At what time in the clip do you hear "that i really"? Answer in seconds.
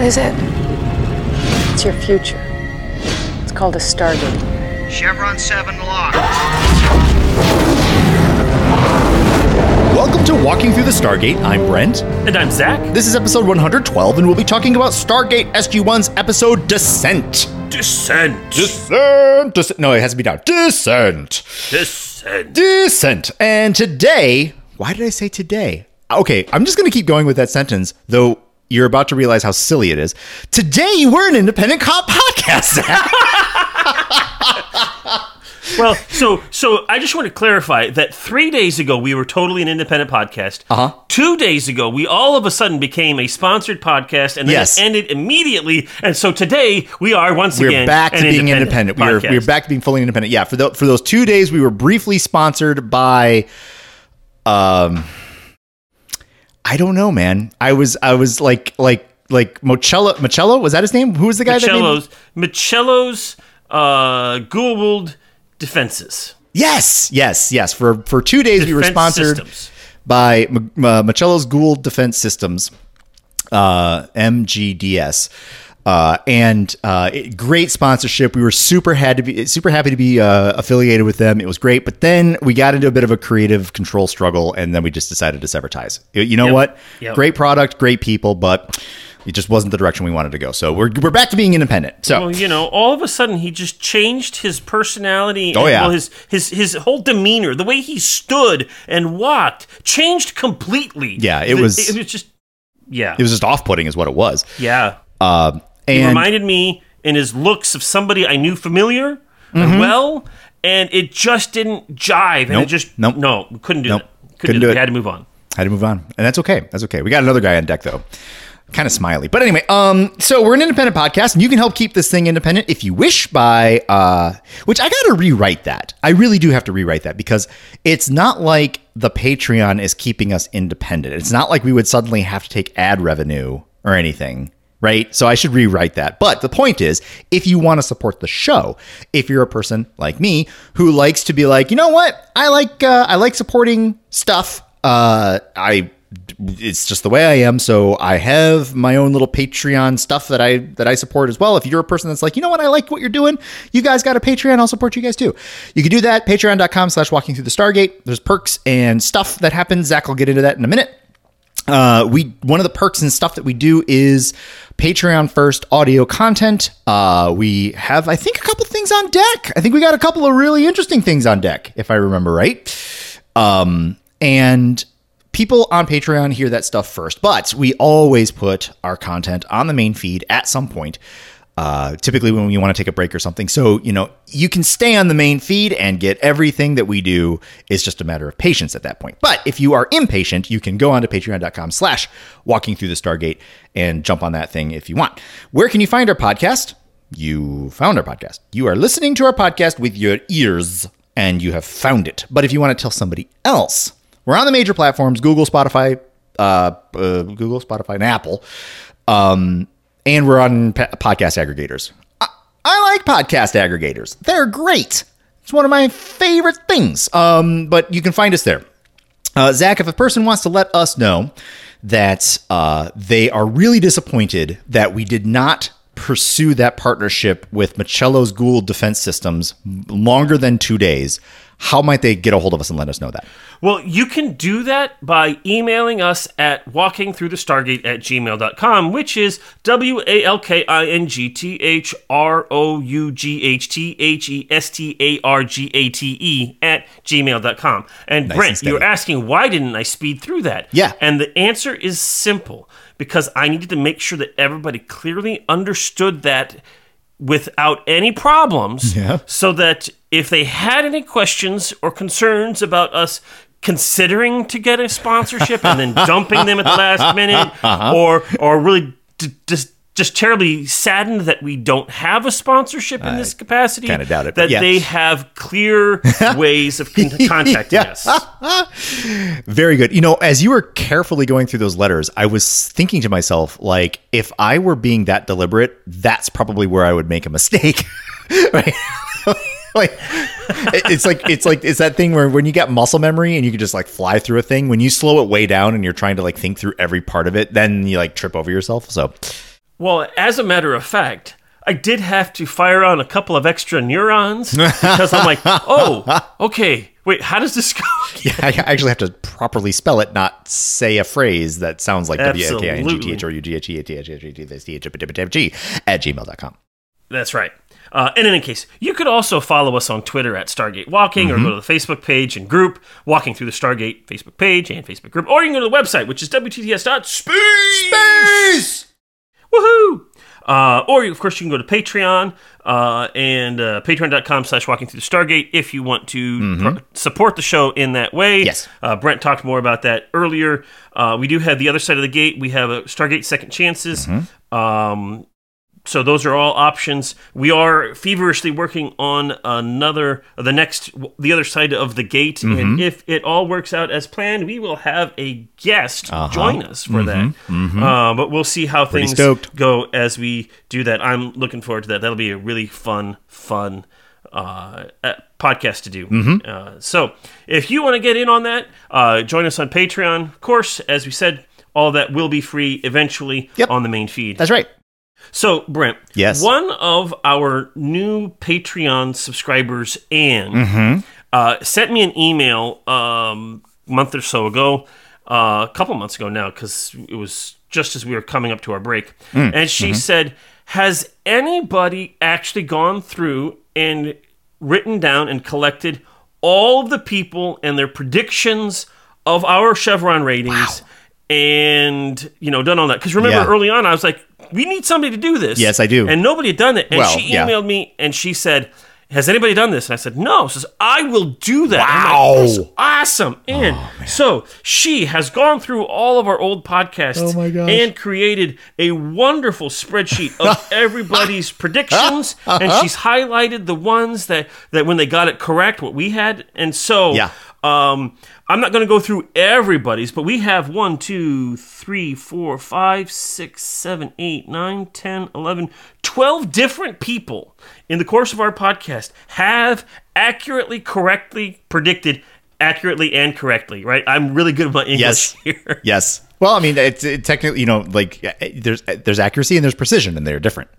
125.64-126.38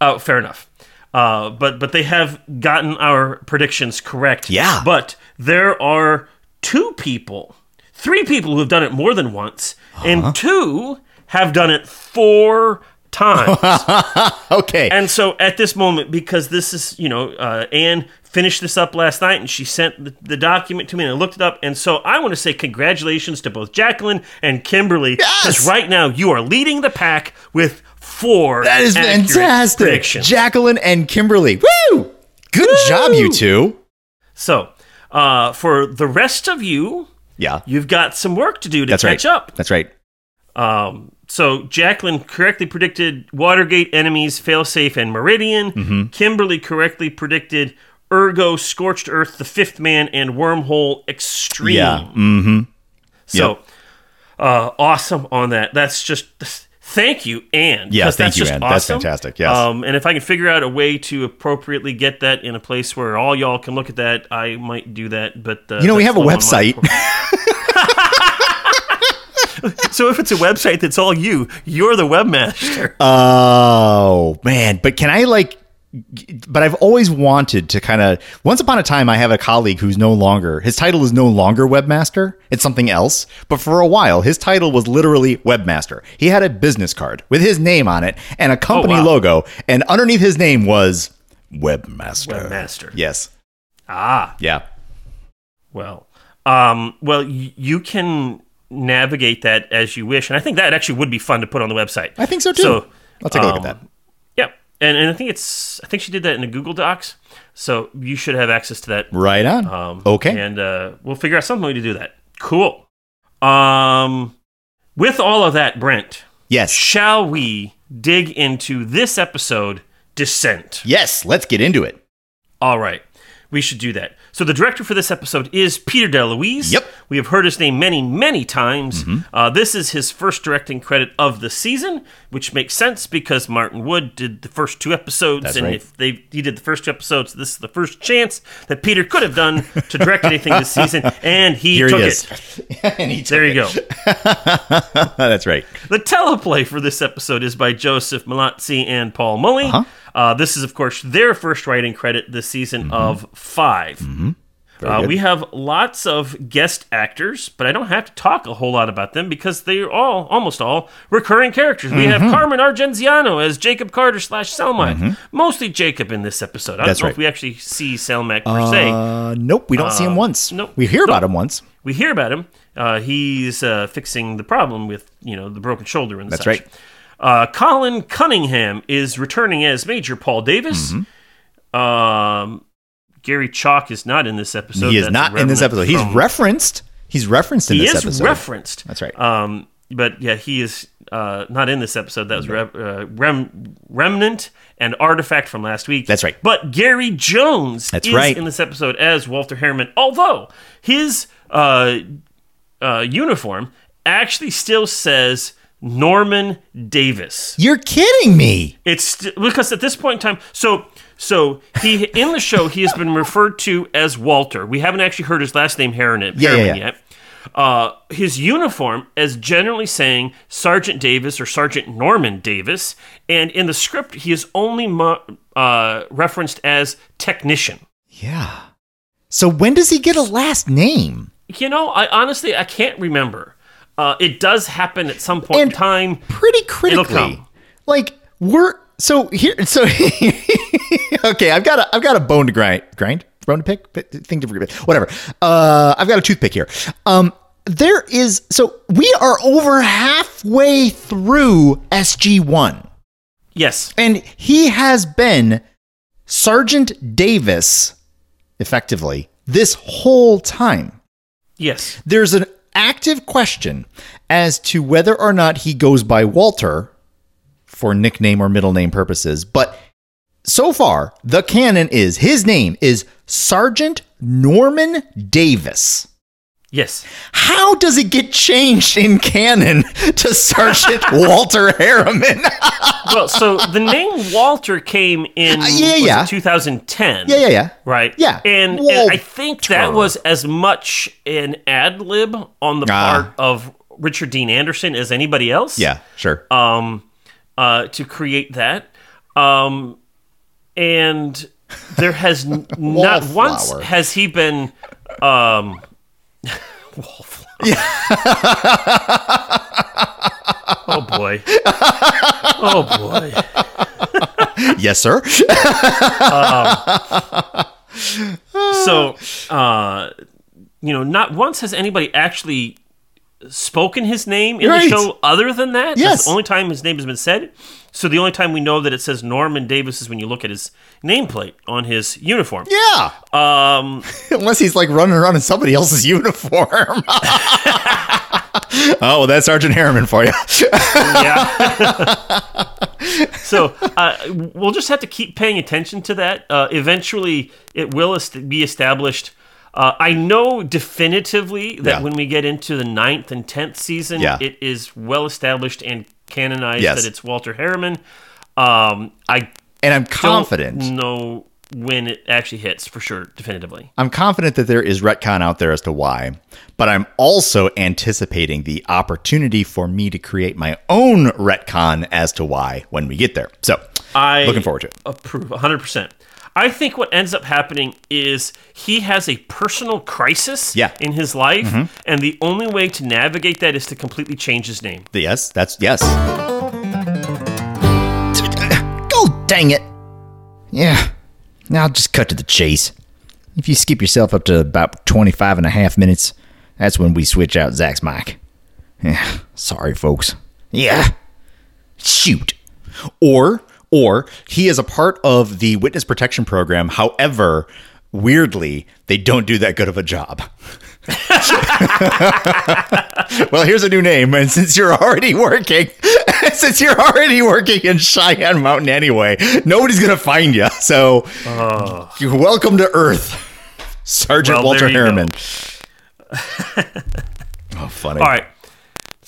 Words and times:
Oh, 0.00 0.18
fair 0.18 0.38
enough. 0.38 0.68
Uh, 1.14 1.50
but 1.50 1.78
but 1.78 1.92
they 1.92 2.02
have 2.02 2.40
gotten 2.58 2.96
our 2.96 3.36
predictions 3.46 4.00
correct. 4.00 4.50
Yeah. 4.50 4.82
But 4.84 5.14
there 5.38 5.80
are 5.80 6.28
two 6.62 6.92
people, 6.96 7.54
three 7.92 8.24
people 8.24 8.52
who 8.52 8.58
have 8.58 8.68
done 8.68 8.82
it 8.82 8.92
more 8.92 9.14
than 9.14 9.32
once, 9.32 9.74
and 10.04 10.34
two 10.34 10.98
have 11.26 11.52
done 11.52 11.70
it 11.70 11.86
four 11.88 12.82
times. 13.10 13.58
Okay. 14.50 14.88
and 14.90 15.10
so 15.10 15.36
at 15.38 15.56
this 15.58 15.76
moment, 15.76 16.10
because 16.10 16.48
this 16.48 16.72
is 16.72 16.98
you 16.98 17.08
know, 17.08 17.30
uh, 17.34 17.66
Anne 17.70 18.08
finished 18.22 18.60
this 18.62 18.76
up 18.76 18.94
last 18.94 19.20
night, 19.20 19.40
and 19.40 19.48
she 19.48 19.64
sent 19.64 20.02
the, 20.02 20.14
the 20.22 20.36
document 20.36 20.88
to 20.90 20.96
me, 20.96 21.04
and 21.04 21.12
I 21.12 21.16
looked 21.16 21.36
it 21.36 21.42
up, 21.42 21.58
and 21.62 21.76
so 21.76 21.96
I 21.98 22.18
want 22.18 22.32
to 22.32 22.36
say 22.36 22.52
congratulations 22.54 23.40
to 23.42 23.50
both 23.50 23.72
Jacqueline 23.72 24.22
and 24.42 24.64
Kimberly, 24.64 25.16
Yes! 25.18 25.42
because 25.42 25.66
right 25.66 25.88
now 25.88 26.08
you 26.08 26.30
are 26.30 26.40
leading 26.40 26.80
the 26.80 26.90
pack 26.90 27.34
with 27.52 27.82
four. 27.96 28.64
that 28.64 28.80
is 28.80 28.94
fantastic. 28.94 30.02
Jacqueline 30.02 30.78
and 30.78 31.06
Kimberly. 31.06 31.56
Woo! 31.90 32.10
Good 32.52 32.70
job, 32.88 33.12
you 33.12 33.30
two. 33.30 33.78
So, 34.34 34.70
uh, 35.10 35.52
for 35.52 35.86
the 35.86 36.06
rest 36.06 36.48
of 36.48 36.62
you, 36.62 37.08
Yeah. 37.36 37.60
you've 37.66 37.88
got 37.88 38.16
some 38.16 38.36
work 38.36 38.60
to 38.62 38.68
do 38.68 38.84
to 38.86 38.90
That's 38.90 39.02
catch 39.02 39.24
right. 39.24 39.34
up. 39.34 39.54
That's 39.54 39.70
right. 39.70 39.90
Um, 40.56 41.12
so, 41.28 41.64
Jacqueline 41.64 42.20
correctly 42.24 42.66
predicted 42.66 43.28
Watergate, 43.32 43.90
Enemies, 43.92 44.40
Failsafe, 44.40 44.96
and 44.96 45.12
Meridian. 45.12 45.72
Mm-hmm. 45.72 46.06
Kimberly 46.06 46.58
correctly 46.58 47.10
predicted 47.10 47.74
Ergo, 48.12 48.56
Scorched 48.56 49.08
Earth, 49.10 49.36
The 49.38 49.44
Fifth 49.44 49.78
Man, 49.78 50.08
and 50.08 50.30
Wormhole 50.30 51.06
Extreme. 51.06 51.76
Yeah. 51.76 52.08
Mm-hmm. 52.16 52.60
So, 53.26 53.58
uh, 54.38 54.70
awesome 54.78 55.26
on 55.30 55.50
that. 55.50 55.74
That's 55.74 56.02
just. 56.02 56.67
Thank 56.90 57.26
you, 57.26 57.44
Anne. 57.52 57.88
Yeah, 57.90 58.04
thank 58.04 58.34
that's 58.34 58.38
you, 58.38 58.46
Anne. 58.46 58.60
That's 58.60 58.86
fantastic, 58.86 59.38
yes. 59.38 59.54
Um, 59.54 59.84
and 59.84 59.94
if 59.94 60.06
I 60.06 60.14
can 60.14 60.22
figure 60.22 60.48
out 60.48 60.62
a 60.62 60.68
way 60.68 60.96
to 60.96 61.24
appropriately 61.24 61.92
get 61.92 62.20
that 62.20 62.44
in 62.44 62.54
a 62.54 62.60
place 62.60 62.96
where 62.96 63.18
all 63.18 63.36
y'all 63.36 63.58
can 63.58 63.74
look 63.74 63.90
at 63.90 63.96
that, 63.96 64.26
I 64.30 64.56
might 64.56 64.94
do 64.94 65.10
that. 65.10 65.42
But 65.42 65.70
uh, 65.70 65.80
You 65.80 65.86
know, 65.86 65.96
we 65.96 66.04
have 66.04 66.16
a 66.16 66.20
low 66.20 66.28
on 66.28 66.32
my 66.32 66.38
website. 66.38 66.72
so 69.92 70.08
if 70.08 70.18
it's 70.18 70.32
a 70.32 70.36
website 70.36 70.80
that's 70.80 70.96
all 70.96 71.12
you, 71.12 71.46
you're 71.66 71.94
the 71.94 72.04
webmaster. 72.04 72.94
Oh 73.00 74.40
man, 74.42 74.80
but 74.82 74.96
can 74.96 75.10
I 75.10 75.24
like? 75.24 75.58
But 76.46 76.62
I've 76.62 76.74
always 76.74 77.10
wanted 77.10 77.70
to 77.70 77.80
kind 77.80 78.02
of. 78.02 78.18
Once 78.44 78.60
upon 78.60 78.78
a 78.78 78.82
time, 78.82 79.08
I 79.08 79.16
have 79.16 79.30
a 79.30 79.38
colleague 79.38 79.78
who's 79.78 79.96
no 79.96 80.12
longer. 80.12 80.60
His 80.60 80.76
title 80.76 81.02
is 81.02 81.12
no 81.12 81.26
longer 81.26 81.66
webmaster. 81.66 82.34
It's 82.50 82.62
something 82.62 82.90
else. 82.90 83.26
But 83.48 83.58
for 83.60 83.80
a 83.80 83.86
while, 83.86 84.20
his 84.20 84.36
title 84.36 84.70
was 84.70 84.86
literally 84.86 85.38
webmaster. 85.38 86.02
He 86.18 86.26
had 86.26 86.42
a 86.42 86.50
business 86.50 86.92
card 86.92 87.22
with 87.30 87.40
his 87.40 87.58
name 87.58 87.88
on 87.88 88.04
it 88.04 88.16
and 88.38 88.52
a 88.52 88.56
company 88.56 88.94
wow. 88.94 89.04
logo, 89.04 89.44
and 89.66 89.82
underneath 89.84 90.20
his 90.20 90.36
name 90.36 90.66
was 90.66 91.10
webmaster. 91.52 92.48
Webmaster. 92.48 92.90
Yes. 92.94 93.30
ah, 93.88 94.36
Yeah. 94.40 94.62
well, 95.72 96.06
um, 96.44 96.94
well, 97.00 97.24
y- 97.24 97.52
you 97.56 97.80
can 97.80 98.42
navigate 98.70 99.42
that 99.42 99.72
as 99.72 99.96
you 99.96 100.04
wish, 100.04 100.28
and 100.28 100.36
I 100.36 100.40
think 100.40 100.56
that 100.56 100.74
actually 100.74 100.98
would 100.98 101.10
be 101.10 101.18
fun 101.18 101.40
to 101.40 101.46
put 101.46 101.62
on 101.62 101.68
the 101.70 101.74
website. 101.74 102.12
I 102.18 102.26
think 102.26 102.42
so 102.42 102.52
too. 102.52 102.62
So, 102.62 102.86
I'll 103.22 103.30
take 103.30 103.42
a 103.42 103.46
look 103.46 103.56
at 103.56 103.58
um, 103.58 103.64
that. 103.64 103.78
And 104.80 104.96
and 104.96 105.10
I 105.10 105.12
think 105.12 105.30
it's 105.30 105.80
I 105.82 105.88
think 105.88 106.02
she 106.02 106.12
did 106.12 106.22
that 106.22 106.34
in 106.34 106.40
the 106.40 106.46
Google 106.46 106.72
Docs, 106.72 107.16
so 107.54 107.90
you 107.98 108.14
should 108.16 108.34
have 108.36 108.48
access 108.50 108.80
to 108.82 108.90
that 108.90 109.06
Right 109.12 109.44
on. 109.44 109.66
Um, 109.66 110.02
okay. 110.06 110.38
And 110.38 110.58
uh, 110.58 110.92
we'll 111.02 111.16
figure 111.16 111.36
out 111.36 111.44
some 111.44 111.60
way 111.60 111.72
to 111.72 111.80
do 111.80 111.94
that. 111.94 112.16
Cool. 112.38 112.86
Um, 113.42 114.36
with 114.96 115.18
all 115.20 115.42
of 115.44 115.54
that, 115.54 115.80
Brent, 115.80 116.24
yes. 116.48 116.70
shall 116.72 117.28
we 117.28 117.74
dig 118.00 118.30
into 118.30 118.84
this 118.84 119.18
episode, 119.18 119.82
Descent? 120.14 120.82
Yes. 120.84 121.24
Let's 121.24 121.46
get 121.46 121.60
into 121.60 121.82
it. 121.84 122.04
All 122.60 122.78
right. 122.78 123.02
We 123.50 123.62
should 123.62 123.78
do 123.78 123.94
that. 123.94 124.14
So 124.30 124.44
the 124.44 124.52
director 124.52 124.84
for 124.84 124.92
this 124.92 125.10
episode 125.10 125.48
is 125.54 125.78
Peter 125.78 126.06
DeLuise. 126.06 126.70
Yep. 126.70 126.84
We 127.08 127.16
have 127.16 127.28
heard 127.28 127.46
his 127.46 127.58
name 127.58 127.78
many, 127.78 128.02
many 128.02 128.44
times. 128.44 129.04
Mm-hmm. 129.04 129.34
Uh, 129.34 129.48
this 129.48 129.74
is 129.74 129.92
his 129.92 130.10
first 130.10 130.42
directing 130.42 130.80
credit 130.80 131.12
of 131.18 131.40
the 131.40 131.48
season, 131.48 132.04
which 132.28 132.52
makes 132.52 132.74
sense 132.74 133.06
because 133.06 133.48
Martin 133.48 133.86
Wood 133.86 134.14
did 134.14 134.42
the 134.42 134.48
first 134.48 134.80
two 134.80 134.92
episodes, 134.92 135.44
That's 135.44 135.56
and 135.56 135.64
right. 135.64 135.74
if 135.76 135.96
they 135.96 136.24
he 136.30 136.42
did 136.42 136.58
the 136.58 136.60
first 136.60 136.84
two 136.84 136.90
episodes, 136.90 137.32
this 137.32 137.52
is 137.52 137.56
the 137.58 137.68
first 137.68 138.00
chance 138.02 138.42
that 138.66 138.82
Peter 138.82 139.02
could 139.02 139.22
have 139.22 139.34
done 139.34 139.64
to 139.88 139.96
direct 139.96 140.26
anything 140.26 140.52
this 140.52 140.70
season, 140.70 141.02
and 141.22 141.56
he 141.56 141.76
Here 141.76 141.88
took 141.88 142.00
he 142.00 142.06
it. 142.06 142.76
and 142.98 143.10
he 143.10 143.22
took 143.22 143.28
There 143.30 143.46
you 143.46 143.62
it. 143.64 143.88
go. 143.94 145.08
That's 145.16 145.46
right. 145.46 145.64
The 145.88 145.98
teleplay 145.98 146.66
for 146.66 146.80
this 146.82 147.00
episode 147.00 147.42
is 147.42 147.56
by 147.56 147.72
Joseph 147.72 148.26
Mallozzi 148.26 148.86
and 148.86 149.14
Paul 149.14 149.38
Mullie. 149.38 149.64
Uh-huh. 149.66 149.84
Uh, 150.14 150.34
this 150.34 150.56
is, 150.56 150.62
of 150.62 150.74
course, 150.74 151.02
their 151.02 151.34
first 151.34 151.66
writing 151.66 151.94
credit 151.94 152.26
this 152.30 152.48
season 152.48 152.84
Mm-hmm. 152.84 152.92
of 152.92 153.26
5 153.34 154.34
Uh, 154.80 155.04
we 155.08 155.16
have 155.16 155.44
lots 155.52 156.06
of 156.06 156.48
guest 156.48 156.86
actors, 156.92 157.48
but 157.48 157.66
I 157.66 157.72
don't 157.72 157.88
have 157.88 158.04
to 158.04 158.12
talk 158.12 158.46
a 158.46 158.54
whole 158.54 158.70
lot 158.72 158.88
about 158.88 159.12
them 159.12 159.28
because 159.28 159.62
they're 159.64 159.90
all, 159.90 160.26
almost 160.28 160.60
all, 160.62 160.88
recurring 161.10 161.50
characters. 161.50 161.90
We 161.92 162.04
Mm-hmm. 162.06 162.22
have 162.22 162.30
Carmen 162.30 162.60
Argenziano 162.60 163.38
as 163.38 163.58
Jacob 163.58 163.90
Carter 163.90 164.20
slash 164.20 164.52
Selmak. 164.54 165.16
Mostly 165.32 165.68
Jacob 165.68 166.12
in 166.12 166.22
this 166.22 166.42
episode. 166.42 166.78
I 166.78 166.86
That's 166.86 167.00
don't 167.00 167.06
know 167.06 167.08
right. 167.08 167.12
if 167.14 167.18
we 167.18 167.26
actually 167.26 167.54
see 167.54 167.94
Selmak 167.96 168.44
per 168.44 168.66
se. 168.70 168.90
Uh, 168.90 169.34
nope, 169.36 169.68
we 169.68 169.76
don't 169.76 169.90
see 169.92 170.04
him 170.04 170.14
once. 170.14 170.52
nope. 170.52 170.72
We 170.76 170.86
hear 170.86 171.00
Nope. 171.00 171.08
about 171.08 171.24
him 171.24 171.32
once. 171.32 171.62
we 171.82 171.92
hear 171.92 172.12
about 172.12 172.30
him. 172.30 172.46
Uh, 172.76 173.00
he's 173.00 173.64
uh, 173.64 173.88
fixing 173.88 174.36
the 174.36 174.44
problem 174.44 174.86
with 174.86 175.10
you 175.22 175.34
know 175.34 175.48
the 175.48 175.58
broken 175.60 175.84
shoulder 175.86 176.20
and 176.20 176.30
That's 176.30 176.44
such. 176.44 176.60
right. 176.60 176.66
Uh, 177.20 177.46
Colin 177.46 178.02
Cunningham 178.02 178.82
is 178.88 179.18
returning 179.18 179.64
as 179.64 179.86
Major 179.86 180.16
Paul 180.16 180.42
Davis. 180.42 180.92
Mm-hmm. 180.92 181.76
Um, 181.78 182.64
Gary 183.22 183.48
Chalk 183.48 183.90
is 183.90 184.06
not 184.06 184.26
in 184.26 184.36
this 184.36 184.54
episode. 184.54 184.90
he 184.90 184.98
is 184.98 185.04
That's 185.06 185.12
not 185.12 185.38
in 185.38 185.48
this 185.48 185.62
episode. 185.62 185.88
He's 185.88 186.00
from- 186.00 186.14
referenced. 186.16 186.82
He's 187.08 187.26
referenced 187.26 187.70
in 187.70 187.78
he 187.78 187.86
this 187.86 188.04
is 188.04 188.20
referenced. 188.22 188.86
That's 188.86 189.00
right. 189.02 189.18
Um, 189.18 189.66
but 189.90 190.20
yeah, 190.20 190.34
he 190.34 190.60
is 190.60 190.88
uh, 191.10 191.46
not 191.48 191.68
in 191.70 191.80
this 191.80 191.96
episode. 191.96 192.28
That 192.28 192.36
was 192.36 192.48
re- 192.48 192.60
uh, 192.60 193.06
rem- 193.06 193.76
remnant 193.88 194.50
and 194.76 194.94
artifact 195.00 195.48
from 195.48 195.62
last 195.62 195.88
week. 195.88 196.06
That's 196.06 196.22
right. 196.22 196.36
But 196.42 196.70
Gary 196.70 197.10
Jones 197.10 197.90
That's 197.90 198.06
is 198.06 198.12
right. 198.14 198.36
in 198.36 198.44
this 198.44 198.60
episode 198.60 198.96
as 198.96 199.26
Walter 199.26 199.56
Harriman, 199.56 199.90
although 199.96 200.48
his 200.82 201.28
uh, 201.50 201.98
uh, 202.82 203.06
uniform 203.08 203.72
actually 204.04 204.50
still 204.50 204.86
says 204.86 205.54
Norman 205.80 206.58
Davis. 206.88 207.54
You're 207.58 207.78
kidding 207.78 208.36
me. 208.36 208.78
It's 208.84 209.04
st- 209.04 209.34
because 209.36 209.70
at 209.72 209.80
this 209.80 209.96
point 209.96 210.14
in 210.14 210.20
time, 210.34 210.42
so 210.52 210.86
so 211.16 211.60
he 211.82 212.04
in 212.04 212.32
the 212.32 212.40
show 212.40 212.68
he 212.68 212.82
has 212.82 212.92
been 212.94 213.14
referred 213.14 213.58
to 213.60 213.88
as 213.94 214.18
Walter. 214.18 214.66
We 214.66 214.80
haven't 214.80 215.00
actually 215.00 215.26
heard 215.26 215.40
his 215.40 215.54
last 215.54 215.78
name 215.78 215.92
Harriman, 215.92 216.34
Yeah, 216.36 216.54
yeah, 216.56 216.64
yeah. 216.64 216.74
yet. 216.74 216.96
Uh, 217.54 217.92
his 218.10 218.38
uniform 218.38 219.06
is 219.16 219.36
generally 219.36 219.86
saying 219.86 220.32
Sergeant 220.48 221.00
Davis 221.00 221.40
or 221.40 221.46
Sergeant 221.46 221.88
Norman 221.88 222.40
Davis, 222.40 222.94
and 223.28 223.50
in 223.52 223.66
the 223.66 223.72
script 223.74 224.14
he 224.16 224.32
is 224.32 224.46
only 224.54 224.86
mo- 224.86 225.22
uh, 225.56 226.04
referenced 226.10 226.60
as 226.64 226.96
technician. 227.16 227.86
Yeah. 228.08 228.60
So 229.30 229.48
when 229.48 229.74
does 229.74 229.90
he 229.90 229.98
get 229.98 230.16
a 230.16 230.22
last 230.22 230.68
name? 230.68 231.30
You 231.56 231.68
know, 231.68 231.88
I 231.88 232.06
honestly 232.08 232.54
I 232.56 232.64
can't 232.64 232.98
remember. 232.98 233.54
Uh, 233.98 234.14
it 234.20 234.40
does 234.40 234.66
happen 234.68 235.08
at 235.10 235.20
some 235.20 235.42
point 235.42 235.60
in 235.60 235.70
time. 235.70 236.16
Pretty 236.28 236.62
critically. 236.64 237.42
Like 237.86 238.18
we're 238.40 238.74
so 238.98 239.28
here. 239.28 239.66
So 239.66 239.82
okay, 241.24 241.50
I've 241.50 241.64
got 241.64 241.80
a 241.80 241.94
I've 241.94 242.02
got 242.02 242.16
a 242.16 242.20
bone 242.20 242.46
to 242.46 242.52
grind. 242.52 242.84
Grind 242.96 243.24
bone 243.46 243.58
to 243.58 243.64
pick. 243.64 243.88
Thing 244.24 244.40
to 244.40 244.46
forget. 244.48 244.70
Whatever. 244.86 245.08
Uh, 245.42 245.94
I've 245.98 246.06
got 246.08 246.18
a 246.18 246.22
toothpick 246.22 246.54
here. 246.54 246.68
Um, 247.06 247.32
there 247.64 248.02
is 248.02 248.42
so 248.50 248.80
we 248.88 249.12
are 249.20 249.38
over 249.42 249.80
halfway 249.82 250.90
through 250.90 251.76
SG 251.90 252.40
one. 252.44 252.84
Yes, 253.54 253.92
And 253.98 254.18
he 254.36 254.68
has 254.68 255.04
been 255.04 255.60
Sergeant 256.26 257.16
Davis, 257.16 257.96
effectively, 258.60 259.28
this 259.46 259.74
whole 259.74 260.38
time. 260.38 261.00
yes, 261.56 262.00
There's 262.06 262.34
an 262.34 262.44
active 262.78 263.26
question 263.26 263.84
as 264.30 264.58
to 264.60 264.82
whether 264.82 265.20
or 265.20 265.32
not 265.32 265.58
he 265.58 265.74
goes 265.74 266.04
by 266.04 266.24
Walter 266.24 266.90
for 267.66 267.92
nickname 267.92 268.40
or 268.40 268.48
middle 268.48 268.72
name 268.72 268.90
purposes. 268.90 269.44
But 269.44 269.76
so 270.44 270.72
far, 270.72 271.12
the 271.24 271.42
canon 271.42 271.88
is 271.88 272.18
his 272.18 272.46
name 272.46 272.76
is 272.80 273.04
Sergeant 273.26 274.02
Norman 274.20 275.02
Davis. 275.28 276.08
Yes. 276.70 277.04
How 277.32 277.74
does 277.76 277.96
it 277.98 278.10
get 278.10 278.32
changed 278.32 278.96
in 278.96 279.18
canon 279.18 279.82
to 280.16 280.34
Sergeant 280.34 281.04
Walter 281.12 281.72
Harriman? 281.78 282.42
well, 283.14 283.28
so 283.28 283.56
the 283.58 283.80
name 283.80 284.32
Walter 284.32 284.80
came 284.80 285.26
in 285.36 285.60
Uh, 285.62 285.66
yeah, 285.70 285.96
yeah. 285.96 286.24
2010. 286.24 287.28
yeah, 287.28 287.36
yeah, 287.36 287.48
yeah. 287.48 287.70
Right. 287.84 288.14
Yeah. 288.18 288.40
And, 288.44 288.78
and 288.80 289.10
I 289.10 289.16
think 289.16 289.66
that 289.66 289.92
was 289.92 290.16
as 290.16 290.44
much 290.44 291.08
an 291.26 291.56
ad 291.66 292.00
lib 292.00 292.34
on 292.62 292.80
the 292.80 292.86
Ah. 292.90 293.22
part 293.22 293.34
of 293.38 293.74
Richard 293.98 294.30
Dean 294.30 294.48
Anderson 294.50 294.94
as 294.94 295.10
anybody 295.10 295.50
else. 295.50 295.78
Yeah, 295.78 295.98
sure. 296.16 296.46
Um, 296.50 297.02
uh, 297.56 297.88
to 297.88 298.04
create 298.04 298.52
that. 298.54 298.90
Um, 299.34 299.98
and 300.76 301.48
there 301.96 302.12
has 302.12 302.44
n- 302.46 302.66
not 302.78 303.24
once 303.30 303.72
has 303.80 304.12
he 304.12 304.26
been. 304.28 304.72
Um, 305.22 305.80
wallflower. 306.98 307.46
oh 310.88 311.00
boy. 311.08 311.42
Oh 312.60 312.82
boy. 312.98 313.32
yes, 314.78 314.98
sir. 315.00 315.22
so 318.84 319.16
uh 319.50 320.10
you 320.80 320.92
know 320.92 321.02
not 321.02 321.32
once 321.32 321.60
has 321.60 321.72
anybody 321.74 322.12
actually 322.14 322.76
spoken 323.48 324.04
his 324.04 324.26
name 324.26 324.60
in 324.60 324.68
Right. 324.68 324.82
the 324.90 324.96
show 324.96 325.18
other 325.22 325.52
than 325.52 325.72
that 325.72 325.90
That's 325.96 326.00
Yes. 326.00 326.24
the 326.24 326.30
only 326.32 326.42
time 326.42 326.70
his 326.70 326.82
name 326.82 326.96
has 326.96 327.06
been 327.06 327.16
said 327.16 327.52
so 327.92 328.08
the 328.08 328.18
only 328.18 328.32
time 328.32 328.52
we 328.52 328.60
know 328.60 328.80
that 328.80 328.92
it 328.92 329.00
says 329.00 329.22
norman 329.22 329.66
davis 329.68 330.02
is 330.02 330.08
when 330.10 330.18
you 330.18 330.26
look 330.26 330.42
at 330.44 330.50
his 330.50 330.72
nameplate 331.04 331.52
on 331.68 331.84
his 331.84 332.16
uniform 332.20 332.66
yeah. 332.68 333.12
um 333.32 334.02
Unless 334.32 334.58
he's 334.58 334.74
like 334.74 334.88
running 334.88 335.14
around 335.16 335.36
in 335.36 335.40
somebody 335.40 335.72
else's 335.74 336.04
uniform. 336.04 336.66
oh, 339.00 339.00
well, 339.00 339.26
that's 339.26 339.46
Sergeant 339.46 339.72
Harriman 339.74 340.06
for 340.06 340.24
you. 340.24 340.32
yeah 340.94 342.64
so 343.38 343.74
uh, 343.96 344.16
we'll 344.54 344.72
just 344.72 344.88
have 344.88 345.00
to 345.00 345.06
keep 345.06 345.36
paying 345.36 345.58
attention 345.58 346.02
to 346.02 346.14
that 346.14 346.44
uh, 346.50 346.68
eventually 346.72 347.50
it 347.74 347.94
will 347.94 348.14
est- 348.14 348.48
be 348.48 348.62
established 348.62 349.30
uh, 349.78 349.92
I 349.98 350.12
know 350.12 350.62
definitively 350.62 351.76
that 351.82 351.90
Yeah. 351.98 352.00
when 352.02 352.12
we 352.14 352.26
get 352.26 352.44
into 352.44 352.76
the 352.76 352.84
ninth 352.84 353.30
and 353.32 353.46
tenth 353.48 353.76
season, 353.78 354.20
Yeah. 354.20 354.36
it 354.40 354.58
is 354.60 354.94
well 354.96 355.24
established 355.24 355.82
and 355.82 356.04
canonized 356.26 356.82
Yes. 356.82 357.02
that 357.02 357.08
it's 357.08 357.24
Walter 357.24 357.54
Harriman. 357.54 357.96
Um, 358.56 359.12
I 359.28 359.48
and 359.82 359.94
I'm 359.94 360.04
confident. 360.04 360.82
know 360.90 361.46
when 361.74 362.08
it 362.08 362.24
actually 362.28 362.58
hits 362.58 362.88
for 362.88 362.98
sure, 362.98 363.26
definitively. 363.36 363.92
I'm 363.98 364.08
confident 364.10 364.56
that 364.56 364.66
there 364.66 364.82
is 364.82 365.02
retcon 365.02 365.42
out 365.42 365.58
there 365.58 365.70
as 365.70 365.82
to 365.82 365.92
why, 365.92 366.32
but 366.78 366.88
I'm 366.88 367.06
also 367.18 367.68
anticipating 367.76 368.62
the 368.64 368.84
opportunity 368.88 369.62
for 369.64 369.86
me 369.86 370.08
to 370.10 370.18
create 370.18 370.56
my 370.56 370.78
own 370.88 371.26
retcon 371.32 372.08
as 372.10 372.32
to 372.32 372.44
why 372.44 372.84
when 372.90 373.06
we 373.06 373.16
get 373.16 373.34
there. 373.34 373.50
So, 373.62 373.78
I 374.14 374.44
looking 374.46 374.62
forward 374.62 374.80
to 374.80 374.86
it. 374.88 374.94
approve 375.06 375.50
100%. 375.50 376.10
I 376.56 376.70
think 376.70 376.98
what 376.98 377.12
ends 377.12 377.34
up 377.34 377.44
happening 377.44 377.94
is 378.10 378.52
he 378.74 379.00
has 379.00 379.28
a 379.28 379.36
personal 379.48 380.00
crisis 380.00 380.74
Yeah. 380.74 380.88
Mm-hmm. 380.90 381.04
in 381.04 381.12
his 381.12 381.34
life, 381.34 381.72
and 382.06 382.20
the 382.20 382.36
only 382.40 382.66
way 382.66 382.88
to 382.88 383.04
navigate 383.06 383.60
that 383.60 383.74
is 383.76 383.86
to 383.86 383.94
completely 383.96 384.34
change 384.36 384.66
his 384.66 384.82
name. 384.82 385.04
Yes, 385.12 385.50
that's 385.50 385.76
yes. 385.80 386.02
Go 389.10 389.44
dang 389.46 389.70
it. 389.70 389.82
Yeah. 390.70 391.08
Now 391.68 391.82
I'll 391.82 391.88
just 391.90 392.12
cut 392.12 392.28
to 392.30 392.34
the 392.34 392.42
chase. 392.42 392.92
If 393.56 393.68
you 393.68 393.74
skip 393.74 394.00
yourself 394.00 394.32
up 394.32 394.44
to 394.44 394.60
about 394.60 395.04
25 395.06 395.58
and 395.58 395.66
a 395.66 395.70
half 395.70 395.98
minutes, 395.98 396.32
that's 396.78 396.98
when 396.98 397.14
we 397.14 397.24
switch 397.24 397.56
out 397.56 397.72
Zach's 397.74 398.02
mic. 398.02 398.38
Yeah, 399.02 399.38
sorry, 399.54 399.94
folks. 399.94 400.34
Yeah. 400.70 401.08
Shoot. 401.96 402.54
Or, 403.20 403.62
or 403.90 404.26
he 404.48 404.68
is 404.68 404.78
a 404.78 404.84
part 404.84 405.18
of 405.24 405.58
the 405.58 405.76
witness 405.76 406.04
protection 406.04 406.44
program. 406.44 406.88
However, 406.88 407.66
weirdly, 408.12 408.86
they 409.06 409.16
don't 409.18 409.46
do 409.46 409.58
that 409.58 409.76
good 409.76 409.88
of 409.88 409.96
a 409.98 410.02
job. 410.02 410.42
well, 413.50 413.64
here's 413.64 413.82
a 413.82 413.88
new 413.88 414.02
name, 414.02 414.34
and 414.34 414.50
since 414.50 414.76
you're 414.76 414.92
already 414.92 415.34
working, 415.34 415.88
since 416.52 416.80
you're 416.82 417.00
already 417.00 417.40
working 417.40 417.80
in 417.82 417.96
Cheyenne 417.98 418.62
Mountain 418.62 418.90
anyway, 418.90 419.36
nobody's 419.64 420.00
gonna 420.00 420.18
find 420.18 420.54
you. 420.54 420.68
So, 420.80 421.26
you're 422.20 422.36
welcome 422.36 422.76
to 422.78 422.90
Earth, 422.92 423.42
Sergeant 424.04 424.58
Well, 424.58 424.64
Walter 424.66 424.80
there 424.80 424.88
you 424.88 424.94
go. 424.94 425.00
Harriman. 425.04 425.28
oh, 427.78 427.88
funny. 427.88 428.20
All 428.20 428.26
right. 428.26 428.44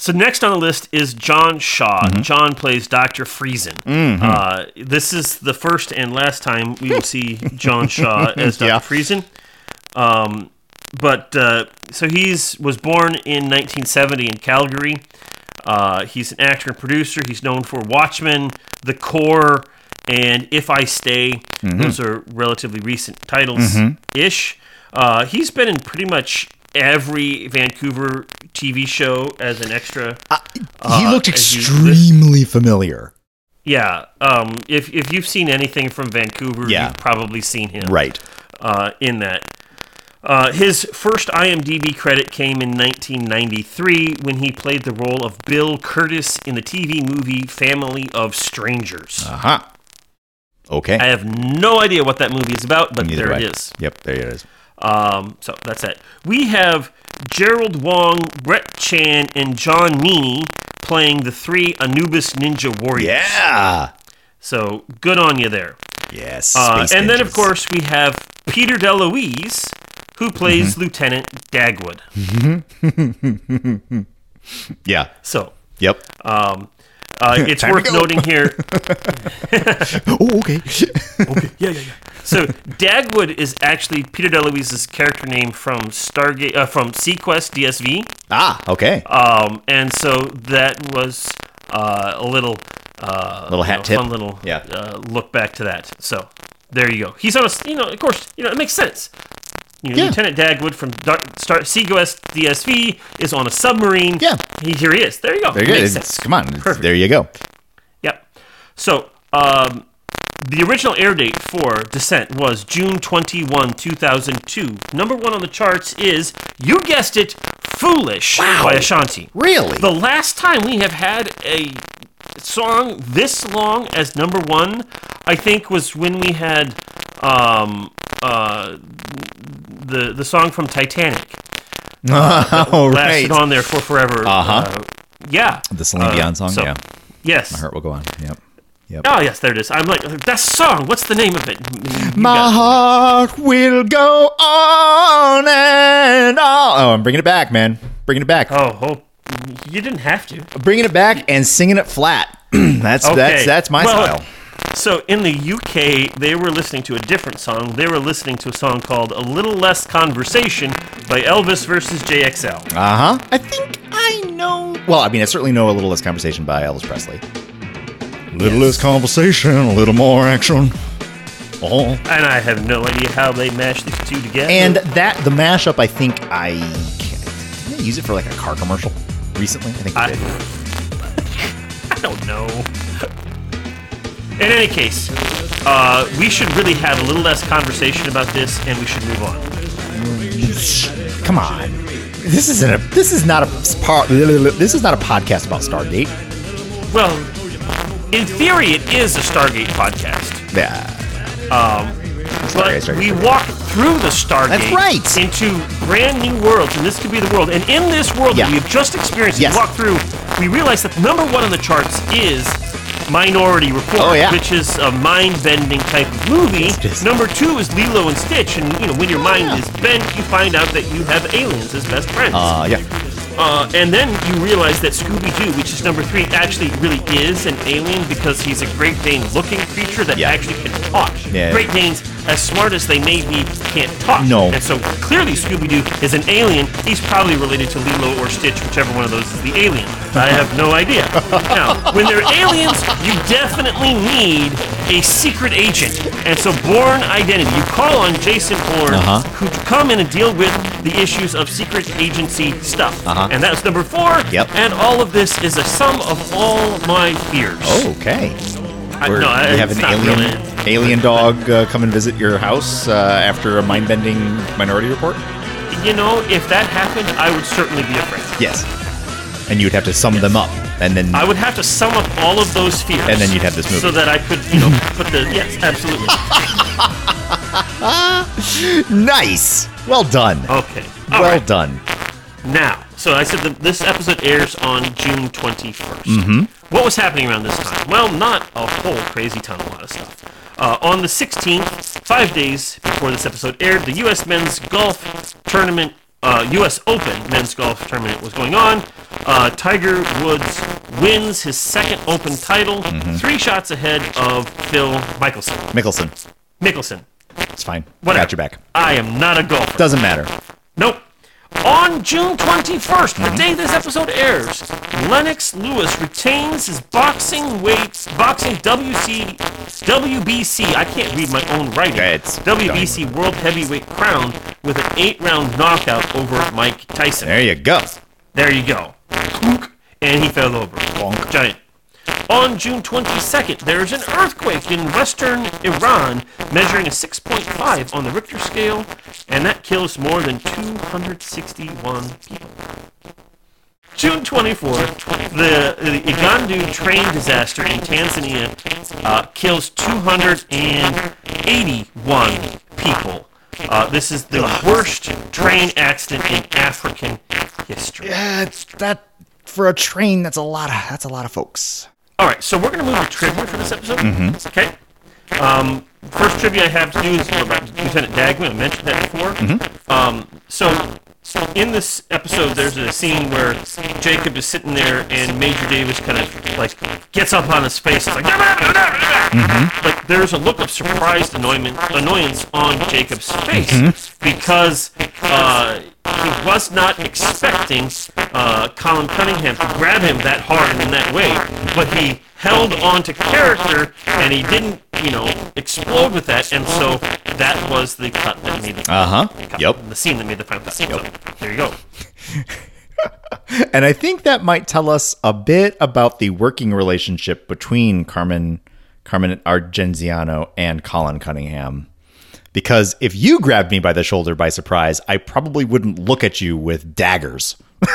So 0.00 0.12
next 0.12 0.42
on 0.42 0.50
the 0.52 0.58
list 0.58 0.88
is 0.92 1.12
John 1.12 1.58
Shaw. 1.58 2.08
John 2.22 2.54
plays 2.54 2.86
Doctor 2.86 3.24
Friesen. 3.24 3.76
Uh, 4.22 4.64
this 4.74 5.12
is 5.12 5.38
the 5.40 5.52
first 5.52 5.92
and 5.92 6.14
last 6.14 6.42
time 6.42 6.74
we 6.80 6.88
will 6.90 7.02
see 7.02 7.36
John 7.56 7.86
Shaw 7.96 8.32
as 8.34 8.56
Doctor 8.56 8.66
Yeah. 8.66 8.78
Friesen. 8.78 9.24
Um, 9.94 10.50
but 10.98 11.36
uh, 11.36 11.66
so 11.90 12.08
he's 12.08 12.58
was 12.58 12.78
born 12.78 13.14
in 13.26 13.44
1970 13.44 14.24
in 14.26 14.38
Calgary. 14.38 14.94
Uh, 15.66 16.06
he's 16.06 16.32
an 16.32 16.40
actor 16.40 16.70
and 16.70 16.78
producer. 16.78 17.20
He's 17.28 17.42
known 17.42 17.62
for 17.62 17.80
Watchmen, 17.80 18.48
The 18.82 18.94
Core, 18.94 19.64
and 20.08 20.48
If 20.50 20.70
I 20.70 20.84
Stay. 20.84 21.42
Those 21.62 22.00
are 22.00 22.24
relatively 22.32 22.80
recent 22.80 23.18
titles 23.28 23.76
ish. 24.16 24.58
Uh, 24.94 25.26
he's 25.26 25.50
been 25.50 25.68
in 25.68 25.76
pretty 25.76 26.06
much 26.10 26.48
every 26.74 27.48
Vancouver 27.48 28.26
TV 28.54 28.86
show 28.86 29.28
as 29.40 29.60
an 29.60 29.72
extra. 29.72 30.16
he 30.98 31.06
looked 31.08 31.26
you- 31.26 31.32
extremely 31.32 32.44
familiar. 32.44 33.12
Yeah. 33.64 34.06
Um, 34.20 34.56
if 34.68 34.92
if 34.94 35.12
you've 35.12 35.26
seen 35.28 35.48
anything 35.48 35.88
from 35.90 36.10
Vancouver, 36.10 36.68
Yeah. 36.68 36.86
you've 36.88 36.96
probably 36.96 37.40
seen 37.40 37.68
him. 37.70 37.84
Right. 37.92 38.18
uh, 38.60 38.90
in 39.00 39.20
that. 39.20 39.42
Uh, 40.22 40.52
his 40.52 40.84
first 40.92 41.28
IMDb 41.28 41.96
credit 41.96 42.30
came 42.30 42.60
in 42.60 42.72
1993 42.76 44.16
when 44.22 44.38
he 44.38 44.50
played 44.52 44.82
the 44.82 44.92
role 44.92 45.24
of 45.24 45.38
Bill 45.46 45.78
Curtis 45.78 46.38
in 46.44 46.56
the 46.56 46.60
TV 46.62 47.00
movie 47.02 47.46
Family 47.46 48.08
of 48.12 48.34
Strangers. 48.34 49.24
Uh 49.26 49.36
huh. 49.38 49.60
Okay. 50.70 50.98
I 50.98 51.06
have 51.06 51.24
no 51.24 51.80
idea 51.80 52.04
what 52.04 52.18
that 52.18 52.30
movie 52.32 52.52
is 52.52 52.64
about, 52.64 52.94
but 52.94 53.06
Neither 53.06 53.28
there 53.28 53.32
it 53.38 53.44
is. 53.44 53.72
Yep, 53.78 53.98
there 54.02 54.14
it 54.16 54.24
is. 54.34 54.44
Um, 54.80 55.36
so 55.40 55.54
that's 55.64 55.84
it. 55.84 55.98
We 56.24 56.48
have 56.48 56.92
Gerald 57.30 57.82
Wong, 57.82 58.20
Brett 58.42 58.76
Chan, 58.76 59.26
and 59.34 59.56
John 59.56 59.90
Meaney 59.92 60.42
playing 60.82 61.18
the 61.20 61.30
three 61.32 61.74
Anubis 61.80 62.30
Ninja 62.34 62.70
Warriors. 62.82 63.08
Yeah. 63.08 63.90
So 64.40 64.84
good 65.00 65.18
on 65.18 65.38
you 65.38 65.48
there. 65.48 65.76
Yes. 66.12 66.56
Uh, 66.56 66.86
and 66.94 67.08
then, 67.08 67.20
of 67.20 67.32
course, 67.32 67.66
we 67.70 67.82
have 67.82 68.18
Peter 68.46 68.74
DeLuise, 68.76 69.68
who 70.18 70.30
plays 70.30 70.72
Mm-hmm. 70.74 70.80
Lieutenant 70.80 71.26
Dagwood. 71.52 72.00
Yeah. 74.86 75.08
So, 75.22 75.52
Yep. 75.78 76.02
um, 76.24 76.68
uh, 77.20 77.36
it's 77.48 77.62
worth 77.62 77.92
noting 77.92 78.20
here. 78.22 78.54
oh, 80.08 80.38
okay. 80.40 80.60
Yeah, 81.58 81.70
yeah, 81.70 81.80
yeah. 81.80 81.92
So, 82.22 82.46
Dagwood 82.78 83.38
is 83.38 83.54
actually 83.62 84.02
Peter 84.04 84.28
DeLuise's 84.28 84.86
character 84.86 85.26
name 85.26 85.50
from 85.50 85.80
Stargate, 85.90 86.54
uh, 86.54 86.66
from 86.66 86.92
Seaquest 86.92 87.52
DSV. 87.52 88.04
ah, 88.30 88.60
okay. 88.68 89.02
Um, 89.04 89.62
and 89.66 89.92
so 89.94 90.18
that 90.48 90.92
was 90.94 91.30
uh, 91.70 92.14
a 92.16 92.26
little, 92.26 92.56
uh, 93.00 93.48
Little 93.50 93.58
you 93.64 93.64
hat 93.64 93.78
know, 93.78 93.82
tip. 93.84 93.98
fun 94.00 94.10
little 94.10 94.38
Yeah. 94.44 94.58
uh, 94.70 94.98
look 95.08 95.32
back 95.32 95.52
to 95.54 95.64
that. 95.64 95.90
So 96.02 96.28
there 96.70 96.92
you 96.92 97.06
go. 97.06 97.12
He's 97.18 97.34
on 97.36 97.46
a 97.46 97.50
you 97.68 97.74
know, 97.74 97.84
of 97.84 97.98
course, 97.98 98.28
you 98.36 98.44
know, 98.44 98.50
it 98.50 98.56
makes 98.58 98.72
sense. 98.74 99.10
You 99.82 99.90
know, 99.90 99.96
Yeah. 99.96 100.04
Lieutenant 100.10 100.36
Dagwood 100.36 100.74
from 100.74 100.92
Star- 101.38 101.60
Seaquest 101.62 102.20
DSV 102.34 102.98
is 103.18 103.32
on 103.32 103.46
a 103.46 103.50
submarine. 103.50 104.18
Yeah. 104.20 104.36
he, 104.62 104.72
here 104.72 104.92
he 104.92 105.02
is. 105.02 105.18
There 105.20 105.34
you 105.34 105.42
go. 105.42 105.52
There 105.52 105.66
makes 105.66 105.92
sense. 105.92 106.18
come 106.18 106.34
on. 106.34 106.44
Perfect. 106.46 106.82
There 106.82 106.94
you 106.94 107.08
go. 107.08 107.28
Yep. 108.02 108.26
So, 108.76 109.10
um, 109.32 109.86
the 110.48 110.62
original 110.66 110.94
air 110.98 111.14
date 111.14 111.40
for 111.42 111.82
Descent 111.90 112.34
was 112.34 112.64
June 112.64 112.98
21, 112.98 113.74
2002. 113.74 114.76
Number 114.94 115.14
one 115.14 115.32
on 115.34 115.40
the 115.40 115.46
charts 115.48 115.92
is, 115.98 116.32
you 116.58 116.78
guessed 116.80 117.16
it, 117.16 117.34
Foolish 117.62 118.38
Wow. 118.38 118.64
by 118.64 118.72
Ashanti. 118.74 119.28
Really? 119.34 119.76
The 119.78 119.90
last 119.92 120.36
time 120.38 120.62
we 120.64 120.78
have 120.78 120.92
had 120.92 121.30
a 121.44 121.72
song 122.38 123.02
this 123.06 123.46
long 123.52 123.86
as 123.94 124.16
number 124.16 124.40
one, 124.40 124.84
I 125.26 125.34
think, 125.36 125.70
was 125.70 125.94
when 125.96 126.18
we 126.20 126.32
had 126.32 126.74
um, 127.22 127.90
uh, 128.22 128.76
the 129.86 130.12
the 130.14 130.24
song 130.24 130.50
from 130.50 130.66
Titanic 130.66 131.24
oh, 132.10 132.88
right. 132.88 132.94
lasted 133.28 133.32
on 133.32 133.48
there 133.48 133.62
for 133.62 133.80
forever. 133.80 134.26
Uh-huh. 134.26 134.64
Uh, 134.66 134.82
yeah. 135.28 135.60
The 135.70 135.84
Celine 135.84 136.08
Uh, 136.10 136.14
Dion 136.14 136.34
song. 136.34 136.50
so- 136.50 136.62
yeah. 136.62 136.74
Yes. 137.22 137.52
My 137.52 137.58
heart 137.58 137.74
will 137.74 137.82
go 137.82 137.90
on. 137.92 138.02
Yep. 138.22 138.38
Yep. 138.88 139.02
Oh 139.06 139.20
yes, 139.20 139.38
there 139.40 139.52
it 139.52 139.58
is. 139.58 139.70
I'm 139.70 139.84
like 139.86 140.00
that 140.02 140.40
song. 140.40 140.86
What's 140.86 141.06
the 141.06 141.14
name 141.14 141.34
of 141.36 141.46
it? 141.48 141.58
You 142.16 142.20
My 142.20 142.48
it. 142.48 142.52
heart 142.52 143.38
will 143.38 143.84
go 143.84 144.30
on 144.38 145.46
and 145.46 146.38
on. 146.38 146.80
Oh, 146.80 146.90
I'm 146.94 147.02
bringing 147.04 147.20
it 147.20 147.24
back, 147.24 147.52
man. 147.52 147.78
Bringing 148.06 148.22
it 148.22 148.26
back. 148.26 148.48
Oh, 148.50 148.78
oh, 148.82 149.02
you 149.70 149.80
didn't 149.80 150.00
have 150.00 150.26
to. 150.28 150.42
Bringing 150.58 150.84
it 150.86 150.92
back 150.92 151.24
and 151.30 151.46
singing 151.46 151.76
it 151.76 151.86
flat. 151.86 152.36
that's 152.50 153.06
Okay. 153.06 153.14
that's 153.14 153.46
that's 153.46 153.70
my 153.70 153.84
Well, 153.84 154.16
style. 154.18 154.26
So 154.74 155.02
in 155.08 155.22
the 155.22 155.32
UK, 155.34 156.14
they 156.18 156.34
were 156.34 156.50
listening 156.50 156.82
to 156.84 156.94
a 156.94 156.98
different 157.00 157.38
song. 157.38 157.72
They 157.74 157.86
were 157.86 157.98
listening 157.98 158.36
to 158.36 158.48
a 158.48 158.52
song 158.52 158.80
called 158.80 159.12
"A 159.12 159.20
Little 159.20 159.52
Less 159.54 159.86
Conversation" 159.86 160.70
by 161.08 161.20
Elvis 161.22 161.66
versus 161.66 162.02
JXL. 162.02 162.72
Uh 162.74 162.96
huh. 162.96 163.18
I 163.32 163.38
think 163.38 163.78
I 163.92 164.20
know. 164.30 164.76
Well, 164.88 165.00
I 165.00 165.08
mean, 165.08 165.22
I 165.22 165.26
certainly 165.26 165.52
know 165.52 165.68
a 165.70 165.72
little 165.72 165.90
less 165.90 166.00
conversation 166.00 166.44
by 166.44 166.62
Elvis 166.62 166.84
Presley. 166.84 167.20
Little 168.36 168.58
less 168.60 168.80
conversation, 168.80 169.50
a 169.56 169.72
little 169.74 169.92
more 169.94 170.26
action. 170.26 170.70
Oh. 171.62 171.84
And 172.08 172.24
I 172.24 172.38
have 172.40 172.66
no 172.66 172.82
idea 172.84 173.10
how 173.10 173.32
they 173.32 173.50
mashed 173.50 173.84
these 173.84 173.98
two 174.08 174.22
together. 174.22 174.50
And 174.50 174.76
that 174.76 175.22
the 175.24 175.30
mashup, 175.30 175.78
I 175.78 175.86
think 175.86 176.22
I 176.30 176.52
didn't 176.52 177.76
they 177.78 177.82
use 177.84 177.98
it 177.98 178.02
for 178.06 178.14
like 178.14 178.26
a 178.26 178.34
car 178.36 178.54
commercial 178.56 178.92
recently. 179.34 179.70
I 179.72 179.74
think 179.74 179.94
they 179.94 180.00
I- 180.00 180.08
did. 180.08 180.18
I 181.92 181.98
don't 182.00 182.26
know. 182.26 182.46
In 184.40 184.50
any 184.50 184.66
case, 184.66 185.10
uh, 185.66 186.08
we 186.18 186.30
should 186.30 186.50
really 186.56 186.72
have 186.74 186.98
a 187.00 187.02
little 187.04 187.22
less 187.22 187.46
conversation 187.46 188.08
about 188.08 188.26
this, 188.28 188.58
and 188.66 188.78
we 188.78 188.86
should 188.86 189.04
move 189.04 189.22
on. 189.22 189.36
Come 191.24 191.38
on, 191.38 191.70
this 192.22 192.48
isn't 192.48 192.72
a. 192.72 192.78
This 192.94 193.12
is 193.12 193.26
not 193.26 193.42
a 193.42 193.46
part. 193.84 194.08
This 194.08 194.74
is 194.74 194.82
not 194.82 194.94
a 194.94 194.96
podcast 194.96 195.46
about 195.46 195.60
Stargate. 195.60 196.08
Well, 196.94 197.14
in 198.14 198.26
theory, 198.26 198.68
it 198.72 198.94
is 198.94 199.16
a 199.16 199.20
Stargate 199.20 199.68
podcast. 199.76 200.32
Yeah. 200.56 200.86
Um, 201.54 201.94
But 202.54 202.80
Stargate, 202.82 202.96
we 202.96 203.08
Stargate. 203.10 203.24
walk 203.24 203.44
through 203.70 203.98
the 203.98 204.08
Stargate 204.08 204.48
That's 204.48 204.72
right. 204.72 205.16
into 205.18 205.50
brand 205.86 206.20
new 206.22 206.34
worlds, 206.42 206.74
and 206.76 206.84
this 206.86 206.98
could 206.98 207.10
be 207.12 207.20
the 207.20 207.32
world. 207.34 207.50
And 207.50 207.62
in 207.68 207.90
this 207.90 208.14
world 208.16 208.36
Yeah. 208.38 208.46
that 208.46 208.52
we've 208.52 208.68
just 208.68 208.94
experienced, 208.94 209.38
Yes. 209.38 209.52
we 209.52 209.58
walk 209.58 209.70
through, 209.74 209.98
we 210.40 210.48
realize 210.48 210.82
that 210.82 210.96
number 210.98 211.24
one 211.26 211.44
on 211.44 211.50
the 211.50 211.58
charts 211.58 212.00
is 212.12 212.46
Minority 213.10 213.72
Report, 213.72 214.02
Oh, 214.02 214.12
yeah. 214.14 214.30
which 214.32 214.52
is 214.52 214.78
a 214.78 214.90
mind-bending 214.92 215.80
type 215.90 216.06
of 216.06 216.28
movie. 216.30 216.66
Is. 216.86 217.02
Number 217.04 217.26
two 217.26 217.58
is 217.58 217.72
Lilo 217.74 218.08
and 218.08 218.16
Stitch, 218.16 218.56
and 218.58 218.72
you 218.80 218.86
know 218.86 218.94
when 218.94 219.08
your 219.08 219.18
mind 219.18 219.46
Yeah. 219.48 219.58
is 219.58 219.68
bent, 219.82 220.04
you 220.16 220.22
find 220.24 220.54
out 220.54 220.68
that 220.68 220.84
you 220.92 221.02
have 221.04 221.34
aliens 221.34 221.74
as 221.74 221.84
best 221.86 222.08
friends. 222.10 222.34
Uh, 222.34 222.66
yeah. 222.70 222.78
Uh, 223.38 223.68
and 223.74 223.92
then 223.92 224.08
you 224.28 224.34
realize 224.44 224.80
that 224.80 224.92
Scooby 224.92 225.30
Doo, 225.38 225.50
which 225.56 225.72
is 225.72 225.82
number 225.82 226.02
three, 226.02 226.24
actually 226.26 226.68
really 226.80 227.00
is 227.16 227.46
an 227.46 227.56
alien 227.66 228.06
because 228.08 228.40
he's 228.40 228.60
a 228.62 228.66
Great 228.76 229.00
Dane 229.02 229.24
looking 229.32 229.58
creature 229.74 230.04
that 230.04 230.18
Yeah. 230.18 230.28
actually 230.30 230.54
can 230.62 230.72
talk. 230.92 231.12
Yeah. 231.32 231.50
Great 231.50 231.72
Danes, 231.72 232.02
as 232.26 232.42
smart 232.42 232.72
as 232.72 232.86
they 232.86 232.98
may 233.00 233.22
be, 233.28 233.44
can't 233.72 233.90
talk. 234.00 234.24
No. 234.26 234.50
And 234.52 234.62
so 234.62 234.78
clearly 235.00 235.32
Scooby 235.32 235.68
Doo 235.68 235.82
is 236.04 236.14
an 236.14 236.28
alien. 236.28 236.66
He's 236.84 237.00
probably 237.00 237.36
related 237.36 237.70
to 237.70 237.78
Lilo 237.80 238.18
or 238.20 238.28
Stitch, 238.28 238.58
whichever 238.64 238.92
one 238.94 239.04
of 239.04 239.10
those 239.10 239.26
is 239.32 239.42
the 239.42 239.52
alien. 239.58 239.86
I 240.14 240.26
have 240.28 240.56
no 240.56 240.72
idea. 240.72 241.06
now, 241.54 241.92
when 241.94 242.06
they're 242.06 242.26
aliens, 242.38 242.80
you 243.06 243.14
definitely 243.30 243.94
need 243.94 244.50
a 244.90 245.00
secret 245.02 245.52
agent. 245.52 245.94
And 246.26 246.36
so 246.38 246.50
Born 246.66 247.00
Identity, 247.02 247.54
you 247.56 247.62
call 247.64 247.98
on 247.98 248.14
Jason 248.20 248.58
Bourne 248.74 248.94
Uh-huh. 248.94 249.20
who 249.38 249.48
come 249.64 249.90
in 249.90 250.00
and 250.00 250.10
deal 250.10 250.34
with 250.34 250.52
the 250.82 250.90
issues 251.00 251.34
of 251.34 251.48
secret 251.48 251.88
agency 251.96 252.52
stuff. 252.60 253.06
Uh-huh. 253.06 253.28
And 253.30 253.42
that's 253.42 253.64
number 253.64 253.82
four. 253.84 254.20
Yep. 254.32 254.50
And 254.54 254.72
all 254.74 255.00
of 255.00 255.12
this 255.12 255.40
is 255.42 255.56
a 255.58 255.64
sum 255.64 256.00
of 256.02 256.32
all 256.34 256.78
my 256.88 257.14
fears. 257.30 257.60
Okay. 257.96 258.34
I, 259.00 259.08
Where 259.08 259.20
no, 259.20 259.28
I- 259.28 259.50
you 259.52 259.56
have 259.56 259.70
an 259.70 259.80
alien 259.84 260.18
really- 260.18 260.70
alien 260.70 261.00
dog 261.00 261.48
uh, 261.48 261.64
come 261.66 261.82
and 261.82 261.90
visit 261.92 262.14
your 262.16 262.36
house 262.38 262.86
uh, 262.86 262.92
after 263.24 263.58
a 263.58 263.62
mind 263.62 263.88
bending 263.88 264.18
Minority 264.58 264.88
Report. 264.88 265.16
You 265.84 265.94
know, 265.94 266.20
if 266.28 266.46
that 266.50 266.66
happened, 266.68 267.08
I 267.18 267.34
would 267.34 267.44
certainly 267.46 267.82
be 267.84 267.94
afraid. 267.96 268.22
Yes. 268.40 268.62
And 269.50 269.60
you'd 269.60 269.72
have 269.72 269.84
to 269.84 269.92
sum 269.94 270.14
them 270.20 270.36
up, 270.36 270.50
and 270.80 270.94
then 270.96 271.14
I 271.14 271.24
would 271.24 271.36
have 271.38 271.54
to 271.56 271.62
sum 271.62 271.92
up 271.94 272.06
all 272.18 272.38
of 272.38 272.52
those 272.52 272.82
fears. 272.82 273.00
And 273.08 273.18
then 273.20 273.32
you'd 273.32 273.42
have 273.42 273.56
this 273.56 273.66
movie. 273.70 273.80
So 273.80 273.90
that 273.90 274.08
I 274.08 274.18
could, 274.18 274.38
you 274.52 274.60
know, 274.60 274.70
put 274.94 275.06
the. 275.08 275.22
Yes, 275.32 275.56
absolutely. 275.62 276.06
nice. 279.04 279.66
Well 279.88 280.04
done. 280.04 280.38
Okay. 280.50 280.84
All 281.12 281.22
well 281.22 281.32
right. 281.38 281.46
done. 281.46 281.80
Now, 282.44 282.84
so 283.00 283.14
I 283.14 283.24
said 283.24 283.40
that 283.40 283.58
this 283.60 283.80
episode 283.80 284.22
airs 284.22 284.54
on 284.56 284.82
June 284.94 285.30
21st. 285.30 286.02
Mm-hmm. 286.02 286.74
What 286.74 286.84
was 286.84 286.96
happening 286.96 287.28
around 287.28 287.44
this 287.44 287.56
time? 287.58 287.88
Well, 287.88 288.12
not 288.12 288.50
a 288.54 288.66
whole 288.66 288.98
crazy 289.12 289.40
ton, 289.40 289.58
a 289.58 289.70
lot 289.70 289.82
of 289.82 289.90
stuff. 289.90 290.58
Uh, 290.58 290.76
on 290.82 291.00
the 291.00 291.06
16th, 291.06 292.04
five 292.04 292.34
days 292.34 292.78
before 292.80 293.10
this 293.10 293.24
episode 293.24 293.60
aired, 293.62 293.86
the 293.86 293.92
U.S. 293.92 294.26
men's 294.26 294.58
golf 294.58 295.42
tournament 295.44 295.94
uh, 296.22 296.46
U.S. 296.52 296.78
Open 296.86 297.30
men's 297.30 297.54
golf 297.54 297.86
tournament 297.88 298.20
was 298.20 298.34
going 298.34 298.54
on. 298.54 298.84
Uh, 299.24 299.48
Tiger 299.48 300.02
Woods 300.22 300.60
wins 301.00 301.42
his 301.42 301.58
second 301.58 301.98
Open 302.06 302.36
title, 302.36 302.82
three 303.16 303.38
shots 303.38 303.70
ahead 303.70 304.02
of 304.18 304.46
Phil 304.66 304.92
Mickelson. 305.18 305.56
Mickelson. 305.70 306.10
Mickelson. 306.60 307.04
It's 307.50 307.62
fine. 307.62 307.84
Whatever. 308.02 308.20
I 308.20 308.24
Got 308.24 308.32
your 308.32 308.36
back. 308.36 308.58
I 308.74 308.92
am 308.94 309.18
not 309.18 309.38
a 309.38 309.42
golfer. 309.42 309.78
Doesn't 309.78 310.02
matter. 310.02 310.26
Nope. 310.76 311.00
On 311.64 312.02
June 312.02 312.36
21st, 312.36 313.16
the 313.16 313.30
mhm. 313.30 313.36
day 313.36 313.54
this 313.54 313.70
episode 313.72 314.08
airs, 314.10 314.70
Lennox 315.10 315.54
Lewis 315.54 316.00
retains 316.00 316.66
his 316.66 316.80
boxing 316.80 317.60
weight, 317.60 318.06
boxing 318.16 318.56
WC, 318.56 319.36
WBC, 319.84 320.74
I 320.74 320.84
can't 320.84 321.14
read 321.14 321.30
my 321.30 321.42
own 321.58 321.70
writing, 321.72 321.98
WBC 321.98 323.14
World 323.14 323.34
Heavyweight 323.34 323.86
crown 323.90 324.32
with 324.62 324.78
an 324.78 324.98
eight 324.98 325.20
round 325.20 325.56
knockout 325.58 326.14
over 326.16 326.50
Mike 326.52 326.86
Tyson. 326.86 327.28
There 327.28 327.42
you 327.42 327.54
go. 327.56 327.80
There 328.34 328.52
you 328.52 328.66
go. 328.66 328.94
And 330.00 330.22
he 330.22 330.30
fell 330.30 330.56
over. 330.56 330.76
Giant. 331.30 331.58
On 332.30 332.56
June 332.56 332.80
22nd, 332.80 333.58
there's 333.62 333.92
an 333.92 334.02
earthquake 334.12 334.70
in 334.70 334.78
western 334.92 335.46
Iran 335.64 336.22
measuring 336.52 336.86
a 336.86 336.90
6.5 336.90 337.92
on 337.92 338.04
the 338.04 338.10
Richter 338.10 338.38
scale, 338.38 338.86
and 339.26 339.44
that 339.44 339.64
kills 339.64 339.98
more 339.98 340.22
than 340.22 340.38
261 340.38 342.08
people. 342.28 342.48
June 343.96 344.20
24th, 344.20 345.30
the, 345.30 345.74
the 345.82 346.00
Igandu 346.08 346.72
train 346.72 347.02
disaster 347.12 347.66
in 347.66 347.80
Tanzania 347.80 348.54
uh, 349.04 349.22
kills 349.34 349.70
281 349.70 352.60
people. 352.76 353.26
Uh, 353.68 353.90
this 353.90 354.12
is 354.12 354.26
the 354.26 354.42
worst 354.64 355.10
train 355.32 355.72
accident 355.76 356.30
in 356.30 356.46
African 356.56 357.18
history. 357.66 358.06
Yeah, 358.06 358.48
that 358.78 359.08
for 359.46 359.68
a 359.68 359.74
train. 359.74 360.22
That's 360.22 360.36
a 360.36 360.42
lot 360.42 360.70
of 360.70 360.76
that's 360.88 361.04
a 361.04 361.08
lot 361.08 361.24
of 361.24 361.32
folks. 361.32 361.88
All 362.20 362.26
right, 362.26 362.42
so 362.44 362.58
we're 362.58 362.70
going 362.70 362.80
to 362.80 362.84
move 362.84 363.00
to 363.00 363.06
trivia 363.08 363.46
for 363.46 363.56
this 363.56 363.72
episode. 363.72 363.98
Okay. 364.46 364.74
Um, 365.40 365.86
first 366.10 366.38
trivia 366.38 366.64
I 366.64 366.68
have 366.68 366.90
to 366.92 367.00
do 367.02 367.08
is 367.08 367.26
about 367.28 367.62
Lieutenant 367.78 368.12
Dagman. 368.12 368.50
I 368.50 368.52
mentioned 368.52 368.86
that 368.88 369.10
before. 369.10 369.30
Um, 369.88 370.28
so, 370.48 370.68
in 371.54 371.72
this 371.72 372.02
episode, 372.10 372.54
there's 372.56 372.76
a 372.76 372.92
scene 372.92 373.30
where 373.30 373.54
Jacob 374.02 374.36
is 374.36 374.44
sitting 374.44 374.74
there 374.74 375.06
and 375.10 375.38
Major 375.40 375.66
Davis 375.68 375.98
kind 376.00 376.18
of 376.18 376.58
like 376.58 376.76
gets 377.12 377.32
up 377.32 377.48
on 377.48 377.62
his 377.62 377.78
face. 377.78 378.06
Like, 378.06 378.24
like 379.84 380.06
there's 380.06 380.34
a 380.34 380.38
look 380.38 380.58
of 380.60 380.70
surprised 380.70 381.34
annoyance, 381.34 381.78
annoyance 381.90 382.46
on 382.52 382.78
Jacob's 382.90 383.32
face 383.32 384.14
because 384.20 384.90
uh, 385.22 385.80
he 386.22 386.46
was 386.46 386.70
not 386.70 386.98
expecting 386.98 387.88
uh, 388.34 388.68
Colin 388.76 389.06
Cunningham 389.08 389.56
to 389.56 389.74
grab 389.78 390.02
him 390.02 390.18
that 390.18 390.40
hard 390.40 390.70
and 390.72 390.82
in 390.82 390.90
that 390.90 391.12
way, 391.14 391.30
but 391.74 391.92
he 391.98 392.20
held 392.36 392.72
on 392.74 393.02
to 393.02 393.12
character 393.12 393.92
and 394.06 394.32
he 394.32 394.42
didn't, 394.42 394.80
you 395.02 395.10
know, 395.10 395.26
explode 395.56 396.12
with 396.12 396.26
that, 396.26 396.52
and 396.52 396.66
so 396.66 396.96
that 397.36 397.70
was 397.70 397.96
the 397.96 398.10
cut 398.10 398.42
that 398.42 398.62
made 398.62 398.76
the 398.76 398.92
Uh 398.92 399.26
huh. 399.26 399.56
Yep. 399.58 399.88
the 399.88 399.94
scene 399.96 400.16
that 400.18 400.26
made 400.26 400.38
the 400.38 400.44
final 400.44 400.64
cut. 400.64 400.72
So, 400.74 400.86
there 401.40 401.50
you 401.50 401.56
go. 401.56 401.74
And 403.72 403.84
I 403.84 403.92
think 403.92 404.22
that 404.22 404.44
might 404.44 404.68
tell 404.68 404.88
us 404.88 405.16
a 405.24 405.32
bit 405.32 405.76
about 405.80 406.18
the 406.18 406.30
working 406.30 406.72
relationship 406.72 407.48
between 407.48 408.04
Carmen 408.04 408.60
Carmen 409.02 409.40
Argenziano 409.44 410.50
and 410.56 410.84
Colin 410.84 411.18
Cunningham. 411.18 411.88
Because 412.52 412.96
if 413.00 413.14
you 413.14 413.38
grabbed 413.40 413.70
me 413.70 413.78
by 413.78 413.92
the 413.92 414.02
shoulder 414.02 414.34
by 414.34 414.48
surprise, 414.48 415.00
I 415.06 415.16
probably 415.18 415.64
wouldn't 415.64 415.98
look 415.98 416.24
at 416.24 416.40
you 416.40 416.56
with 416.56 416.94
daggers. 416.94 417.56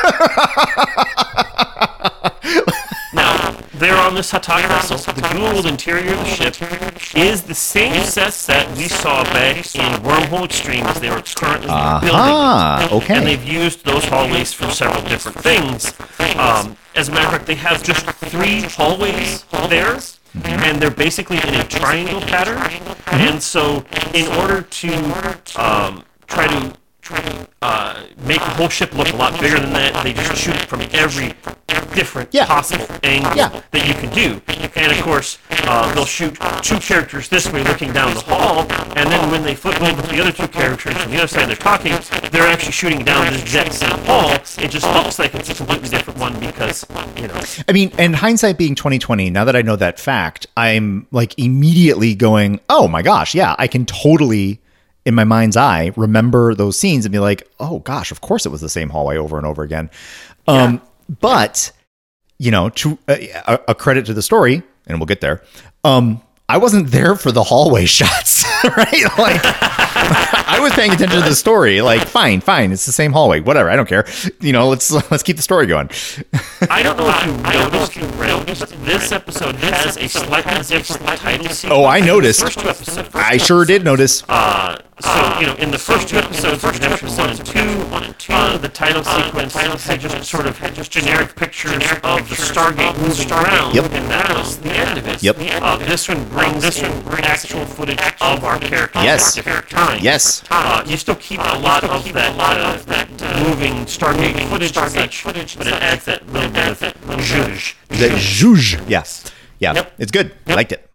Now, 3.13 3.51
there 3.75 3.95
on 3.95 4.13
this 4.13 4.31
Ha'tak 4.31 4.67
vessel, 4.67 4.97
the 5.13 5.21
Goa'uld 5.21 5.65
interior 5.69 6.11
of 6.13 6.19
the 6.19 6.25
ship 6.25 7.15
is 7.15 7.43
the 7.43 7.55
same 7.55 8.03
set 8.03 8.33
that 8.47 8.77
we 8.77 8.89
saw 8.89 9.23
back 9.23 9.55
in 9.75 9.91
Wormhole 10.03 10.43
Extreme 10.43 10.83
as 10.85 10.99
they 10.99 11.09
were 11.09 11.21
currently 11.21 11.67
building. 11.67 12.09
Ah, 12.11 12.87
And 13.17 13.25
they've 13.25 13.43
used 13.43 13.85
those 13.85 14.03
hallways 14.05 14.51
for 14.53 14.69
several 14.69 15.01
different 15.03 15.39
things. 15.39 15.93
Um, 16.37 16.75
as 16.95 17.07
a 17.07 17.11
matter 17.13 17.27
of 17.27 17.31
fact, 17.33 17.45
they 17.47 17.55
have 17.55 17.81
just 17.83 18.05
three 18.05 18.63
hallways 18.63 19.43
there, 19.69 19.97
and 20.43 20.81
they're 20.81 20.91
basically 20.91 21.37
in 21.37 21.55
a 21.55 21.63
triangle 21.63 22.21
pattern. 22.21 22.57
And 23.07 23.41
so, 23.41 23.85
in 24.13 24.27
order 24.39 24.61
to 24.61 24.93
um, 25.55 26.03
try 26.27 26.47
to 26.47 26.75
uh, 27.61 28.03
make 28.25 28.39
the 28.39 28.45
whole 28.51 28.69
ship 28.69 28.93
look 28.95 29.11
a 29.11 29.15
lot 29.15 29.39
bigger 29.39 29.59
than 29.59 29.73
that, 29.73 30.03
they 30.03 30.13
just 30.13 30.35
shoot 30.41 30.55
it 30.55 30.65
from 30.67 30.81
every 30.93 31.33
different 31.93 32.29
Yeah. 32.31 32.45
possible 32.45 32.87
angle 33.03 33.31
Yeah. 33.35 33.49
that 33.71 33.87
you 33.87 33.93
can 33.93 34.09
do. 34.09 34.41
And 34.75 34.91
of 34.91 35.01
course, 35.01 35.37
uh, 35.67 35.93
they'll 35.93 36.05
shoot 36.05 36.37
two 36.61 36.77
characters 36.79 37.29
this 37.29 37.49
way 37.51 37.63
looking 37.63 37.93
down 37.93 38.13
the 38.13 38.19
hall, 38.21 38.65
and 38.95 39.09
then 39.09 39.31
when 39.31 39.43
they 39.43 39.55
flip 39.55 39.81
over 39.81 40.01
to 40.01 40.07
the 40.07 40.19
other 40.21 40.31
two 40.31 40.47
characters 40.49 40.95
on 40.97 41.09
the 41.09 41.17
other 41.17 41.27
side 41.27 41.47
they're 41.47 41.55
talking, 41.55 41.93
they're 42.31 42.47
actually 42.47 42.73
shooting 42.73 43.03
down 43.05 43.31
the 43.31 43.39
exact 43.39 43.73
same 43.73 43.97
hall. 44.05 44.31
It 44.31 44.69
just 44.71 44.85
looks 44.93 45.19
like 45.19 45.33
it's 45.35 45.49
a 45.49 45.55
completely 45.55 45.89
different 45.89 46.19
one 46.19 46.37
because, 46.39 46.85
you 47.17 47.27
know, 47.27 47.39
I 47.67 47.71
mean, 47.71 47.91
and 47.97 48.15
hindsight 48.15 48.57
being 48.57 48.75
2020, 48.75 49.29
now 49.29 49.45
that 49.45 49.55
I 49.55 49.61
know 49.61 49.75
that 49.77 49.99
fact, 49.99 50.47
I'm 50.57 51.07
like 51.11 51.33
immediately 51.37 52.13
going, 52.15 52.59
"Oh 52.69 52.87
my 52.89 53.01
gosh, 53.01 53.33
yeah, 53.35 53.55
I 53.57 53.67
can 53.67 53.85
totally 53.85 54.59
in 55.05 55.13
my 55.15 55.23
mind's 55.23 55.55
eye 55.55 55.91
remember 55.95 56.53
those 56.55 56.77
scenes 56.79 57.05
and 57.05 57.11
be 57.11 57.19
like, 57.19 57.47
"Oh 57.59 57.79
gosh, 57.79 58.11
of 58.11 58.21
course 58.21 58.45
it 58.45 58.49
was 58.49 58.61
the 58.61 58.69
same 58.69 58.89
hallway 58.89 59.17
over 59.17 59.37
and 59.37 59.45
over 59.45 59.63
again." 59.63 59.89
Um 60.47 60.81
but 61.21 61.71
you 62.37 62.51
know, 62.51 62.69
to 62.69 62.97
uh, 63.07 63.17
a, 63.47 63.59
a 63.69 63.75
credit 63.75 64.05
to 64.07 64.13
the 64.13 64.21
story, 64.21 64.61
and 64.87 64.99
we'll 64.99 65.05
get 65.05 65.21
there. 65.21 65.41
Um 65.83 66.21
I 66.47 66.57
wasn't 66.57 66.87
there 66.91 67.15
for 67.15 67.31
the 67.31 67.43
hallway 67.43 67.85
shots, 67.97 68.43
right? 68.63 69.17
Like 69.17 69.41
I 69.97 70.59
was 70.61 70.73
paying 70.73 70.91
attention 70.91 71.21
to 71.21 71.27
the 71.29 71.35
story. 71.35 71.81
Like, 71.81 72.07
fine, 72.07 72.41
fine, 72.41 72.71
it's 72.71 72.85
the 72.85 72.91
same 72.91 73.11
hallway, 73.11 73.39
whatever. 73.39 73.69
I 73.69 73.75
don't 73.75 73.87
care. 73.87 74.05
You 74.41 74.51
know, 74.53 74.67
let's 74.67 74.91
let's 75.11 75.23
keep 75.23 75.35
the 75.37 75.41
story 75.41 75.65
going. 75.67 75.89
I 76.69 76.83
don't 76.83 76.97
know 76.97 77.09
if 77.09 77.25
you 77.25 77.59
noticed, 77.59 77.95
Ray, 78.19 78.43
but 78.59 78.69
this 78.85 79.11
episode 79.11 79.55
has 79.55 79.97
a 79.97 80.07
slightly 80.07 80.77
different 80.77 81.19
title 81.19 81.47
sequence. 81.49 81.65
Oh, 81.65 81.85
I 81.85 81.99
noticed. 82.01 82.41
First 82.41 82.59
two 82.59 82.69
episodes. 82.69 83.09
I 83.13 83.37
sure 83.37 83.65
did 83.65 83.83
notice. 83.83 84.23
Uh, 84.27 84.77
so 84.99 85.39
you 85.39 85.47
know, 85.47 85.55
in 85.55 85.71
the 85.71 85.77
first 85.77 86.07
two 86.07 86.17
episodes, 86.17 86.63
Redemption 86.63 87.09
one 87.09 87.29
and 88.03 88.17
two, 88.17 88.33
uh, 88.33 88.57
the 88.57 88.69
title 88.69 89.03
sequence 89.03 89.53
had 89.55 89.99
just 89.99 90.23
sort 90.23 90.47
of 90.47 90.57
had 90.57 90.73
just 90.73 90.91
generic 90.91 91.35
pictures 91.35 91.73
of 92.03 92.29
the 92.29 92.35
Stargate 92.35 92.97
moving 92.99 93.31
around, 93.31 93.75
Yep. 93.75 93.85
and 93.91 94.09
that 94.11 94.29
was 94.37 94.57
the 94.57 94.71
end 94.71 94.97
of 94.97 95.07
it. 95.07 95.21
Yep. 95.21 95.35
Uh, 95.61 95.77
this 95.77 96.07
one 96.07 96.23
brings 96.29 96.61
this 96.61 96.81
one 96.81 97.01
brings 97.01 97.25
actual 97.27 97.65
footage 97.65 97.99
of 98.21 98.43
our 98.45 98.57
characters 98.59 99.03
Yes. 99.03 99.37
at 99.37 99.43
different 99.99 100.03
times. 100.03 100.03
Yes. 100.03 100.43
Uh, 100.49 100.83
you 100.85 100.97
still 100.97 101.15
keep 101.15 101.39
a 101.39 101.59
lot 101.59 101.83
of 101.83 102.13
that, 102.13 102.35
uh, 102.37 102.77
that 102.85 103.21
uh, 103.21 103.43
moving 103.43 103.73
Stargate 103.85 104.47
footage, 104.49 104.77
and 104.77 104.91
such, 104.91 105.57
but 105.57 105.67
it 105.67 105.73
adds 105.73 106.05
that 106.05 106.25
little 106.31 106.49
bit 106.49 106.67
of 106.67 106.79
zhuzh. 106.79 107.75
The 107.89 108.09
zhuzh. 108.09 108.89
Yes. 108.89 109.31
Yeah. 109.59 109.73
Yep. 109.73 109.93
It's 109.97 110.11
good. 110.11 110.33
I 110.47 110.55
liked 110.55 110.71
it. 110.71 110.89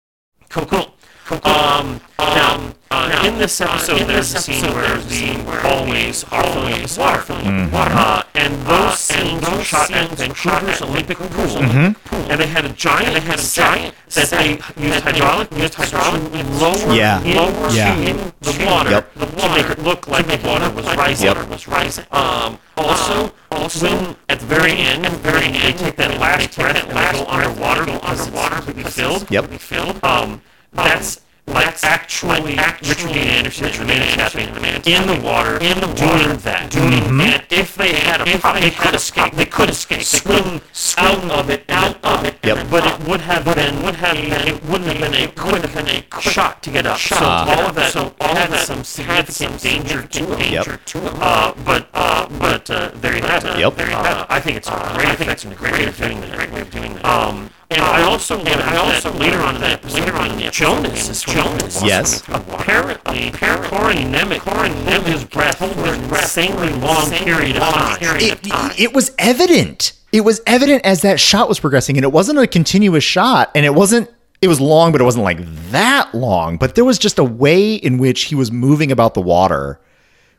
Cool, 0.49 0.67
cool. 0.67 0.95
Um, 1.31 2.01
now, 2.19 2.73
uh, 2.91 3.23
in 3.25 3.39
this 3.39 3.61
episode, 3.61 4.01
there's 4.09 4.35
a 4.35 4.39
scene 4.39 4.65
where 4.75 4.99
the 4.99 5.35
hallways 5.61 6.25
are 6.25 7.21
filling 7.21 7.47
with 7.63 7.73
water. 7.73 7.93
Uh, 7.95 8.23
and 8.35 8.53
those 8.67 8.99
scenes 8.99 9.49
were 9.49 9.63
shot 9.63 9.91
at 9.93 10.11
Vancouver's 10.11 10.83
Olympic 10.83 11.19
Pool. 11.19 11.59
And 11.59 12.41
they 12.41 12.47
had 12.47 12.65
a 12.65 12.71
giant, 12.71 13.15
they 13.15 13.21
had 13.21 13.39
a 13.39 13.43
giant 13.43 13.95
that 14.11 14.29
they 14.31 14.51
used 14.83 15.01
hydraulic, 15.05 15.53
used 15.53 15.75
hydraulic 15.75 16.33
to 16.33 16.43
lower 16.59 16.95
Yeah. 16.95 17.21
into 17.21 17.75
Yeah. 17.77 17.95
the 18.41 18.65
water 18.67 18.91
Yep. 18.91 19.15
to 19.15 19.49
make 19.51 19.71
it 19.71 19.83
look 19.85 20.09
like 20.09 20.27
the 20.27 20.49
water 20.49 20.69
was 20.71 20.87
rising. 20.97 21.27
Yep. 21.27 21.49
Was 21.49 21.69
rising. 21.69 22.05
Um, 22.11 22.59
also, 22.77 23.33
when 23.81 24.17
at 24.29 24.41
the 24.41 24.47
very 24.47 24.73
end, 24.73 25.07
at 25.07 25.13
the 25.13 25.19
very 25.19 25.45
end, 25.47 25.55
they 25.57 25.73
take 25.73 25.97
that 25.97 26.19
last 26.19 26.57
breath 26.57 26.83
and 26.89 26.97
they 26.97 27.19
go 27.19 27.25
underwater 27.29 27.85
because 27.85 28.27
it's 28.27 28.37
completely 28.37 28.85
filled. 28.91 29.27
Yep. 29.31 29.51
Filled. 29.61 30.05
Um, 30.05 30.43
that's 30.73 31.21
like 31.47 31.83
actually 31.83 32.57
Richard 32.57 33.09
Dean 33.09 33.29
Anderson 33.29 33.67
and 33.67 33.75
the 33.75 33.85
man 33.85 34.09
Chapman 34.09 34.83
in 34.85 35.07
the 35.07 35.21
water, 35.25 35.57
in 35.57 35.81
the 35.81 35.87
doing 35.95 36.37
that. 36.39 36.71
doing 36.71 37.21
And 37.21 37.43
if 37.51 37.75
they 37.75 37.93
had 37.93 38.21
a 38.21 38.39
problem, 38.39 38.63
they 38.63 38.71
could 38.71 38.95
escape. 38.95 39.35
They 39.35 39.47
could 39.47 39.71
escape. 39.71 40.03
Swim 40.03 40.61
out 40.97 41.31
of 41.31 41.51
it, 41.51 41.65
out 41.69 42.03
of 42.05 42.25
it. 42.25 42.37
Yep. 42.45 42.71
But 42.71 42.87
it 42.87 43.09
would 43.09 43.21
have 43.23 43.45
been, 43.45 43.83
would 43.83 43.97
have 43.97 44.17
been, 44.17 44.49
it 44.49 44.65
wouldn't 44.65 44.93
have 44.93 45.01
been 45.01 45.15
a, 45.15 45.33
could 45.33 45.65
have 45.65 45.75
been 45.75 45.89
a 45.89 46.21
shot 46.21 46.63
to 46.63 46.71
get 46.71 46.87
up. 46.87 46.99
So 46.99 47.17
all 47.17 47.67
of 47.67 47.75
that, 47.75 47.93
so 47.93 48.15
all 48.21 48.35
had 48.35 48.57
some 48.59 48.85
significant 48.85 49.61
danger 49.61 50.07
to 50.07 50.39
it. 50.39 50.51
Yep. 50.51 50.81
Uh, 50.95 51.55
but 51.65 51.89
uh, 51.95 52.29
but 52.39 52.71
uh, 52.71 52.91
there 52.97 53.17
you 53.17 53.23
have 53.23 53.45
it. 53.45 53.59
Yep. 53.59 53.77
There 53.77 53.91
you 53.91 53.97
have 53.97 54.21
it. 54.23 54.27
I 54.29 54.41
think 54.41 54.57
it's 54.57 54.69
a 54.69 54.93
great 54.95 55.09
effect 55.09 55.45
and 55.45 55.53
a 55.53 55.57
great 55.57 55.73
way 55.73 55.87
of 55.87 55.97
doing 55.97 56.21
that. 56.21 56.35
Great 56.37 56.53
way 56.53 56.61
of 56.61 56.71
doing 56.71 56.95
that. 56.95 57.05
Um, 57.05 57.51
And 57.73 57.81
I 57.83 58.03
also 58.03 58.39
and 58.39 58.61
I 58.61 58.77
also 58.77 59.13
later 59.13 59.39
on 59.39 59.61
that 59.61 59.85
later 59.93 60.13
on 60.17 60.41
in 60.41 60.51
Jonas 60.51 61.09
is 61.09 61.23
Jonas. 61.23 61.83
Yes. 61.85 62.27
Apparently, 62.29 63.31
Corin 63.31 64.13
Nemec 64.13 64.39
hold 64.39 65.07
his 65.07 65.25
breath 65.25 65.59
for 65.59 65.95
an 65.95 66.03
insanely 66.03 66.73
long 66.81 67.11
period 67.11 67.57
of 67.57 67.63
time. 67.63 67.99
it, 68.01 68.81
it 68.81 68.93
was 68.93 69.13
evident. 69.19 69.93
It 70.13 70.23
was 70.23 70.41
evident 70.47 70.85
as 70.85 71.03
that 71.03 71.21
shot 71.21 71.49
was 71.49 71.61
progressing, 71.61 71.97
and 71.97 72.03
it 72.03 72.11
wasn't 72.11 72.41
a 72.41 72.49
continuous 72.49 73.05
shot, 73.05 73.53
and 73.55 73.65
it 73.65 73.75
wasn't. 73.75 74.11
It 74.43 74.49
was 74.49 74.61
long, 74.61 74.91
but 74.91 75.01
it 75.01 75.05
wasn't 75.05 75.25
like 75.25 75.39
that 75.71 76.13
long. 76.13 76.57
But 76.57 76.75
there 76.75 76.85
was 76.85 76.99
just 76.99 77.21
a 77.21 77.25
way 77.25 77.75
in 77.75 77.99
which 77.99 78.23
he 78.23 78.35
was 78.35 78.51
moving 78.51 78.91
about 78.91 79.15
the 79.15 79.21
water, 79.21 79.79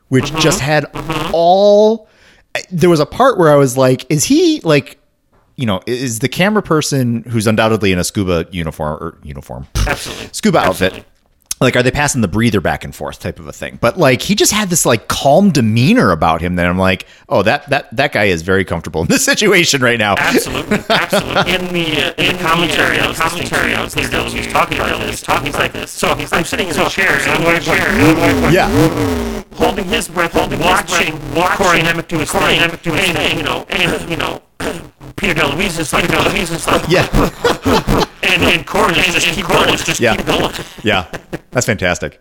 which 0.08 0.34
just 0.34 0.58
uh-huh. 0.58 0.66
had 0.66 0.84
uh-huh. 0.92 1.30
all. 1.32 2.08
There 2.70 2.90
was 2.90 3.00
a 3.00 3.06
part 3.06 3.38
where 3.38 3.50
I 3.50 3.56
was 3.56 3.78
like, 3.78 4.04
"Is 4.10 4.24
he 4.24 4.60
like?" 4.60 4.98
You 5.56 5.66
know, 5.66 5.80
is 5.86 6.20
the 6.20 6.28
camera 6.28 6.62
person 6.62 7.24
who's 7.24 7.46
undoubtedly 7.46 7.92
in 7.92 7.98
a 7.98 8.04
scuba 8.04 8.46
uniform 8.50 9.02
or 9.02 9.18
uniform? 9.22 9.66
Absolutely. 9.86 10.28
scuba 10.32 10.58
outfit 10.58 11.04
like 11.62 11.76
are 11.76 11.82
they 11.82 11.90
passing 11.90 12.20
the 12.20 12.28
breather 12.28 12.60
back 12.60 12.84
and 12.84 12.94
forth 12.94 13.20
type 13.20 13.38
of 13.38 13.46
a 13.46 13.52
thing 13.52 13.78
but 13.80 13.98
like 13.98 14.22
he 14.22 14.34
just 14.34 14.52
had 14.52 14.68
this 14.68 14.84
like 14.84 15.08
calm 15.08 15.50
demeanor 15.50 16.10
about 16.10 16.40
him 16.40 16.56
that 16.56 16.66
i'm 16.66 16.78
like 16.78 17.06
oh 17.28 17.42
that 17.42 17.68
that 17.70 17.94
that 17.94 18.12
guy 18.12 18.24
is 18.24 18.42
very 18.42 18.64
comfortable 18.64 19.02
in 19.02 19.08
this 19.08 19.24
situation 19.32 19.80
right 19.80 19.98
now 19.98 20.14
Absolutely, 20.18 20.78
absolutely. 20.88 21.54
In 21.54 21.72
the 21.72 22.02
uh, 22.02 22.22
in 22.22 22.36
the 22.36 22.42
commentary, 22.42 22.98
I 22.98 23.08
was 23.08 23.18
commentary, 23.18 23.74
I 23.74 23.82
was 23.82 23.96
listening 23.96 24.30
to 24.30 24.36
he's 24.36 24.52
talking 24.52 24.78
about 24.78 25.00
this. 25.00 25.20
Talking 25.20 25.52
like 25.52 25.72
this. 25.72 25.90
So 25.90 26.08
I'm 26.08 26.44
sitting 26.44 26.68
in 26.68 26.78
a 26.78 26.88
chair, 26.88 27.10
and 27.10 27.30
I'm 27.30 28.42
like, 28.42 28.52
yeah 28.52 29.42
holding 29.54 29.84
his 29.84 30.08
breath, 30.08 30.32
holding 30.32 30.58
watching, 30.60 31.14
watching 31.34 31.56
Corey 31.56 31.80
Nemec 31.80 32.08
do 32.08 32.18
his 32.18 32.30
thing, 32.30 32.60
Nemec 32.60 32.82
do 32.82 32.92
his 32.92 33.10
thing, 33.10 33.38
you 33.38 33.44
know, 33.44 33.66
and 33.68 34.10
you 34.10 34.16
know, 34.16 34.42
Peter 35.16 35.34
DeLuise 35.34 35.78
is 35.78 35.92
like, 35.92 36.06
Peter 36.06 36.18
DeLuise 36.18 36.54
is 36.54 36.66
like, 36.66 36.82
yeah 36.88 38.04
and 38.32 38.42
and 38.42 38.66
Corey 38.66 38.94
just 38.94 39.26
keep 39.28 39.46
going, 39.46 39.68
just 39.76 40.00
Yeah. 40.00 40.16
keep 40.16 40.26
going. 40.26 40.52
yeah 40.82 41.10
that's 41.50 41.66
fantastic 41.66 42.20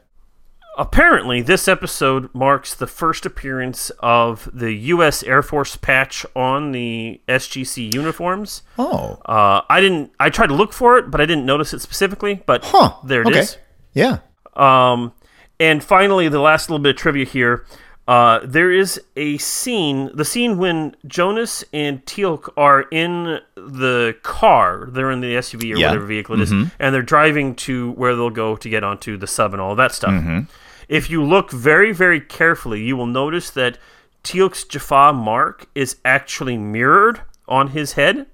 Apparently, 0.78 1.41
this 1.41 1.67
episode 1.67 2.34
marks 2.34 2.74
the 2.74 2.88
first 2.88 3.26
appearance 3.26 3.89
of 4.00 4.50
the 4.54 4.71
U.S. 4.74 5.21
Air 5.21 5.41
Force 5.43 5.76
patch 5.76 6.26
on 6.34 6.71
the 6.71 7.19
SGC 7.28 7.93
uniforms. 7.93 8.63
oh 8.80 9.19
Uh, 9.26 9.62
I 9.69 9.82
didn't. 9.82 10.12
I 10.17 10.30
tried 10.30 10.47
to 10.47 10.54
look 10.56 10.71
for 10.71 10.97
it, 10.97 11.12
but 11.12 11.19
I 11.19 11.26
didn't 11.26 11.45
notice 11.45 11.74
it 11.74 11.82
specifically. 11.82 12.41
But 12.45 12.63
huh 12.63 12.93
there 13.04 13.21
it 13.21 13.36
is. 13.36 13.52
okay 13.56 13.62
yeah 13.93 14.19
Um, 14.56 15.12
and 15.60 15.84
finally, 15.84 16.30
the 16.30 16.39
last 16.39 16.69
little 16.69 16.82
bit 16.82 16.91
of 16.91 16.95
trivia 16.95 17.26
here. 17.26 17.65
Uh, 18.12 18.41
there 18.43 18.69
is 18.71 19.00
a 19.15 19.38
scene, 19.38 20.10
the 20.13 20.26
scene 20.26 20.58
when 20.58 20.93
Jonas 21.08 21.63
and 21.71 22.06
Teal'c 22.06 22.50
are 22.58 22.82
in 22.91 23.39
the 23.56 24.15
car. 24.21 24.89
They're 24.91 25.12
in 25.12 25.21
the 25.21 25.36
SUV 25.38 25.74
or 25.74 25.78
Yeah. 25.78 25.88
whatever 25.88 26.06
vehicle 26.08 26.36
it 26.36 26.41
is, 26.41 26.52
and 26.52 26.93
they're 26.93 27.02
driving 27.15 27.56
to 27.67 27.91
where 27.91 28.13
they'll 28.15 28.30
go 28.30 28.58
to 28.58 28.67
get 28.69 28.84
onto 28.84 29.15
the 29.15 29.28
sub 29.28 29.54
and 29.54 29.62
all 29.62 29.76
that 29.76 29.93
stuff. 29.93 30.13
If 30.89 31.10
you 31.10 31.24
look 31.24 31.52
very, 31.52 31.93
very 31.93 32.19
carefully, 32.19 32.82
you 32.84 32.97
will 32.97 33.06
notice 33.08 33.50
that 33.52 33.78
Teal'c's 34.26 34.65
Jaffa 34.65 35.13
mark 35.13 35.67
is 35.74 35.95
actually 36.04 36.58
mirrored 36.58 37.21
on 37.47 37.69
his 37.69 37.93
head. 37.93 38.26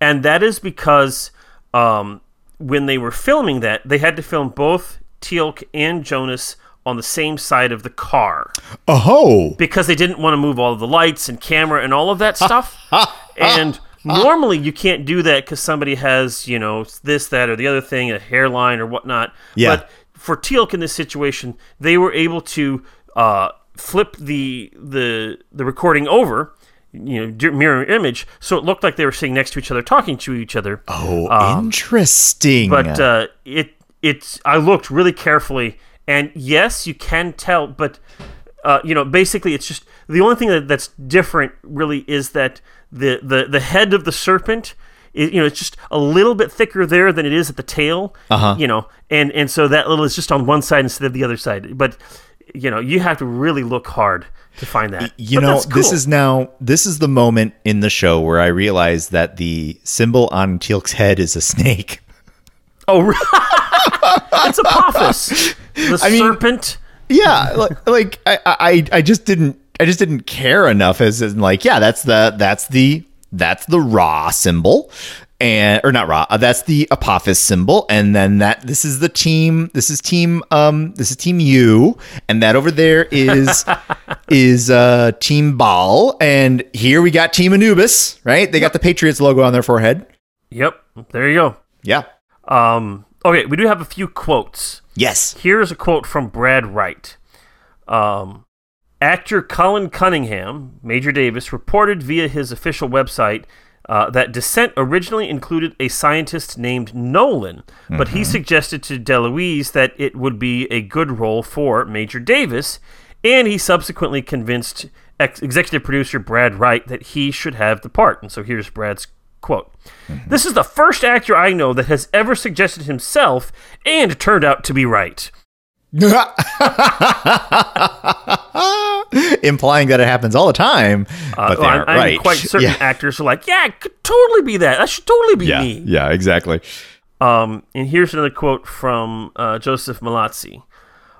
And 0.00 0.22
that 0.22 0.42
is 0.44 0.60
because 0.60 1.32
um, 1.74 2.20
when 2.58 2.86
they 2.86 2.98
were 2.98 3.10
filming 3.10 3.60
that, 3.60 3.80
they 3.84 3.98
had 3.98 4.14
to 4.16 4.22
film 4.22 4.50
both 4.50 4.98
Teal'c 5.20 5.64
and 5.74 6.04
Jonas 6.04 6.54
on 6.84 6.96
the 6.96 7.02
same 7.02 7.38
side 7.38 7.70
of 7.72 7.82
the 7.82 7.90
car 7.90 8.50
oh 8.88 9.54
because 9.56 9.86
they 9.86 9.94
didn't 9.94 10.18
want 10.18 10.32
to 10.32 10.36
move 10.36 10.58
all 10.58 10.72
of 10.72 10.80
the 10.80 10.86
lights 10.86 11.28
and 11.28 11.40
camera 11.40 11.82
and 11.82 11.94
all 11.94 12.10
of 12.10 12.18
that 12.18 12.36
stuff. 12.46 12.76
and 13.36 13.78
normally 14.04 14.58
you 14.58 14.72
can't 14.72 15.04
do 15.04 15.22
that 15.22 15.44
because 15.44 15.60
somebody 15.60 15.94
has, 15.94 16.48
you 16.48 16.58
know, 16.58 16.84
this, 17.04 17.28
that, 17.28 17.48
or 17.48 17.56
the 17.56 17.66
other 17.66 17.80
thing, 17.80 18.10
a 18.10 18.18
hairline 18.18 18.80
or 18.80 18.86
whatnot. 18.86 19.32
Yeah. 19.54 19.76
But 19.76 19.90
for 20.12 20.36
Teal'c 20.36 20.74
in 20.74 20.80
this 20.80 20.92
situation, 20.92 21.56
they 21.78 21.96
were 21.98 22.12
able 22.12 22.40
to 22.40 22.82
uh, 23.16 23.50
flip 23.76 24.16
the 24.16 24.72
the 24.76 25.38
the 25.52 25.64
recording 25.64 26.08
over. 26.08 26.54
You 26.94 27.26
know, 27.28 27.50
mirror 27.52 27.82
image, 27.84 28.26
so 28.38 28.58
it 28.58 28.64
looked 28.64 28.82
like 28.82 28.96
they 28.96 29.06
were 29.06 29.12
sitting 29.12 29.32
next 29.32 29.52
to 29.52 29.58
each 29.58 29.70
other, 29.70 29.80
talking 29.80 30.18
to 30.18 30.34
each 30.34 30.54
other. 30.54 30.82
oh 30.88 31.26
interesting 31.58 32.68
But 32.68 33.00
uh, 33.00 33.26
it 33.46 33.70
it's 34.02 34.38
I 34.44 34.58
looked 34.58 34.90
really 34.90 35.12
carefully, 35.14 35.78
and 36.06 36.30
yes, 36.34 36.86
you 36.86 36.94
can 36.94 37.32
tell. 37.32 37.66
But 37.66 37.98
uh, 38.64 38.80
you 38.84 38.94
know, 38.94 39.04
basically, 39.04 39.54
it's 39.54 39.66
just 39.66 39.84
the 40.08 40.20
only 40.20 40.36
thing 40.36 40.48
that, 40.48 40.68
that's 40.68 40.88
different 40.88 41.52
really 41.62 42.04
is 42.06 42.30
that 42.30 42.60
the 42.90 43.20
the 43.22 43.46
the 43.48 43.60
head 43.60 43.94
of 43.94 44.04
the 44.04 44.12
serpent. 44.12 44.74
Is, 45.14 45.30
you 45.30 45.40
know, 45.40 45.46
it's 45.46 45.58
just 45.58 45.76
a 45.90 45.98
little 45.98 46.34
bit 46.34 46.50
thicker 46.50 46.86
there 46.86 47.12
than 47.12 47.26
it 47.26 47.34
is 47.34 47.50
at 47.50 47.56
the 47.56 47.62
tail. 47.62 48.14
Uh-huh. 48.30 48.56
You 48.58 48.66
know, 48.66 48.88
and 49.10 49.30
and 49.32 49.50
so 49.50 49.68
that 49.68 49.88
little 49.88 50.04
is 50.04 50.14
just 50.14 50.32
on 50.32 50.46
one 50.46 50.62
side 50.62 50.84
instead 50.84 51.04
of 51.06 51.12
the 51.12 51.22
other 51.22 51.36
side. 51.36 51.76
But 51.76 51.96
you 52.54 52.70
know, 52.70 52.80
you 52.80 53.00
have 53.00 53.18
to 53.18 53.26
really 53.26 53.62
look 53.62 53.86
hard 53.86 54.26
to 54.58 54.66
find 54.66 54.92
that. 54.92 55.12
you 55.16 55.38
But 55.40 55.46
know 55.46 55.54
that's 55.54 55.66
this 55.66 55.92
is 55.92 56.06
now 56.06 56.50
this 56.60 56.86
is 56.86 56.98
the 56.98 57.08
moment 57.08 57.54
in 57.64 57.80
the 57.80 57.88
show 57.88 58.20
where 58.20 58.38
i 58.38 58.46
realize 58.46 59.08
that 59.08 59.38
the 59.38 59.80
symbol 59.82 60.28
on 60.30 60.58
teal'c's 60.58 60.92
head 60.92 61.18
is 61.18 61.34
a 61.36 61.40
snake 61.40 62.00
oh, 62.88 63.10
it's 64.46 64.58
Apophis, 64.58 65.54
the 65.74 66.00
I 66.02 66.10
mean- 66.10 66.20
serpent. 66.20 66.78
yeah 67.08 67.52
like, 67.56 67.86
like 67.88 68.20
I, 68.26 68.38
I 68.46 68.84
i 68.92 69.02
just 69.02 69.24
didn't 69.24 69.58
i 69.80 69.84
just 69.84 69.98
didn't 69.98 70.22
care 70.26 70.66
enough 70.68 71.00
as 71.00 71.20
in 71.22 71.38
like 71.40 71.64
yeah 71.64 71.78
that's 71.78 72.02
the 72.02 72.34
that's 72.38 72.68
the 72.68 73.04
that's 73.32 73.66
the 73.66 73.80
Ra 73.80 74.30
symbol 74.30 74.90
and 75.40 75.80
or 75.84 75.90
not 75.92 76.06
Ra 76.06 76.26
uh, 76.30 76.36
that's 76.36 76.62
the 76.62 76.86
apophis 76.92 77.38
symbol. 77.38 77.86
And 77.88 78.14
then 78.14 78.38
that 78.38 78.64
this 78.66 78.84
is 78.84 79.00
the 79.00 79.08
team 79.08 79.70
this 79.74 79.90
is 79.90 80.00
team 80.00 80.42
um 80.52 80.94
this 80.94 81.10
is 81.10 81.16
team 81.16 81.40
Yu 81.40 81.98
and 82.28 82.42
that 82.42 82.54
over 82.56 82.70
there 82.70 83.04
is 83.10 83.64
is 84.28 84.70
uh 84.70 85.12
team 85.18 85.58
Ba'al 85.58 86.16
and 86.20 86.62
here 86.72 87.02
we 87.02 87.10
got 87.10 87.32
team 87.32 87.52
anubis 87.54 88.20
right? 88.24 88.52
They 88.52 88.60
got 88.60 88.72
the 88.72 88.78
patriots 88.78 89.20
logo 89.20 89.42
on 89.42 89.52
their 89.52 89.62
forehead. 89.64 90.06
Yep, 90.50 90.80
there 91.10 91.28
you 91.28 91.34
go. 91.34 91.56
yeah. 91.82 92.02
Um, 92.46 93.04
okay, 93.24 93.46
we 93.46 93.56
do 93.56 93.66
have 93.66 93.80
a 93.80 93.84
few 93.86 94.08
quotes. 94.08 94.82
yes 94.94 95.34
Here's 95.34 95.72
a 95.72 95.76
quote 95.76 96.06
from 96.06 96.28
Brad 96.28 96.66
Wright. 96.66 97.16
Um, 97.88 98.44
actor 99.00 99.42
Colin 99.42 99.90
Cunningham, 99.90 100.78
Major 100.82 101.12
Davis, 101.12 101.52
reported 101.52 102.02
via 102.02 102.28
his 102.28 102.52
official 102.52 102.88
website 102.88 103.44
uh, 103.88 104.08
that 104.10 104.32
Descent 104.32 104.72
originally 104.76 105.28
included 105.28 105.74
a 105.80 105.88
scientist 105.88 106.56
named 106.56 106.94
Nolan, 106.94 107.64
but 107.88 108.08
he 108.08 108.22
suggested 108.24 108.82
to 108.84 108.98
DeLuise 108.98 109.72
that 109.72 109.92
it 109.98 110.14
would 110.14 110.38
be 110.38 110.66
a 110.70 110.80
good 110.80 111.18
role 111.18 111.42
for 111.42 111.84
Major 111.84 112.20
Davis, 112.20 112.78
and 113.24 113.48
he 113.48 113.58
subsequently 113.58 114.22
convinced 114.22 114.86
ex- 115.18 115.42
executive 115.42 115.82
producer 115.82 116.18
Brad 116.18 116.54
Wright 116.54 116.86
that 116.86 117.02
he 117.08 117.30
should 117.30 117.56
have 117.56 117.80
the 117.80 117.88
part. 117.88 118.22
And 118.22 118.30
so 118.30 118.42
here's 118.42 118.70
Brad's 118.70 119.08
quote. 119.42 119.70
This 120.26 120.46
is 120.46 120.54
the 120.54 120.64
first 120.64 121.04
actor 121.04 121.36
I 121.36 121.52
know 121.52 121.72
that 121.74 121.86
has 121.86 122.08
ever 122.14 122.34
suggested 122.34 122.84
himself 122.84 123.52
and 123.84 124.18
turned 124.18 124.44
out 124.44 124.64
to 124.64 124.72
be 124.74 124.86
right. 124.86 125.30
implying 129.42 129.88
that 129.88 130.00
it 130.00 130.06
happens 130.06 130.34
all 130.34 130.46
the 130.46 130.52
time 130.54 131.06
Uh, 131.36 131.48
but 131.48 131.54
they 131.56 131.60
well, 131.60 131.70
aren't 131.70 131.88
I'm, 131.88 131.98
I'm 131.98 131.98
right 131.98 132.18
quite 132.18 132.38
certain 132.38 132.70
yeah. 132.70 132.76
actors 132.80 133.20
are 133.20 133.24
like, 133.24 133.46
yeah, 133.46 133.66
it 133.66 133.78
could 133.80 134.02
totally 134.02 134.42
be 134.42 134.56
that. 134.58 134.78
That 134.78 134.88
should 134.88 135.06
totally 135.06 135.36
be 135.36 135.46
yeah 135.46 135.60
me. 135.60 135.82
yeah 135.84 136.08
exactly 136.10 136.60
Um, 137.20 137.64
and 137.74 137.88
here's 137.88 138.14
another 138.14 138.30
quote 138.30 138.66
from 138.66 139.32
uh, 139.36 139.58
Joseph 139.58 140.00
Mallozzi. 140.00 140.62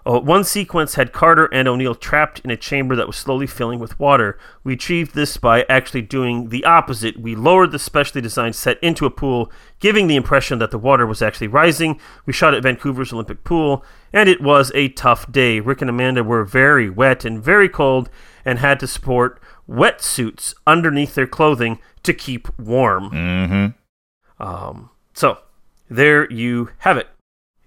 Oh, 0.04 0.18
one 0.18 0.42
sequence 0.42 0.94
had 0.96 1.12
Carter 1.12 1.46
and 1.52 1.68
O'Neill 1.68 1.94
trapped 1.94 2.40
in 2.40 2.50
a 2.50 2.56
chamber 2.56 2.96
that 2.96 3.06
was 3.06 3.16
slowly 3.16 3.46
filling 3.46 3.78
with 3.78 4.00
water. 4.00 4.36
We 4.64 4.72
achieved 4.72 5.14
this 5.14 5.36
by 5.36 5.64
actually 5.68 6.02
doing 6.02 6.48
the 6.48 6.64
opposite. 6.64 7.20
We 7.20 7.36
lowered 7.36 7.70
the 7.70 7.78
specially 7.78 8.20
designed 8.20 8.56
set 8.56 8.82
into 8.82 9.06
a 9.06 9.10
pool, 9.10 9.52
giving 9.78 10.08
the 10.08 10.16
impression 10.16 10.58
that 10.58 10.72
the 10.72 10.78
water 10.78 11.06
was 11.06 11.22
actually 11.22 11.46
rising. 11.46 12.00
We 12.26 12.32
shot 12.32 12.52
at 12.52 12.64
Vancouver's 12.64 13.12
Olympic 13.12 13.44
pool, 13.44 13.84
and 14.12 14.28
it 14.28 14.40
was 14.40 14.72
a 14.74 14.88
tough 14.88 15.30
day. 15.30 15.60
Rick 15.60 15.80
and 15.82 15.90
Amanda 15.90 16.24
were 16.24 16.44
very 16.44 16.90
wet 16.90 17.24
and 17.24 17.42
very 17.42 17.68
cold 17.68 18.10
and 18.44 18.58
had 18.58 18.80
to 18.80 18.88
support 18.88 19.40
wetsuits 19.68 20.52
underneath 20.66 21.14
their 21.14 21.28
clothing 21.28 21.78
to 22.02 22.12
keep 22.12 22.48
warm. 22.58 23.10
mm-hmm 23.10 24.44
Um, 24.44 24.90
so 25.14 25.38
there 25.88 26.30
you 26.30 26.70
have 26.78 26.96
it. 26.96 27.06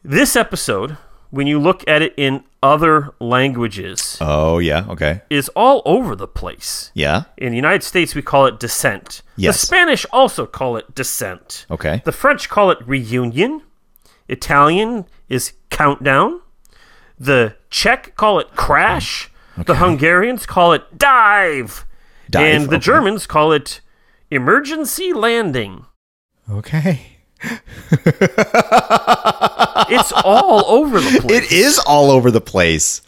This 0.03 0.35
episode, 0.35 0.97
when 1.35 1.47
you 1.47 1.59
look 1.59 1.83
at 1.87 2.01
it 2.01 2.13
in 2.17 2.43
other 2.63 3.13
languages, 3.19 4.17
oh 4.21 4.57
yeah 4.59 4.85
okay 4.89 5.21
is 5.29 5.49
all 5.55 5.81
over 5.85 6.15
the 6.15 6.27
place. 6.27 6.91
yeah 6.93 7.23
In 7.37 7.49
the 7.51 7.57
United 7.57 7.83
States, 7.83 8.15
we 8.15 8.21
call 8.21 8.45
it 8.47 8.59
descent. 8.59 9.21
Yes. 9.35 9.59
The 9.59 9.65
Spanish 9.67 10.05
also 10.11 10.45
call 10.45 10.77
it 10.77 10.95
descent. 10.95 11.65
okay 11.69 12.01
The 12.05 12.11
French 12.11 12.47
call 12.49 12.71
it 12.71 12.79
reunion. 12.87 13.61
Italian 14.27 15.05
is 15.29 15.53
countdown. 15.69 16.41
The 17.19 17.55
Czech 17.69 18.15
call 18.15 18.39
it 18.39 18.49
crash. 18.55 19.29
The 19.57 19.75
Hungarians 19.75 20.45
call 20.45 20.73
it 20.73 20.83
dive. 20.97 21.85
Dive, 22.29 22.43
And 22.55 22.63
the 22.69 22.77
okay. 22.77 22.83
Germans 22.91 23.27
call 23.27 23.51
it 23.51 23.81
emergency 24.31 25.13
landing. 25.13 25.85
Okay. 26.49 27.14
It's 29.87 30.11
all 30.23 30.65
over 30.65 30.99
the 30.99 31.19
place. 31.21 31.43
It 31.43 31.51
is 31.51 31.79
all 31.79 32.11
over 32.11 32.31
the 32.31 32.41
place. 32.41 33.01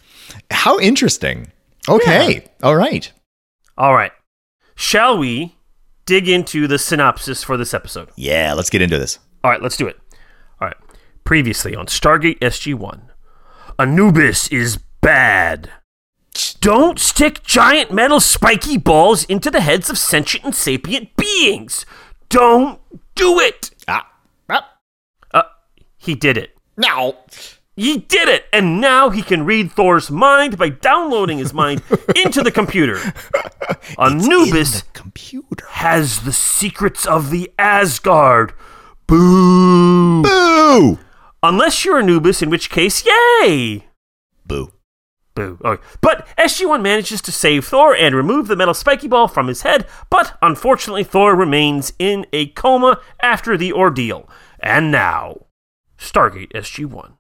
How 0.52 0.80
interesting. 0.80 1.52
Okay. 1.90 2.46
All 2.62 2.76
right. 2.76 3.12
All 3.78 3.94
right. 3.94 4.12
Shall 4.76 5.18
we 5.18 5.56
dig 6.06 6.30
into 6.30 6.68
the 6.68 6.78
synopsis 6.78 7.44
for 7.44 7.58
this 7.58 7.74
episode? 7.74 8.10
Yeah, 8.16 8.54
let's 8.54 8.70
get 8.70 8.82
into 8.82 8.98
this. 9.00 9.20
All 9.44 9.52
right, 9.52 9.62
let's 9.62 9.78
do 9.78 9.88
it. 9.88 10.00
All 10.60 10.68
right. 10.68 10.78
Previously 11.24 11.76
on 11.76 11.88
Stargate 11.88 12.40
SG 12.40 12.74
1, 12.76 13.12
Anubis 13.80 14.48
is 14.50 14.78
bad. 15.02 15.72
Don't 16.62 17.00
stick 17.00 17.44
giant 17.44 17.92
metal 17.92 18.20
spiky 18.20 18.78
balls 18.78 19.24
into 19.26 19.50
the 19.50 19.62
heads 19.62 19.90
of 19.90 19.98
sentient 19.98 20.46
and 20.46 20.56
sapient 20.56 21.16
beings. 21.16 21.86
Don't 22.30 22.80
do 23.16 23.40
it. 23.40 23.72
Ah. 23.88 24.08
He 26.08 26.16
did 26.16 26.38
it. 26.38 26.56
Now. 26.78 27.16
He 27.76 28.00
did 28.00 28.28
it, 28.28 28.46
and 28.52 28.82
now 28.82 29.12
he 29.12 29.22
can 29.22 29.46
read 29.46 29.72
Thor's 29.72 30.10
mind 30.10 30.58
by 30.58 30.70
downloading 30.70 31.38
his 31.38 31.54
mind 31.54 31.84
into 32.16 32.42
the 32.42 32.50
computer. 32.50 32.98
Anubis 34.00 34.82
The 34.82 34.92
computer. 34.94 35.66
has 35.70 36.22
the 36.22 36.32
secrets 36.34 37.06
of 37.06 37.30
the 37.30 37.52
Asgard. 37.60 38.54
Boo! 39.06 40.24
Boo. 40.24 40.98
Unless 41.44 41.86
you're 41.86 42.00
Anubis, 42.00 42.42
in 42.42 42.50
which 42.50 42.70
case, 42.72 43.06
yay! 43.06 43.86
Boo. 44.46 44.72
Boo. 45.36 45.60
Okay. 45.64 45.84
But 46.02 46.28
SG1 46.38 46.82
manages 46.82 47.22
to 47.22 47.32
save 47.32 47.66
Thor 47.66 47.96
and 47.96 48.16
remove 48.16 48.48
the 48.48 48.56
metal 48.56 48.74
spiky 48.74 49.08
ball 49.08 49.28
from 49.28 49.48
his 49.48 49.62
head, 49.62 49.86
but 50.10 50.36
unfortunately, 50.42 51.04
Thor 51.04 51.36
remains 51.36 51.94
in 52.00 52.26
a 52.34 52.48
coma 52.48 53.00
after 53.22 53.56
the 53.56 53.72
ordeal. 53.72 54.28
And 54.60 54.92
now, 54.92 55.46
Stargate 55.98 56.52
SG1. 56.54 57.18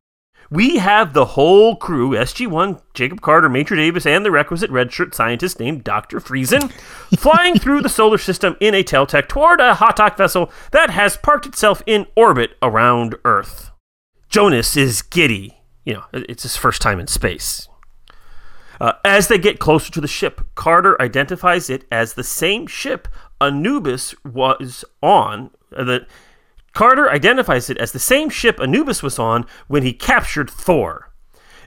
We 0.50 0.78
have 0.78 1.14
the 1.14 1.26
whole 1.26 1.76
crew 1.76 2.12
SG1, 2.12 2.82
Jacob 2.94 3.20
Carter, 3.20 3.50
Major 3.50 3.76
Davis, 3.76 4.06
and 4.06 4.24
the 4.24 4.32
requisite 4.32 4.72
redshirt 4.72 5.14
scientist 5.14 5.60
named 5.60 5.84
Dr. 5.84 6.20
Friesen 6.20 6.72
flying 7.18 7.60
through 7.60 7.82
the 7.82 7.90
solar 7.90 8.18
system 8.18 8.56
in 8.62 8.74
a 8.74 8.84
Tel'tak 8.84 9.28
toward 9.28 9.60
a 9.60 9.76
Ha'tak 9.76 10.16
vessel 10.16 10.52
that 10.72 10.90
has 10.90 11.18
parked 11.18 11.46
itself 11.46 11.84
in 11.86 12.08
orbit 12.16 12.52
around 12.62 13.16
Earth. 13.26 13.72
Jonas 14.30 14.78
is 14.78 15.02
giddy. 15.02 15.58
You 15.84 15.96
know, 15.96 16.04
it's 16.14 16.44
his 16.44 16.56
first 16.56 16.82
time 16.82 17.00
in 17.00 17.08
space. 17.08 17.68
Uh, 18.80 18.94
as 19.04 19.28
they 19.28 19.38
get 19.38 19.60
closer 19.60 19.92
to 19.92 20.02
the 20.02 20.08
ship, 20.08 20.42
Carter 20.56 21.02
identifies 21.02 21.70
it 21.70 21.86
as 21.92 22.14
the 22.14 22.24
same 22.24 22.68
ship 22.68 23.08
Anubis 23.42 24.16
was 24.24 24.86
on. 25.02 25.52
Uh, 25.76 25.84
the, 25.84 26.08
Carter 26.78 27.10
identifies 27.10 27.72
it 27.72 27.78
as 27.80 27.92
the 27.92 27.98
same 27.98 28.30
ship 28.30 28.60
Anubis 28.60 29.02
was 29.02 29.18
on 29.18 29.48
when 29.66 29.82
he 29.82 29.94
captured 29.94 30.48
Thor. 30.48 31.12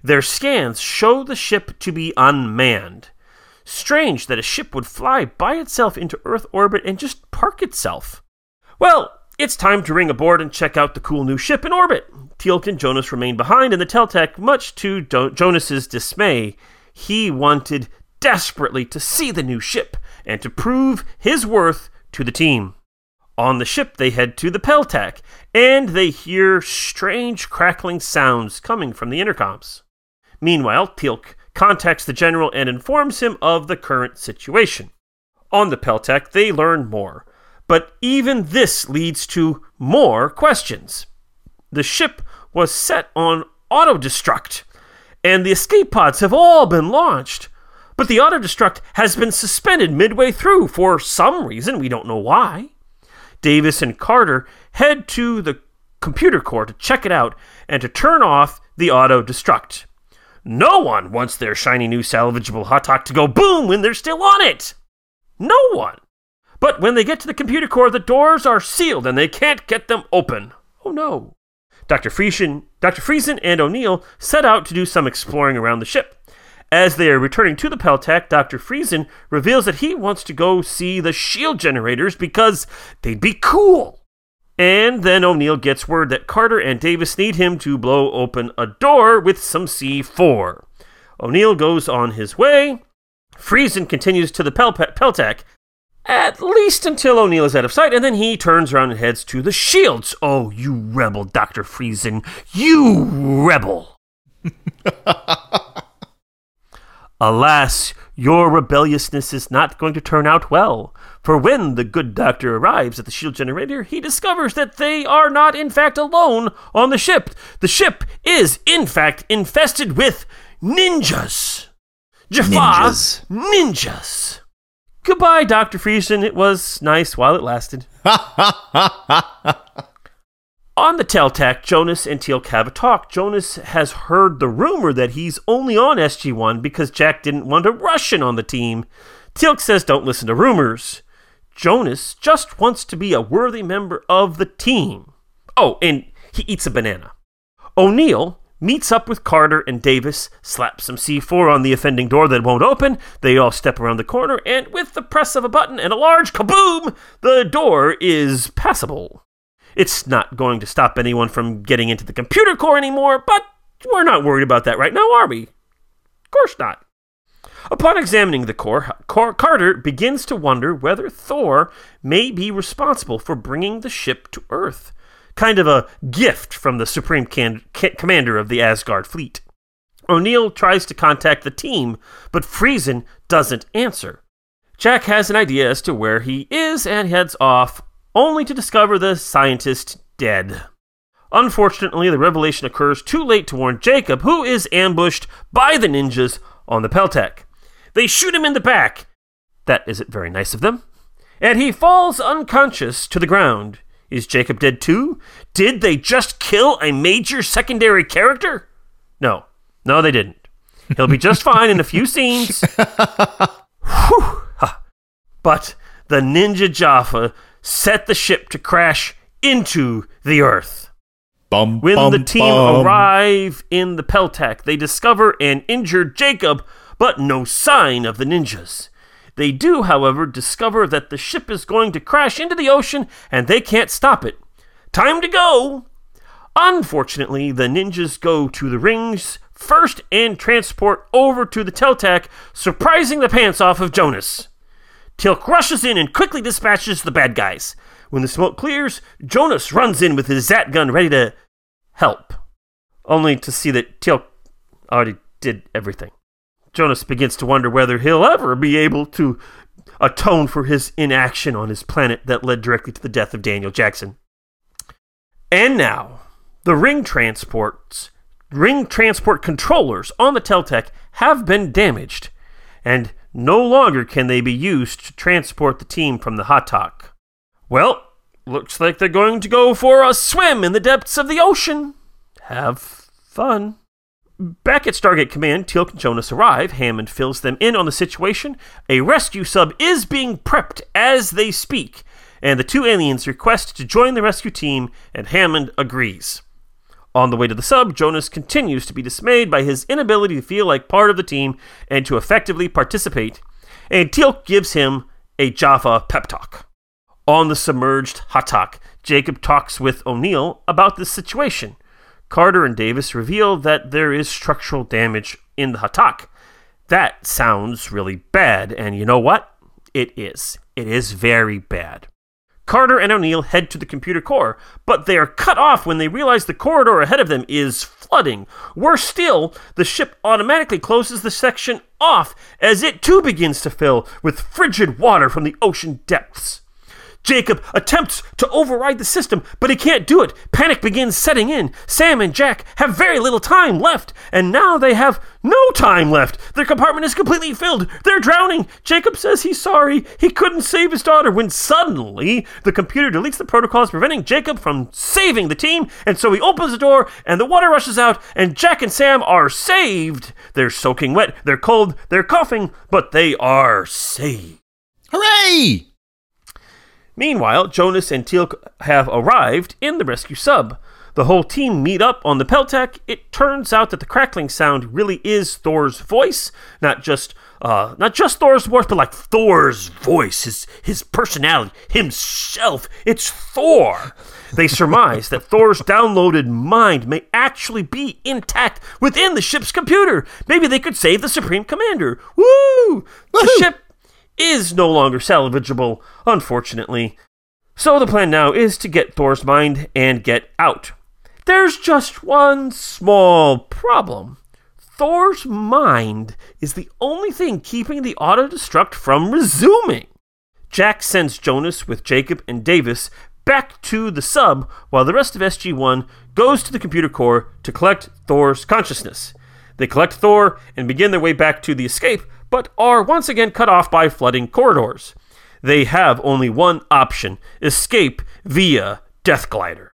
Their 0.05 0.23
scans 0.23 0.79
show 0.79 1.25
the 1.25 1.35
ship 1.35 1.81
to 1.81 1.90
be 1.90 2.12
unmanned. 2.16 3.09
Strange 3.64 4.29
that 4.29 4.38
a 4.38 4.42
ship 4.42 4.73
would 4.73 4.87
fly 4.87 5.25
by 5.25 5.57
itself 5.57 5.99
into 5.99 6.20
Earth 6.25 6.46
orbit 6.53 6.83
and 6.85 6.96
just 6.96 7.29
park 7.33 7.61
itself. 7.61 8.23
Well, 8.79 9.11
it's 9.37 9.57
time 9.57 9.83
to 9.83 9.94
ring 9.94 10.11
aboard 10.11 10.40
and 10.40 10.53
check 10.53 10.77
out 10.77 10.94
the 10.94 11.01
cool 11.01 11.25
new 11.25 11.37
ship 11.37 11.64
in 11.64 11.73
orbit. 11.73 12.07
Teal'c 12.38 12.68
and 12.68 12.79
Jonas 12.79 13.11
remain 13.11 13.37
behind 13.37 13.73
in 13.73 13.81
the 13.81 13.87
Tel'tak, 13.87 14.38
much 14.38 14.77
to 14.77 15.01
Do- 15.01 15.33
Jonas's 15.33 15.88
dismay. 15.88 16.55
He 16.92 17.33
wanted 17.33 17.88
desperately 18.20 18.85
to 18.85 19.01
see 19.01 19.33
the 19.33 19.42
new 19.42 19.59
ship 19.59 19.96
and 20.25 20.40
to 20.40 20.49
prove 20.49 21.05
his 21.18 21.44
worth 21.44 21.90
to 22.12 22.23
the 22.23 22.31
team. 22.31 22.77
On 23.40 23.57
the 23.57 23.64
ship, 23.64 23.96
they 23.96 24.11
head 24.11 24.37
to 24.37 24.50
the 24.50 24.59
Pel'tak, 24.59 25.22
and 25.55 25.88
they 25.88 26.11
hear 26.11 26.61
strange 26.61 27.48
crackling 27.48 27.98
sounds 27.98 28.61
coming 28.61 28.92
from 28.92 29.09
the 29.09 29.18
intercoms. 29.18 29.81
Meanwhile, 30.42 30.88
Teal'c 30.88 31.37
contacts 31.55 32.05
the 32.05 32.12
general 32.12 32.53
and 32.55 32.68
informs 32.68 33.20
him 33.20 33.38
of 33.40 33.66
the 33.66 33.79
current 33.79 34.18
situation. 34.18 34.90
On 35.50 35.70
the 35.70 35.79
Pel'tak, 35.79 36.33
they 36.33 36.53
learn 36.53 36.90
more, 36.90 37.24
but 37.66 37.92
even 38.03 38.44
this 38.44 38.90
leads 38.90 39.26
to 39.29 39.62
more 39.79 40.29
questions. 40.29 41.07
The 41.72 41.83
ship 41.83 42.20
was 42.53 42.70
set 42.70 43.09
on 43.16 43.44
auto 43.70 43.96
destruct, 43.96 44.64
and 45.24 45.46
the 45.46 45.53
escape 45.53 45.90
pods 45.90 46.20
have 46.20 46.35
all 46.35 46.66
been 46.66 46.90
launched. 46.90 47.48
But 47.96 48.09
the 48.09 48.20
auto 48.20 48.38
destruct 48.38 48.83
has 48.96 49.16
been 49.16 49.33
suspended 49.33 49.92
midway 49.92 50.31
through 50.31 50.68
for 50.68 50.98
some 50.98 51.46
reason, 51.46 51.79
we 51.79 51.88
don't 51.88 52.07
know 52.07 52.18
why. 52.18 52.72
Davis 53.40 53.83
and 53.83 53.98
Carter 53.98 54.46
head 54.72 55.09
to 55.09 55.42
the 55.42 55.61
computer 56.00 56.40
core 56.40 56.66
to 56.66 56.72
check 56.74 57.05
it 57.05 57.12
out 57.12 57.35
and 57.68 57.81
to 57.83 57.88
turn 57.88 58.22
off 58.22 58.61
the 58.76 58.90
auto 58.90 59.22
destruct. 59.22 59.85
No 60.44 60.79
one 60.79 61.12
wants 61.12 61.37
their 61.37 61.55
shiny 61.55 61.87
new 61.87 62.00
salvageable 62.00 62.66
Ha'tak 62.66 63.05
to 63.05 63.12
go 63.12 63.26
boom 63.26 63.68
when 63.68 63.83
they're 63.83 63.94
still 63.94 64.22
on 64.22 64.40
it. 64.40 64.74
No 65.38 65.59
one. 65.72 65.98
But 66.61 66.81
when 66.81 66.94
they 66.94 67.05
get 67.05 67.20
to 67.20 67.26
the 67.26 67.35
computer 67.35 67.68
core, 67.68 67.90
the 67.90 67.98
doors 67.98 68.46
are 68.46 68.61
sealed 68.61 69.07
and 69.07 69.16
they 69.16 69.29
can't 69.29 69.66
get 69.66 69.88
them 69.88 70.05
open. 70.12 70.53
Oh 70.85 70.90
no. 70.90 71.35
Dr. 71.88 72.11
Friesen, 72.11 72.64
Dr. 72.81 73.03
Friesen 73.03 73.40
and 73.42 73.61
O'Neill 73.61 74.05
set 74.18 74.44
out 74.44 74.64
to 74.66 74.74
do 74.74 74.87
some 74.87 75.07
exploring 75.07 75.57
around 75.57 75.81
the 75.81 75.87
ship. 75.87 76.19
As 76.72 76.96
they 76.96 77.11
are 77.11 77.18
returning 77.18 77.56
to 77.56 77.68
the 77.68 77.76
Pel'tak, 77.76 78.28
Dr. 78.28 78.59
Friesen 78.59 79.09
reveals 79.28 79.64
that 79.64 79.76
he 79.76 79.94
wants 79.94 80.22
to 80.24 80.33
go 80.33 80.62
see 80.62 81.00
the 81.00 81.12
shield 81.12 81.59
generators 81.59 82.14
because 82.14 82.66
they'd 83.02 83.20
be 83.20 83.35
cool. 83.35 84.00
And 84.56 85.02
then 85.02 85.24
O'Neill 85.24 85.56
gets 85.56 85.88
word 85.88 86.11
that 86.11 86.26
Carter 86.26 86.61
and 86.61 86.78
Davis 86.78 87.18
need 87.18 87.37
him 87.37 87.59
to 87.61 87.78
blow 87.78 88.12
open 88.12 88.52
a 88.56 88.66
door 88.66 89.18
with 89.18 89.42
some 89.42 89.66
C4. 89.66 90.64
O'Neill 91.20 91.54
goes 91.54 91.88
on 91.88 92.12
his 92.12 92.38
way. 92.38 92.83
Friesen 93.35 93.88
continues 93.88 94.30
to 94.33 94.42
the 94.42 94.52
Pel- 94.52 94.74
at 96.06 96.40
least 96.40 96.87
until 96.87 97.18
O'Neill 97.18 97.44
is 97.44 97.56
out 97.56 97.64
of 97.64 97.72
sight, 97.72 97.92
and 97.94 98.04
then 98.04 98.14
he 98.14 98.37
turns 98.37 98.72
around 98.72 98.90
and 98.90 99.00
heads 99.00 99.24
to 99.24 99.42
the 99.42 99.52
shields. 99.52 100.14
Oh, 100.22 100.50
you 100.50 100.74
rebel, 100.74 101.24
Dr. 101.24 101.62
Friesen. 101.62 102.24
You 102.52 103.04
rebel! 103.46 103.96
Alas, 107.20 107.92
your 108.14 108.50
rebelliousness 108.50 109.33
is 109.35 109.50
not 109.50 109.78
going 109.78 109.92
to 109.94 110.00
turn 110.00 110.26
out 110.26 110.50
well. 110.50 110.94
For 111.22 111.37
when 111.37 111.74
the 111.74 111.85
good 111.85 112.14
doctor 112.14 112.56
arrives 112.56 112.98
at 112.98 113.04
the 113.04 113.11
shield 113.11 113.35
generator, 113.35 113.83
he 113.83 114.00
discovers 114.00 114.54
that 114.54 114.78
they 114.78 115.04
are 115.04 115.28
not, 115.28 115.54
in 115.54 115.68
fact, 115.68 115.98
alone 115.98 116.48
on 116.74 116.88
the 116.90 116.96
ship. 116.98 117.30
The 117.61 117.68
ship 117.68 118.04
is, 118.24 118.59
in 118.64 118.87
fact, 118.87 119.24
infested 119.28 119.96
with 119.96 120.24
ninjas. 120.62 121.66
Jaffa 122.30 122.50
Ninjas. 122.50 123.26
ninjas. 123.28 124.40
Goodbye, 125.02 125.44
Dr. 125.44 125.78
Friesen. 125.78 126.24
It 126.24 126.35
was 126.35 126.80
nice 126.80 127.16
while 127.16 127.35
it 127.35 127.42
lasted. 127.42 127.87
On 130.80 130.96
the 130.96 131.04
Tel'tak, 131.04 131.62
Jonas 131.62 132.06
and 132.06 132.24
have 132.24 132.66
a 132.66 132.70
talk. 132.70 133.12
Jonas 133.12 133.56
has 133.56 133.92
heard 133.92 134.40
the 134.40 134.48
rumor 134.48 134.94
that 134.94 135.10
he's 135.10 135.38
only 135.46 135.76
on 135.76 135.98
SG1 135.98 136.62
because 136.62 136.90
Jack 136.90 137.22
didn't 137.22 137.46
want 137.46 137.66
a 137.66 137.70
Russian 137.70 138.22
on 138.22 138.36
the 138.36 138.42
team. 138.42 138.86
Teal'c 139.34 139.60
says 139.60 139.84
don't 139.84 140.06
listen 140.06 140.26
to 140.28 140.34
rumors. 140.34 141.02
Jonas 141.54 142.14
just 142.14 142.58
wants 142.58 142.86
to 142.86 142.96
be 142.96 143.12
a 143.12 143.20
worthy 143.20 143.62
member 143.62 144.02
of 144.08 144.38
the 144.38 144.46
team. 144.46 145.12
Oh, 145.54 145.76
and 145.82 146.06
he 146.32 146.44
eats 146.44 146.66
a 146.66 146.70
banana. 146.70 147.12
O'Neill 147.76 148.40
meets 148.58 148.90
up 148.90 149.06
with 149.06 149.22
Carter 149.22 149.60
and 149.66 149.82
Davis, 149.82 150.30
slaps 150.40 150.84
some 150.84 150.96
C4 150.96 151.54
on 151.54 151.60
the 151.60 151.74
offending 151.74 152.08
door 152.08 152.26
that 152.28 152.42
won't 152.42 152.62
open. 152.62 152.96
They 153.20 153.36
all 153.36 153.50
step 153.50 153.78
around 153.80 153.98
the 153.98 154.04
corner, 154.04 154.40
and 154.46 154.68
with 154.68 154.94
the 154.94 155.02
press 155.02 155.36
of 155.36 155.44
a 155.44 155.48
button 155.50 155.78
and 155.78 155.92
a 155.92 155.96
large 155.96 156.32
kaboom, 156.32 156.96
the 157.20 157.44
door 157.44 157.96
is 158.00 158.48
passable. 158.52 159.26
It's 159.76 160.06
not 160.06 160.37
going 160.37 160.61
to 160.61 160.66
stop 160.66 160.98
anyone 160.98 161.28
from 161.28 161.62
getting 161.62 161.88
into 161.88 162.04
the 162.04 162.12
computer 162.12 162.56
core 162.56 162.78
anymore, 162.78 163.22
but 163.26 163.42
we're 163.92 164.04
not 164.04 164.24
worried 164.24 164.42
about 164.42 164.64
that 164.64 164.78
right 164.78 164.92
now, 164.92 165.12
are 165.14 165.26
we? 165.26 165.42
Of 165.42 166.30
course 166.30 166.56
not. 166.59 166.85
Upon 167.70 167.98
examining 167.98 168.46
the 168.46 168.54
core, 168.54 168.90
Car- 169.06 169.35
Carter 169.35 169.74
begins 169.74 170.24
to 170.26 170.37
wonder 170.37 170.74
whether 170.74 171.09
Thor 171.11 171.72
may 172.02 172.30
be 172.30 172.50
responsible 172.50 173.18
for 173.18 173.35
bringing 173.35 173.80
the 173.80 173.88
ship 173.88 174.30
to 174.33 174.44
Earth. 174.50 174.92
Kind 175.35 175.59
of 175.59 175.66
a 175.66 175.87
gift 176.11 176.54
from 176.54 176.78
the 176.78 176.87
Supreme 176.87 177.26
can- 177.26 177.62
ca- 177.74 177.94
Commander 177.96 178.38
of 178.38 178.48
the 178.48 178.62
Asgard 178.62 179.06
fleet. 179.06 179.40
O'Neill 180.09 180.50
tries 180.50 180.85
to 180.87 180.94
contact 180.94 181.44
the 181.44 181.50
team, 181.50 181.96
but 182.33 182.42
Friesen 182.42 183.04
doesn't 183.28 183.66
answer. 183.75 184.23
Jack 184.77 185.04
has 185.04 185.31
an 185.31 185.37
idea 185.37 185.71
as 185.71 185.83
to 185.83 185.94
where 185.94 186.21
he 186.21 186.48
is 186.50 186.87
and 186.87 187.08
heads 187.08 187.37
off, 187.38 187.83
only 188.15 188.44
to 188.44 188.54
discover 188.54 188.98
the 188.98 189.17
scientist 189.17 189.98
dead. 190.17 190.63
Unfortunately, 191.33 192.11
the 192.11 192.19
revelation 192.19 192.67
occurs 192.67 193.02
too 193.02 193.25
late 193.25 193.46
to 193.48 193.56
warn 193.56 193.79
Jacob, 193.81 194.23
who 194.23 194.42
is 194.42 194.69
ambushed 194.73 195.27
by 195.52 195.77
the 195.77 195.87
ninjas 195.87 196.40
on 196.67 196.83
the 196.83 196.88
Pel'tak. 196.88 197.44
They 197.94 198.06
shoot 198.06 198.35
him 198.35 198.44
in 198.44 198.52
the 198.52 198.61
back. 198.61 199.06
That 199.67 199.83
isn't 199.87 200.11
very 200.11 200.31
nice 200.31 200.54
of 200.54 200.61
them. 200.61 200.83
And 201.40 201.61
he 201.61 201.73
falls 201.73 202.21
unconscious 202.21 203.06
to 203.08 203.19
the 203.19 203.27
ground. 203.27 203.79
Is 204.11 204.27
Jacob 204.27 204.58
dead 204.58 204.81
too? 204.81 205.21
Did 205.54 205.81
they 205.81 205.96
just 205.96 206.40
kill 206.40 206.79
a 206.83 206.90
major 206.90 207.42
secondary 207.42 208.04
character? 208.04 208.69
No. 209.21 209.44
No, 209.85 210.02
they 210.02 210.11
didn't. 210.11 210.48
He'll 210.96 211.06
be 211.06 211.17
just 211.17 211.42
fine 211.44 211.71
in 211.71 211.79
a 211.81 211.85
few 211.85 212.06
scenes. 212.06 212.61
Whew. 213.87 214.42
But 215.42 215.75
the 216.08 216.21
Ninja 216.21 216.71
Jaffa 216.71 217.33
set 217.63 218.06
the 218.06 218.15
ship 218.15 218.48
to 218.50 218.58
crash 218.58 219.15
into 219.42 220.04
the 220.25 220.40
Earth. 220.40 220.90
Bum, 221.50 221.81
When 221.81 221.96
bum, 221.96 222.13
the 222.13 222.23
team 222.23 222.54
bum. 222.54 222.87
arrive 222.87 223.65
in 223.71 223.96
the 223.96 224.04
Pel'tak, 224.04 224.63
they 224.63 224.77
discover 224.77 225.35
an 225.40 225.65
injured 225.67 226.17
Jacob, 226.17 226.65
but 226.96 227.19
no 227.19 227.44
sign 227.44 228.04
of 228.06 228.19
the 228.19 228.25
ninjas. 228.25 228.88
They 229.37 229.50
do, 229.50 229.83
however, 229.83 230.27
discover 230.27 230.87
that 230.87 231.11
the 231.11 231.17
ship 231.17 231.50
is 231.50 231.65
going 231.65 231.92
to 231.92 232.00
crash 232.00 232.38
into 232.38 232.54
the 232.54 232.69
ocean 232.69 233.08
and 233.33 233.46
they 233.46 233.61
can't 233.61 233.90
stop 233.90 234.25
it. 234.25 234.38
Time 234.92 235.21
to 235.21 235.29
go! 235.29 235.87
Unfortunately, 236.54 237.50
the 237.50 237.67
ninjas 237.69 238.21
go 238.21 238.48
to 238.48 238.69
the 238.69 238.79
rings 238.79 239.38
first 239.52 240.02
and 240.13 240.38
transport 240.38 241.08
over 241.13 241.46
to 241.46 241.65
the 241.65 241.73
Tel'tak, 241.73 242.27
surprising 242.52 243.21
the 243.21 243.29
pants 243.29 243.61
off 243.61 243.81
of 243.81 243.92
Jonas. 243.92 244.48
Teal'c 245.21 245.46
rushes 245.46 245.85
in 245.85 245.98
and 245.98 246.14
quickly 246.14 246.40
dispatches 246.40 247.02
the 247.02 247.10
bad 247.10 247.35
guys. 247.35 247.77
When 248.08 248.23
the 248.23 248.29
smoke 248.29 248.56
clears, 248.56 249.02
Jonas 249.23 249.71
runs 249.71 250.00
in 250.00 250.16
with 250.16 250.29
his 250.29 250.46
Zat 250.46 250.73
gun 250.73 250.90
ready 250.90 251.10
to 251.10 251.35
help, 251.92 252.33
only 253.04 253.37
to 253.37 253.52
see 253.52 253.71
that 253.71 254.00
Teal'c 254.00 254.25
already 254.90 255.16
did 255.42 255.64
everything. 255.75 256.10
Jonas 256.73 257.04
begins 257.04 257.37
to 257.37 257.44
wonder 257.44 257.68
whether 257.68 257.98
he'll 257.98 258.25
ever 258.25 258.56
be 258.56 258.79
able 258.79 259.04
to 259.06 259.38
atone 260.00 260.46
for 260.46 260.64
his 260.64 260.92
inaction 260.96 261.54
on 261.54 261.68
his 261.68 261.83
planet 261.83 262.23
that 262.25 262.42
led 262.42 262.62
directly 262.62 262.94
to 262.94 263.02
the 263.02 263.08
death 263.10 263.35
of 263.35 263.42
Daniel 263.42 263.71
Jackson. 263.71 264.16
And 265.52 265.77
now, 265.77 266.21
the 266.64 266.77
ring 266.77 267.04
transports, 267.04 268.10
ring 268.50 268.87
transport 268.87 269.42
controllers 269.42 270.12
on 270.18 270.33
the 270.33 270.40
Tel'tak 270.40 270.87
have 271.12 271.44
been 271.44 271.73
damaged, 271.73 272.31
and 272.87 273.12
no 273.33 273.64
longer 273.64 274.04
can 274.04 274.26
they 274.26 274.40
be 274.40 274.52
used 274.52 275.04
to 275.06 275.12
transport 275.14 275.78
the 275.78 275.85
team 275.85 276.18
from 276.18 276.37
the 276.37 276.44
Ha'tak. 276.44 277.12
Well, 277.68 278.02
looks 278.46 278.81
like 278.81 278.98
they're 278.98 279.08
going 279.08 279.40
to 279.40 279.48
go 279.48 279.74
for 279.74 280.02
a 280.02 280.12
swim 280.14 280.64
in 280.64 280.72
the 280.72 280.81
depths 280.81 281.16
of 281.16 281.28
the 281.28 281.40
ocean. 281.40 281.94
Have 282.42 282.78
fun. 282.81 283.76
Back 284.38 284.87
at 284.87 284.94
Stargate 284.94 285.31
Command, 285.31 285.66
Teal'c 285.66 285.90
and 285.90 286.00
Jonas 286.00 286.33
arrive. 286.33 286.72
Hammond 286.72 287.10
fills 287.10 287.42
them 287.42 287.58
in 287.60 287.76
on 287.76 287.85
the 287.85 287.92
situation. 287.92 288.56
A 288.88 289.02
rescue 289.02 289.44
sub 289.44 289.74
is 289.78 290.06
being 290.06 290.38
prepped 290.38 290.81
as 290.94 291.33
they 291.33 291.50
speak, 291.50 292.02
and 292.42 292.58
the 292.58 292.64
two 292.64 292.87
aliens 292.87 293.26
request 293.26 293.76
to 293.76 293.85
join 293.85 294.14
the 294.14 294.22
rescue 294.22 294.50
team, 294.50 294.90
and 295.14 295.26
Hammond 295.26 295.70
agrees. 295.76 296.40
On 297.15 297.31
the 297.31 297.37
way 297.37 297.48
to 297.48 297.54
the 297.54 297.63
sub, 297.63 297.96
Jonas 297.96 298.29
continues 298.29 298.87
to 298.87 298.92
be 298.92 299.02
dismayed 299.02 299.50
by 299.50 299.63
his 299.63 299.85
inability 299.88 300.37
to 300.37 300.42
feel 300.42 300.67
like 300.67 300.88
part 300.88 301.11
of 301.11 301.17
the 301.17 301.23
team 301.23 301.56
and 301.88 302.06
to 302.06 302.17
effectively 302.17 302.69
participate, 302.69 303.40
and 303.90 304.13
Teal'c 304.13 304.44
gives 304.44 304.75
him 304.75 305.04
a 305.38 305.50
Jaffa 305.50 306.04
pep 306.08 306.29
talk. 306.29 306.69
On 307.27 307.48
the 307.48 307.56
submerged 307.56 308.23
Ha'tak, 308.31 308.79
Jacob 309.02 309.40
talks 309.40 309.81
with 309.81 310.06
O'Neill 310.06 310.63
about 310.69 310.96
the 310.96 311.06
situation. 311.06 311.77
Carter 312.29 312.65
and 312.65 312.77
Davis 312.77 313.15
reveal 313.15 313.56
that 313.56 313.90
there 313.90 314.13
is 314.13 314.29
structural 314.29 314.85
damage 314.85 315.37
in 315.56 315.73
the 315.73 315.79
Ha'tak. 315.79 316.29
That 316.88 317.27
sounds 317.27 317.90
really 317.90 318.17
bad, 318.17 318.73
and 318.73 318.96
you 318.96 319.04
know 319.04 319.19
what? 319.19 319.52
It 319.94 320.17
is. 320.17 320.58
It 320.77 320.87
is 320.87 321.13
very 321.13 321.58
bad. 321.58 322.06
Carter 322.71 323.00
and 323.00 323.10
O'Neill 323.10 323.42
head 323.42 323.68
to 323.71 323.79
the 323.79 323.85
computer 323.85 324.21
core, 324.21 324.56
but 324.87 325.06
they 325.06 325.18
are 325.18 325.27
cut 325.27 325.58
off 325.58 325.87
when 325.87 325.98
they 325.98 326.06
realize 326.06 326.44
the 326.44 326.54
corridor 326.54 327.00
ahead 327.00 327.18
of 327.18 327.27
them 327.27 327.44
is 327.48 327.83
flooding. 327.83 328.46
Worse 328.77 329.02
still, 329.02 329.52
the 329.75 329.85
ship 329.85 330.14
automatically 330.23 330.79
closes 330.79 331.23
the 331.23 331.33
section 331.33 331.81
off 332.00 332.33
as 332.60 332.85
it 332.85 333.02
too 333.02 333.23
begins 333.23 333.60
to 333.62 333.71
fill 333.71 334.06
with 334.23 334.40
frigid 334.40 335.00
water 335.00 335.29
from 335.29 335.42
the 335.42 335.56
ocean 335.60 335.98
depths. 336.06 336.60
Jacob 337.31 337.62
attempts 337.74 338.24
to 338.38 338.48
override 338.48 338.98
the 338.98 339.04
system, 339.04 339.44
but 339.60 339.70
he 339.70 339.76
can't 339.76 340.04
do 340.04 340.20
it. 340.20 340.33
Panic 340.50 340.83
begins 340.83 341.16
setting 341.16 341.48
in. 341.48 341.72
Sam 341.87 342.20
and 342.20 342.35
Jack 342.35 342.64
have 342.78 342.96
very 342.96 343.20
little 343.20 343.38
time 343.38 343.78
left, 343.78 344.12
and 344.33 344.50
now 344.50 344.76
they 344.76 344.94
have 344.94 345.24
no 345.44 345.70
time 345.76 346.10
left. 346.10 346.56
Their 346.56 346.64
compartment 346.64 347.06
is 347.06 347.14
completely 347.14 347.54
filled. 347.54 347.87
They're 348.02 348.18
drowning. 348.18 348.66
Jacob 348.83 349.16
says 349.16 349.44
he's 349.44 349.62
sorry. 349.62 350.04
He 350.18 350.31
couldn't 350.31 350.62
save 350.62 350.90
his 350.90 351.04
daughter 351.04 351.31
when 351.31 351.50
suddenly 351.50 352.48
the 352.64 352.72
computer 352.72 353.12
deletes 353.12 353.37
the 353.37 353.44
protocols 353.44 353.90
preventing 353.90 354.24
Jacob 354.24 354.58
from 354.58 354.88
saving 354.90 355.46
the 355.46 355.54
team, 355.54 355.87
and 356.04 356.18
so 356.18 356.33
he 356.33 356.40
opens 356.40 356.72
the 356.72 356.78
door 356.78 357.08
and 357.24 357.40
the 357.40 357.46
water 357.46 357.70
rushes 357.70 357.96
out, 357.96 358.20
and 358.35 358.56
Jack 358.56 358.83
and 358.83 358.90
Sam 358.90 359.22
are 359.22 359.48
saved. 359.48 360.33
They're 360.54 360.68
soaking 360.68 361.14
wet, 361.14 361.37
they're 361.44 361.56
cold, 361.56 361.94
they're 362.08 362.24
coughing, 362.24 362.72
but 362.90 363.12
they 363.12 363.37
are 363.37 363.87
saved. 363.87 364.58
Hooray! 365.12 365.89
Meanwhile, 367.21 367.66
Jonas 367.66 368.10
and 368.10 368.25
Teal'c 368.25 368.54
have 368.81 369.06
arrived 369.12 369.75
in 369.83 369.98
the 369.98 370.06
rescue 370.06 370.35
sub. 370.35 370.79
The 371.14 371.27
whole 371.27 371.44
team 371.44 371.83
meet 371.83 372.00
up 372.00 372.23
on 372.25 372.38
the 372.38 372.46
Pel'tak. 372.46 372.98
It 373.06 373.31
turns 373.31 373.75
out 373.75 373.90
that 373.90 374.00
the 374.00 374.06
crackling 374.06 374.48
sound 374.48 374.94
really 374.94 375.21
is 375.23 375.56
Thor's 375.56 376.00
voice, 376.00 376.50
not 376.81 377.02
just 377.02 377.35
uh, 377.60 377.94
not 377.98 378.14
just 378.14 378.40
Thor's 378.40 378.64
voice, 378.64 378.87
but 378.88 378.96
like 378.96 379.12
Thor's 379.12 379.88
voice, 379.88 380.44
his 380.44 380.66
his 380.83 381.02
personality, 381.02 381.73
himself. 381.90 382.88
It's 383.04 383.31
Thor. 383.31 384.14
They 384.54 384.66
surmise 384.66 385.29
that 385.29 385.44
Thor's 385.44 385.83
downloaded 385.83 386.46
mind 386.46 387.06
may 387.06 387.27
actually 387.35 387.83
be 387.83 388.18
intact 388.25 388.81
within 388.98 389.35
the 389.35 389.42
ship's 389.42 389.73
computer. 389.73 390.27
Maybe 390.48 390.66
they 390.66 390.79
could 390.79 390.96
save 390.96 391.21
the 391.21 391.29
Supreme 391.29 391.64
Commander. 391.64 392.18
Woo! 392.35 393.04
The 393.33 393.56
ship 393.58 393.89
is 394.40 394.74
no 394.74 394.90
longer 394.90 395.18
salvageable, 395.18 396.00
unfortunately. 396.26 397.16
So 397.76 397.98
the 397.98 398.06
plan 398.06 398.30
now 398.30 398.52
is 398.52 398.76
to 398.78 398.88
get 398.88 399.14
Thor's 399.14 399.44
mind 399.44 399.88
and 399.94 400.24
get 400.24 400.50
out. 400.58 400.92
There's 401.46 401.78
just 401.78 402.22
one 402.22 402.70
small 402.70 403.58
problem. 403.58 404.38
Thor's 404.78 405.46
mind 405.46 406.36
is 406.60 406.74
the 406.74 406.88
only 407.00 407.30
thing 407.30 407.60
keeping 407.60 408.02
the 408.02 408.16
auto 408.16 408.48
destruct 408.48 408.94
from 408.94 409.30
resuming. 409.30 410.06
Jack 410.68 411.02
sends 411.02 411.38
Jonas 411.38 411.88
with 411.88 412.04
Jacob 412.04 412.42
and 412.46 412.62
Davis 412.62 413.10
back 413.44 413.80
to 413.82 414.10
the 414.10 414.22
sub 414.22 414.70
while 414.90 415.04
the 415.04 415.14
rest 415.14 415.34
of 415.34 415.42
SG 415.42 415.72
1 415.72 416.06
goes 416.34 416.62
to 416.62 416.72
the 416.72 416.78
computer 416.78 417.08
core 417.08 417.48
to 417.62 417.72
collect 417.72 418.10
Thor's 418.26 418.64
consciousness. 418.64 419.34
They 419.78 419.86
collect 419.86 420.12
Thor 420.12 420.60
and 420.76 420.86
begin 420.86 421.10
their 421.10 421.18
way 421.18 421.32
back 421.32 421.62
to 421.62 421.74
the 421.74 421.86
escape, 421.86 422.20
but 422.51 422.69
are 422.77 423.03
once 423.03 423.29
again 423.29 423.51
cut 423.51 423.69
off 423.69 423.90
by 423.90 424.09
flooding 424.09 424.48
corridors. 424.48 425.15
They 425.63 425.85
have 425.85 426.21
only 426.25 426.51
one 426.51 426.81
option 426.90 427.38
escape 427.63 428.23
via 428.44 429.03
Death 429.25 429.48
Glider. 429.48 429.92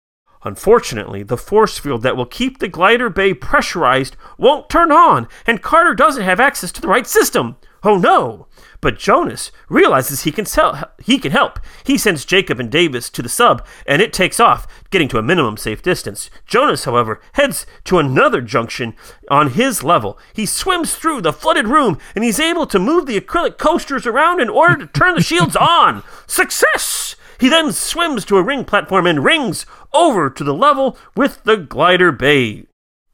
Unfortunately, 0.43 1.23
the 1.23 1.37
force 1.37 1.77
field 1.77 2.01
that 2.01 2.17
will 2.17 2.25
keep 2.25 2.57
the 2.59 2.67
glider 2.67 3.09
bay 3.09 3.33
pressurized 3.33 4.17
won't 4.37 4.69
turn 4.69 4.91
on, 4.91 5.27
and 5.45 5.61
Carter 5.61 5.93
doesn't 5.93 6.23
have 6.23 6.39
access 6.39 6.71
to 6.71 6.81
the 6.81 6.87
right 6.87 7.05
system. 7.05 7.57
Oh 7.83 7.97
no! 7.97 8.47
But 8.79 8.99
Jonas 8.99 9.51
realizes 9.69 10.21
he 10.21 10.31
can 10.31 10.45
sell, 10.45 10.91
he 11.03 11.17
can 11.17 11.31
help. 11.31 11.59
He 11.83 11.97
sends 11.97 12.25
Jacob 12.25 12.59
and 12.59 12.71
Davis 12.71 13.09
to 13.11 13.21
the 13.21 13.29
sub, 13.29 13.65
and 13.87 14.01
it 14.01 14.13
takes 14.13 14.39
off, 14.39 14.67
getting 14.91 15.07
to 15.09 15.17
a 15.17 15.23
minimum 15.23 15.57
safe 15.57 15.81
distance. 15.81 16.29
Jonas, 16.45 16.85
however, 16.85 17.19
heads 17.33 17.65
to 17.85 17.97
another 17.97 18.41
junction 18.41 18.95
on 19.29 19.51
his 19.51 19.83
level. 19.83 20.19
He 20.33 20.45
swims 20.45 20.95
through 20.95 21.21
the 21.21 21.33
flooded 21.33 21.67
room, 21.67 21.97
and 22.15 22.23
he's 22.23 22.39
able 22.39 22.67
to 22.67 22.79
move 22.79 23.07
the 23.07 23.19
acrylic 23.19 23.57
coasters 23.57 24.05
around 24.05 24.41
in 24.41 24.49
order 24.49 24.77
to 24.77 24.87
turn 24.87 25.15
the 25.15 25.23
shields 25.23 25.55
on. 25.59 26.03
Success! 26.27 27.15
He 27.39 27.49
then 27.49 27.71
swims 27.71 28.25
to 28.25 28.37
a 28.37 28.43
ring 28.43 28.65
platform 28.65 29.07
and 29.07 29.23
rings 29.23 29.65
over 29.93 30.29
to 30.29 30.43
the 30.43 30.53
level 30.53 30.97
with 31.15 31.43
the 31.43 31.57
glider 31.57 32.11
bay. 32.11 32.67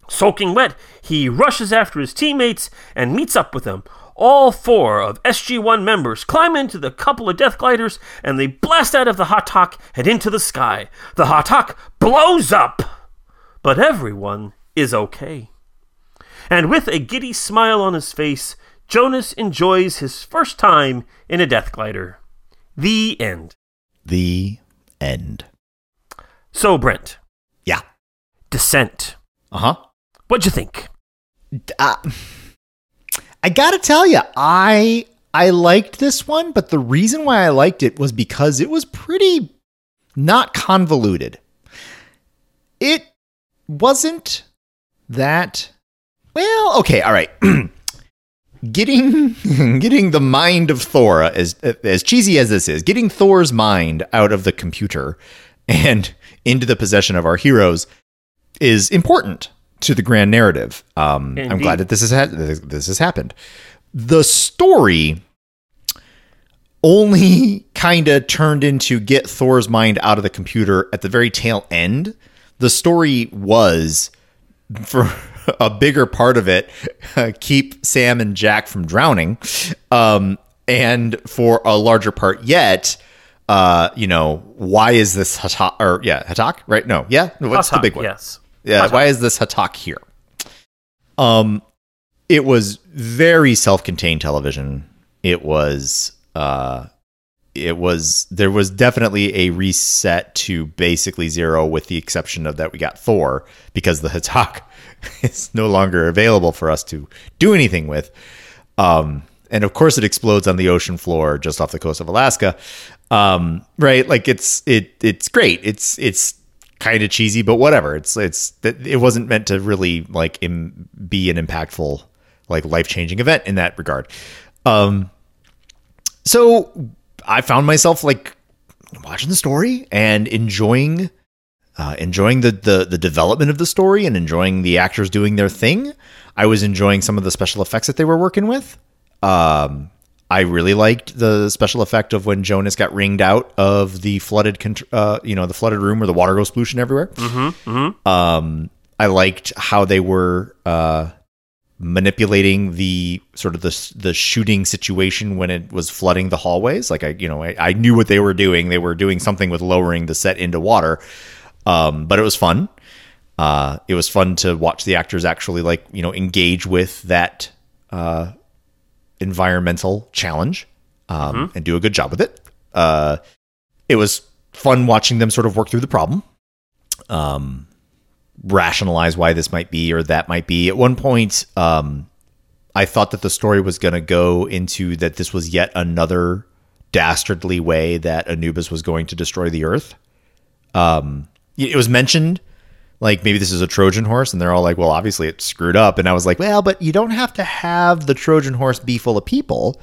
Soaking 0.09 0.53
wet, 0.53 0.76
he 1.01 1.30
rushes 1.30 1.74
after 1.74 1.99
his 1.99 2.13
teammates 2.13 2.70
and 2.95 3.13
meets 3.13 3.36
up 3.36 3.53
with 3.53 3.63
them. 3.63 3.84
All 4.20 4.51
four 4.51 4.99
of 4.99 5.22
SG1 5.22 5.84
members 5.84 6.24
climb 6.24 6.55
into 6.55 6.80
the 6.80 6.89
couple 6.89 7.30
of 7.30 7.38
death 7.38 7.59
gliders 7.59 7.99
and 8.24 8.39
they 8.39 8.47
blast 8.47 8.95
out 8.95 9.07
of 9.07 9.15
the 9.15 9.26
Ha'tak 9.26 9.80
and 9.95 10.07
into 10.07 10.32
the 10.32 10.39
sky. 10.39 10.89
The 11.15 11.28
Ha'tak 11.28 11.78
blows 11.99 12.51
up! 12.51 12.82
But 13.61 13.78
everyone 13.78 14.53
is 14.76 14.91
okay. 14.91 15.51
And 16.49 16.68
with 16.70 16.88
a 16.88 16.97
giddy 16.97 17.32
smile 17.32 17.80
on 17.82 17.93
his 17.93 18.11
face, 18.11 18.55
Jonas 18.88 19.34
enjoys 19.34 19.97
his 19.99 20.24
first 20.24 20.57
time 20.57 21.03
in 21.30 21.39
a 21.39 21.45
death 21.45 21.72
glider. 21.72 22.20
The 22.76 23.20
end. 23.20 23.53
The 24.05 24.57
end. 24.99 25.45
So, 26.51 26.78
Brent, 26.80 27.18
Yeah. 27.65 27.82
Descent. 28.49 29.15
Uh 29.51 29.57
huh. 29.59 29.76
What'd 30.28 30.45
you 30.45 30.51
think? 30.51 30.88
Uh, 31.78 31.95
I 33.48 33.50
gotta 33.50 33.80
tell 33.80 34.06
you, 34.06 34.20
I 34.36 35.06
I 35.34 35.52
liked 35.52 36.00
this 36.00 36.28
one, 36.28 36.52
but 36.52 36.68
the 36.68 36.80
reason 36.80 37.24
why 37.24 37.45
I 37.45 37.48
liked 37.48 37.82
it 37.82 37.98
was 37.98 38.12
because 38.12 38.60
it 38.60 38.70
was 38.70 38.84
pretty 38.84 39.56
not 40.18 40.54
convoluted. 40.54 41.39
It 42.82 43.06
wasn't 43.70 44.43
that 45.08 45.72
well, 46.34 46.78
okay, 46.80 47.02
all 47.02 47.14
right. 47.14 47.30
getting 48.74 49.32
getting 49.80 50.12
the 50.12 50.20
mind 50.20 50.70
of 50.70 50.82
Thor 50.82 51.24
as 51.24 51.54
as 51.86 52.04
cheesy 52.04 52.38
as 52.38 52.50
this 52.50 52.68
is, 52.68 52.84
getting 52.84 53.08
Thor's 53.08 53.54
mind 53.54 54.06
out 54.12 54.34
of 54.34 54.43
the 54.43 54.52
computer 54.52 55.18
and 55.70 56.14
into 56.43 56.66
the 56.66 56.76
possession 56.76 57.16
of 57.16 57.26
our 57.26 57.38
heroes 57.38 57.88
is 58.60 58.89
important 58.89 59.52
to 59.82 59.93
the 59.93 60.01
grand 60.01 60.32
narrative. 60.32 60.84
Um, 60.95 61.38
I'm 61.38 61.59
glad 61.59 61.80
that 61.80 61.89
this 61.89 62.01
has 62.01 62.11
had 62.11 62.32
this 62.32 62.88
has 62.88 62.97
happened. 62.97 63.34
The 63.93 64.23
story 64.23 65.21
only 66.84 67.65
kind 67.75 68.07
of 68.07 68.28
turned 68.28 68.63
into 68.63 68.99
get 68.99 69.30
Thor's 69.30 69.69
mind 69.69 69.99
out 70.01 70.17
of 70.17 70.23
the 70.23 70.30
computer 70.30 70.88
at 70.93 71.01
the 71.01 71.09
very 71.09 71.30
tail 71.30 71.65
end. 71.71 72.15
The 72.59 72.69
story 72.69 73.30
was 73.32 74.09
for 74.84 75.11
a 75.59 75.69
bigger 75.69 76.05
part 76.05 76.38
of 76.38 76.47
it 76.47 76.69
keep 77.39 77.86
Sam 77.86 78.19
and 78.19 78.36
Jack 78.36 78.67
from 78.67 78.86
drowning, 78.86 79.38
um, 79.91 80.38
and 80.67 81.19
for 81.28 81.61
a 81.65 81.78
larger 81.78 82.11
part 82.11 82.43
yet. 82.43 82.97
Uh, 83.49 83.89
you 83.95 84.07
know, 84.07 84.43
why 84.57 84.91
is 84.91 85.13
this 85.13 85.38
Ha'tak 85.38 85.78
or 85.80 86.01
yeah, 86.03 86.23
Ha'tak, 86.28 86.59
right? 86.67 86.86
No, 86.86 87.05
yeah, 87.07 87.30
what's 87.39 87.69
the 87.69 87.80
big 87.80 87.95
one? 87.95 88.03
Yes. 88.03 88.39
Yeah, 88.68 88.88
why 88.91 89.05
is 89.05 89.20
this 89.20 89.38
Ha'tak 89.38 89.76
here? 89.76 90.01
Um, 91.18 91.61
it 92.30 92.43
was 92.43 92.78
very 92.88 93.55
self-contained 93.55 94.22
television. 94.22 94.88
It 95.24 95.43
was 95.43 96.11
uh, 96.36 96.88
it 97.55 97.78
was 97.78 98.28
there 98.30 98.51
was 98.51 98.70
definitely 98.70 99.36
a 99.36 99.49
reset 99.51 100.36
to 100.36 100.68
basically 100.68 101.30
zero, 101.30 101.65
with 101.65 101.88
the 101.88 101.97
exception 101.97 102.45
of 102.45 102.57
that 102.57 102.72
we 102.72 102.80
got 102.80 102.99
Thor 102.99 103.45
because 103.74 104.01
the 104.01 104.09
Ha'tak 104.09 104.61
is 105.24 105.49
no 105.53 105.68
longer 105.68 106.07
available 106.07 106.51
for 106.51 106.70
us 106.70 106.84
to 106.86 107.07
do 107.39 107.53
anything 107.53 107.88
with. 107.88 108.11
Um, 108.78 109.24
and 109.49 109.63
of 109.63 109.74
course, 109.74 109.97
it 109.97 110.03
explodes 110.03 110.45
on 110.47 110.57
the 110.57 110.70
ocean 110.70 110.97
floor 110.97 111.38
just 111.38 111.61
off 111.61 111.72
the 111.72 111.80
coast 111.80 112.01
of 112.01 112.07
Alaska. 112.07 112.57
Um, 113.09 113.65
right? 113.80 114.07
Like 114.07 114.28
it's 114.28 114.61
it 114.65 114.93
it's 115.01 115.30
great. 115.30 115.61
It's 115.63 115.97
it's 115.99 116.34
kind 116.80 117.03
of 117.03 117.09
cheesy, 117.09 117.41
but 117.41 117.55
whatever. 117.55 117.95
It's 117.95 118.15
it's 118.17 118.53
it 118.63 118.99
wasn't 118.99 119.28
meant 119.28 119.47
to 119.47 119.59
really 119.59 120.03
like 120.03 120.38
Im- 120.41 120.89
be 121.07 121.30
an 121.30 121.38
impactful 121.38 122.03
like 122.49 122.65
life 122.65 122.88
changing 122.88 123.19
event 123.19 123.43
in 123.45 123.55
that 123.55 123.78
regard. 123.78 124.07
Um, 124.65 125.09
so 126.25 126.91
I 127.28 127.41
found 127.41 127.65
myself 127.65 128.03
like 128.03 128.36
watching 129.03 129.30
the 129.30 129.36
story 129.36 129.88
and 129.91 130.28
enjoying 130.28 131.09
uh, 131.78 131.95
enjoying 131.99 132.41
the, 132.41 132.51
the 132.51 132.86
the 132.86 132.97
development 132.97 133.51
of 133.51 133.57
the 133.57 133.65
story 133.65 134.05
and 134.05 134.17
enjoying 134.17 134.61
the 134.61 134.78
actors 134.78 135.09
doing 135.09 135.36
their 135.36 135.49
thing. 135.49 135.93
I 136.36 136.45
was 136.45 136.63
enjoying 136.63 137.01
some 137.01 137.17
of 137.17 137.23
the 137.23 137.32
special 137.32 137.61
effects 137.61 137.88
that 137.88 137.97
they 137.97 138.05
were 138.05 138.17
working 138.17 138.47
with. 138.47 138.78
Um, 139.23 139.89
I 140.30 140.41
really 140.41 140.73
liked 140.73 141.17
the 141.17 141.49
special 141.49 141.82
effect 141.82 142.11
of 142.13 142.25
when 142.25 142.43
Jonas 142.43 142.75
got 142.75 142.93
ringed 142.93 143.21
out 143.21 143.53
of 143.57 144.01
the 144.01 144.19
flooded, 144.19 144.57
uh, 144.91 145.19
you 145.23 145.36
know, 145.36 145.45
the 145.45 145.53
flooded 145.53 145.80
room 145.80 145.99
where 145.99 146.07
the 146.07 146.13
water 146.13 146.36
goes 146.36 146.51
splooshing 146.51 146.80
everywhere. 146.80 147.09
Um, 148.05 148.69
I 148.99 149.05
liked 149.05 149.53
how 149.55 149.86
they 149.86 149.99
were 150.01 150.55
uh, 150.65 151.11
manipulating 151.80 152.73
the 152.75 153.21
sort 153.36 153.55
of 153.55 153.61
the 153.61 153.93
the 153.95 154.13
shooting 154.13 154.65
situation 154.65 155.38
when 155.38 155.49
it 155.49 155.71
was 155.71 155.89
flooding 155.89 156.30
the 156.30 156.38
hallways. 156.38 156.89
Like 156.91 157.03
I, 157.03 157.09
you 157.09 157.28
know, 157.28 157.43
I, 157.43 157.55
I 157.57 157.73
knew 157.73 157.95
what 157.95 158.07
they 158.07 158.19
were 158.19 158.34
doing. 158.34 158.69
They 158.69 158.80
were 158.80 158.95
doing 158.95 159.19
something 159.19 159.49
with 159.49 159.61
lowering 159.61 160.07
the 160.07 160.15
set 160.15 160.38
into 160.38 160.59
water. 160.59 160.99
Um, 161.65 162.07
but 162.07 162.17
it 162.19 162.23
was 162.23 162.36
fun. 162.36 162.69
Uh, 163.38 163.78
it 163.88 163.93
was 163.93 164.09
fun 164.09 164.36
to 164.38 164.57
watch 164.57 164.84
the 164.84 164.95
actors 164.95 165.23
actually 165.23 165.61
like 165.61 165.86
you 165.91 166.01
know 166.01 166.13
engage 166.13 166.65
with 166.65 167.03
that 167.03 167.51
uh, 167.91 168.32
environmental 169.20 170.09
challenge 170.11 170.68
um, 171.09 171.51
and 171.55 171.63
do 171.63 171.76
a 171.76 171.80
good 171.80 171.93
job 171.93 172.11
with 172.11 172.22
it. 172.22 172.39
Uh, 172.74 173.18
it 173.89 173.95
was 173.95 174.22
fun 174.53 174.88
watching 174.88 175.20
them 175.20 175.30
sort 175.30 175.45
of 175.45 175.55
work 175.55 175.70
through 175.70 175.80
the 175.80 175.88
problem, 175.88 176.24
um, 177.09 177.68
rationalize 178.43 179.18
why 179.18 179.34
this 179.34 179.51
might 179.51 179.72
be 179.72 179.93
or 179.93 180.03
that 180.03 180.28
might 180.28 180.47
be. 180.47 180.68
At 180.68 180.78
one 180.78 180.95
point, 180.95 181.45
um, 181.55 182.09
I 182.76 182.86
thought 182.86 183.11
that 183.11 183.22
the 183.22 183.30
story 183.30 183.61
was 183.61 183.80
going 183.80 183.93
to 183.93 184.01
go 184.01 184.45
into 184.45 184.95
that 184.97 185.15
this 185.15 185.34
was 185.34 185.49
yet 185.49 185.72
another 185.76 186.45
dastardly 186.91 187.59
way 187.59 187.97
that 187.97 188.28
Anubis 188.28 188.72
was 188.72 188.82
going 188.82 189.07
to 189.07 189.15
destroy 189.15 189.49
the 189.49 189.65
Earth. 189.65 189.95
Um, 190.74 191.28
it 191.57 191.76
was 191.76 191.89
mentioned 191.89 192.39
like 193.00 193.24
maybe 193.24 193.38
this 193.38 193.52
is 193.52 193.62
a 193.62 193.68
Trojan 193.68 194.06
horse, 194.06 194.34
and 194.34 194.41
they're 194.41 194.52
all 194.54 194.64
like, 194.64 194.78
well, 194.78 194.89
obviously 194.91 195.28
it's 195.28 195.45
screwed 195.45 195.76
up. 195.76 196.00
And 196.00 196.08
I 196.10 196.14
was 196.14 196.26
like, 196.26 196.39
well, 196.39 196.62
but 196.62 196.82
you 196.82 196.91
don't 196.91 197.12
have 197.12 197.34
to 197.34 197.43
have 197.43 198.08
the 198.08 198.14
Trojan 198.14 198.56
horse 198.56 198.80
be 198.80 198.98
full 198.98 199.18
of 199.18 199.26
people. 199.26 199.80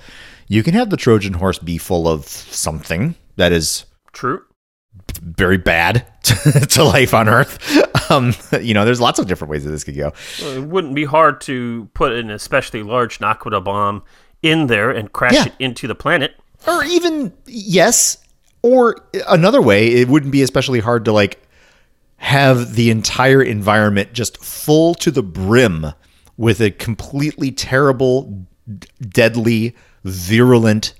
You 0.48 0.62
can 0.62 0.74
have 0.74 0.90
the 0.90 0.96
Trojan 0.96 1.34
horse 1.34 1.58
be 1.58 1.78
full 1.78 2.06
of 2.08 2.26
something 2.26 3.14
that 3.36 3.52
is 3.52 3.84
True. 4.12 4.42
very 5.20 5.56
bad 5.58 6.06
to 6.70 6.84
life 6.84 7.14
on 7.14 7.28
Earth. 7.28 8.10
Um, 8.10 8.34
you 8.60 8.74
know, 8.74 8.84
there's 8.84 9.00
lots 9.00 9.18
of 9.18 9.26
different 9.26 9.50
ways 9.50 9.64
that 9.64 9.70
this 9.70 9.84
could 9.84 9.96
go. 9.96 10.12
Well, 10.42 10.56
it 10.58 10.64
wouldn't 10.66 10.94
be 10.94 11.04
hard 11.04 11.40
to 11.42 11.88
put 11.94 12.12
an 12.12 12.30
especially 12.30 12.82
large 12.82 13.18
Naquadah 13.20 13.64
bomb 13.64 14.02
in 14.42 14.66
there 14.66 14.90
and 14.90 15.10
crash 15.12 15.32
Yeah. 15.34 15.46
it 15.46 15.54
into 15.58 15.86
the 15.86 15.94
planet. 15.94 16.34
or 16.66 16.84
even 16.84 17.32
yes 17.46 18.18
or 18.62 18.96
another 19.28 19.60
way 19.62 19.88
it 19.88 20.08
wouldn't 20.08 20.32
be 20.32 20.42
especially 20.42 20.80
hard 20.80 21.04
to 21.06 21.12
like 21.12 21.43
have 22.16 22.74
the 22.74 22.90
entire 22.90 23.42
environment 23.42 24.12
just 24.12 24.42
full 24.42 24.94
to 24.94 25.10
the 25.10 25.22
brim 25.22 25.86
with 26.36 26.60
a 26.60 26.70
completely 26.70 27.50
terrible 27.52 28.46
d- 28.78 28.88
deadly 29.08 29.74
virulent 30.04 30.94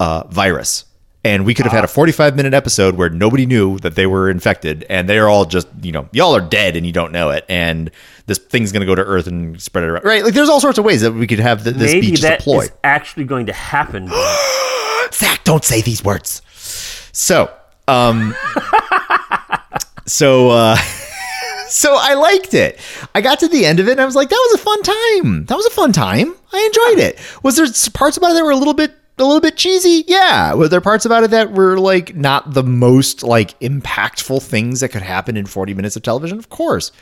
uh, 0.00 0.24
virus 0.28 0.84
and 1.24 1.46
we 1.46 1.54
could 1.54 1.64
have 1.64 1.72
had 1.72 1.84
a 1.84 1.88
45 1.88 2.36
minute 2.36 2.52
episode 2.52 2.96
where 2.96 3.08
nobody 3.08 3.46
knew 3.46 3.78
that 3.78 3.94
they 3.94 4.06
were 4.06 4.28
infected 4.28 4.84
and 4.90 5.08
they're 5.08 5.28
all 5.28 5.44
just 5.46 5.68
you 5.82 5.92
know 5.92 6.08
y'all 6.12 6.36
are 6.36 6.40
dead 6.40 6.76
and 6.76 6.84
you 6.84 6.92
don't 6.92 7.12
know 7.12 7.30
it 7.30 7.44
and 7.48 7.90
this 8.26 8.38
thing's 8.38 8.72
going 8.72 8.80
to 8.80 8.86
go 8.86 8.94
to 8.94 9.04
earth 9.04 9.26
and 9.26 9.60
spread 9.60 9.84
it 9.84 9.88
around 9.88 10.04
right 10.04 10.24
like 10.24 10.34
there's 10.34 10.48
all 10.48 10.60
sorts 10.60 10.78
of 10.78 10.84
ways 10.84 11.00
that 11.00 11.12
we 11.12 11.26
could 11.26 11.38
have 11.38 11.64
th- 11.64 11.76
this 11.76 11.92
be 11.92 12.00
Maybe 12.00 12.10
just 12.10 12.22
that 12.22 12.40
a 12.40 12.42
ploy 12.42 12.64
is 12.64 12.72
actually 12.82 13.24
going 13.24 13.46
to 13.46 13.52
happen. 13.52 14.08
Zach, 15.12 15.44
don't 15.44 15.64
say 15.64 15.80
these 15.80 16.02
words. 16.02 16.42
So, 17.12 17.54
um, 17.86 18.34
so, 20.06 20.50
uh, 20.50 20.76
so 21.68 21.96
I 21.98 22.14
liked 22.14 22.54
it. 22.54 22.78
I 23.14 23.20
got 23.20 23.40
to 23.40 23.48
the 23.48 23.64
end 23.64 23.80
of 23.80 23.88
it 23.88 23.92
and 23.92 24.00
I 24.00 24.04
was 24.04 24.16
like, 24.16 24.28
that 24.28 24.48
was 24.50 24.60
a 24.60 24.64
fun 24.64 24.82
time. 24.82 25.46
That 25.46 25.56
was 25.56 25.66
a 25.66 25.70
fun 25.70 25.92
time. 25.92 26.34
I 26.52 26.58
enjoyed 26.66 27.04
it. 27.04 27.18
Was 27.42 27.56
there 27.56 27.66
parts 27.92 28.16
about 28.16 28.30
it 28.30 28.34
that 28.34 28.44
were 28.44 28.50
a 28.50 28.56
little 28.56 28.74
bit, 28.74 28.94
a 29.18 29.24
little 29.24 29.40
bit 29.40 29.56
cheesy? 29.56 30.04
Yeah. 30.06 30.54
Were 30.54 30.68
there 30.68 30.80
parts 30.80 31.04
about 31.04 31.24
it 31.24 31.30
that 31.30 31.52
were 31.52 31.78
like 31.78 32.14
not 32.14 32.54
the 32.54 32.62
most 32.62 33.22
like 33.22 33.58
impactful 33.60 34.42
things 34.42 34.80
that 34.80 34.90
could 34.90 35.02
happen 35.02 35.36
in 35.36 35.46
40 35.46 35.74
minutes 35.74 35.96
of 35.96 36.02
television? 36.02 36.38
Of 36.38 36.48
course. 36.48 36.92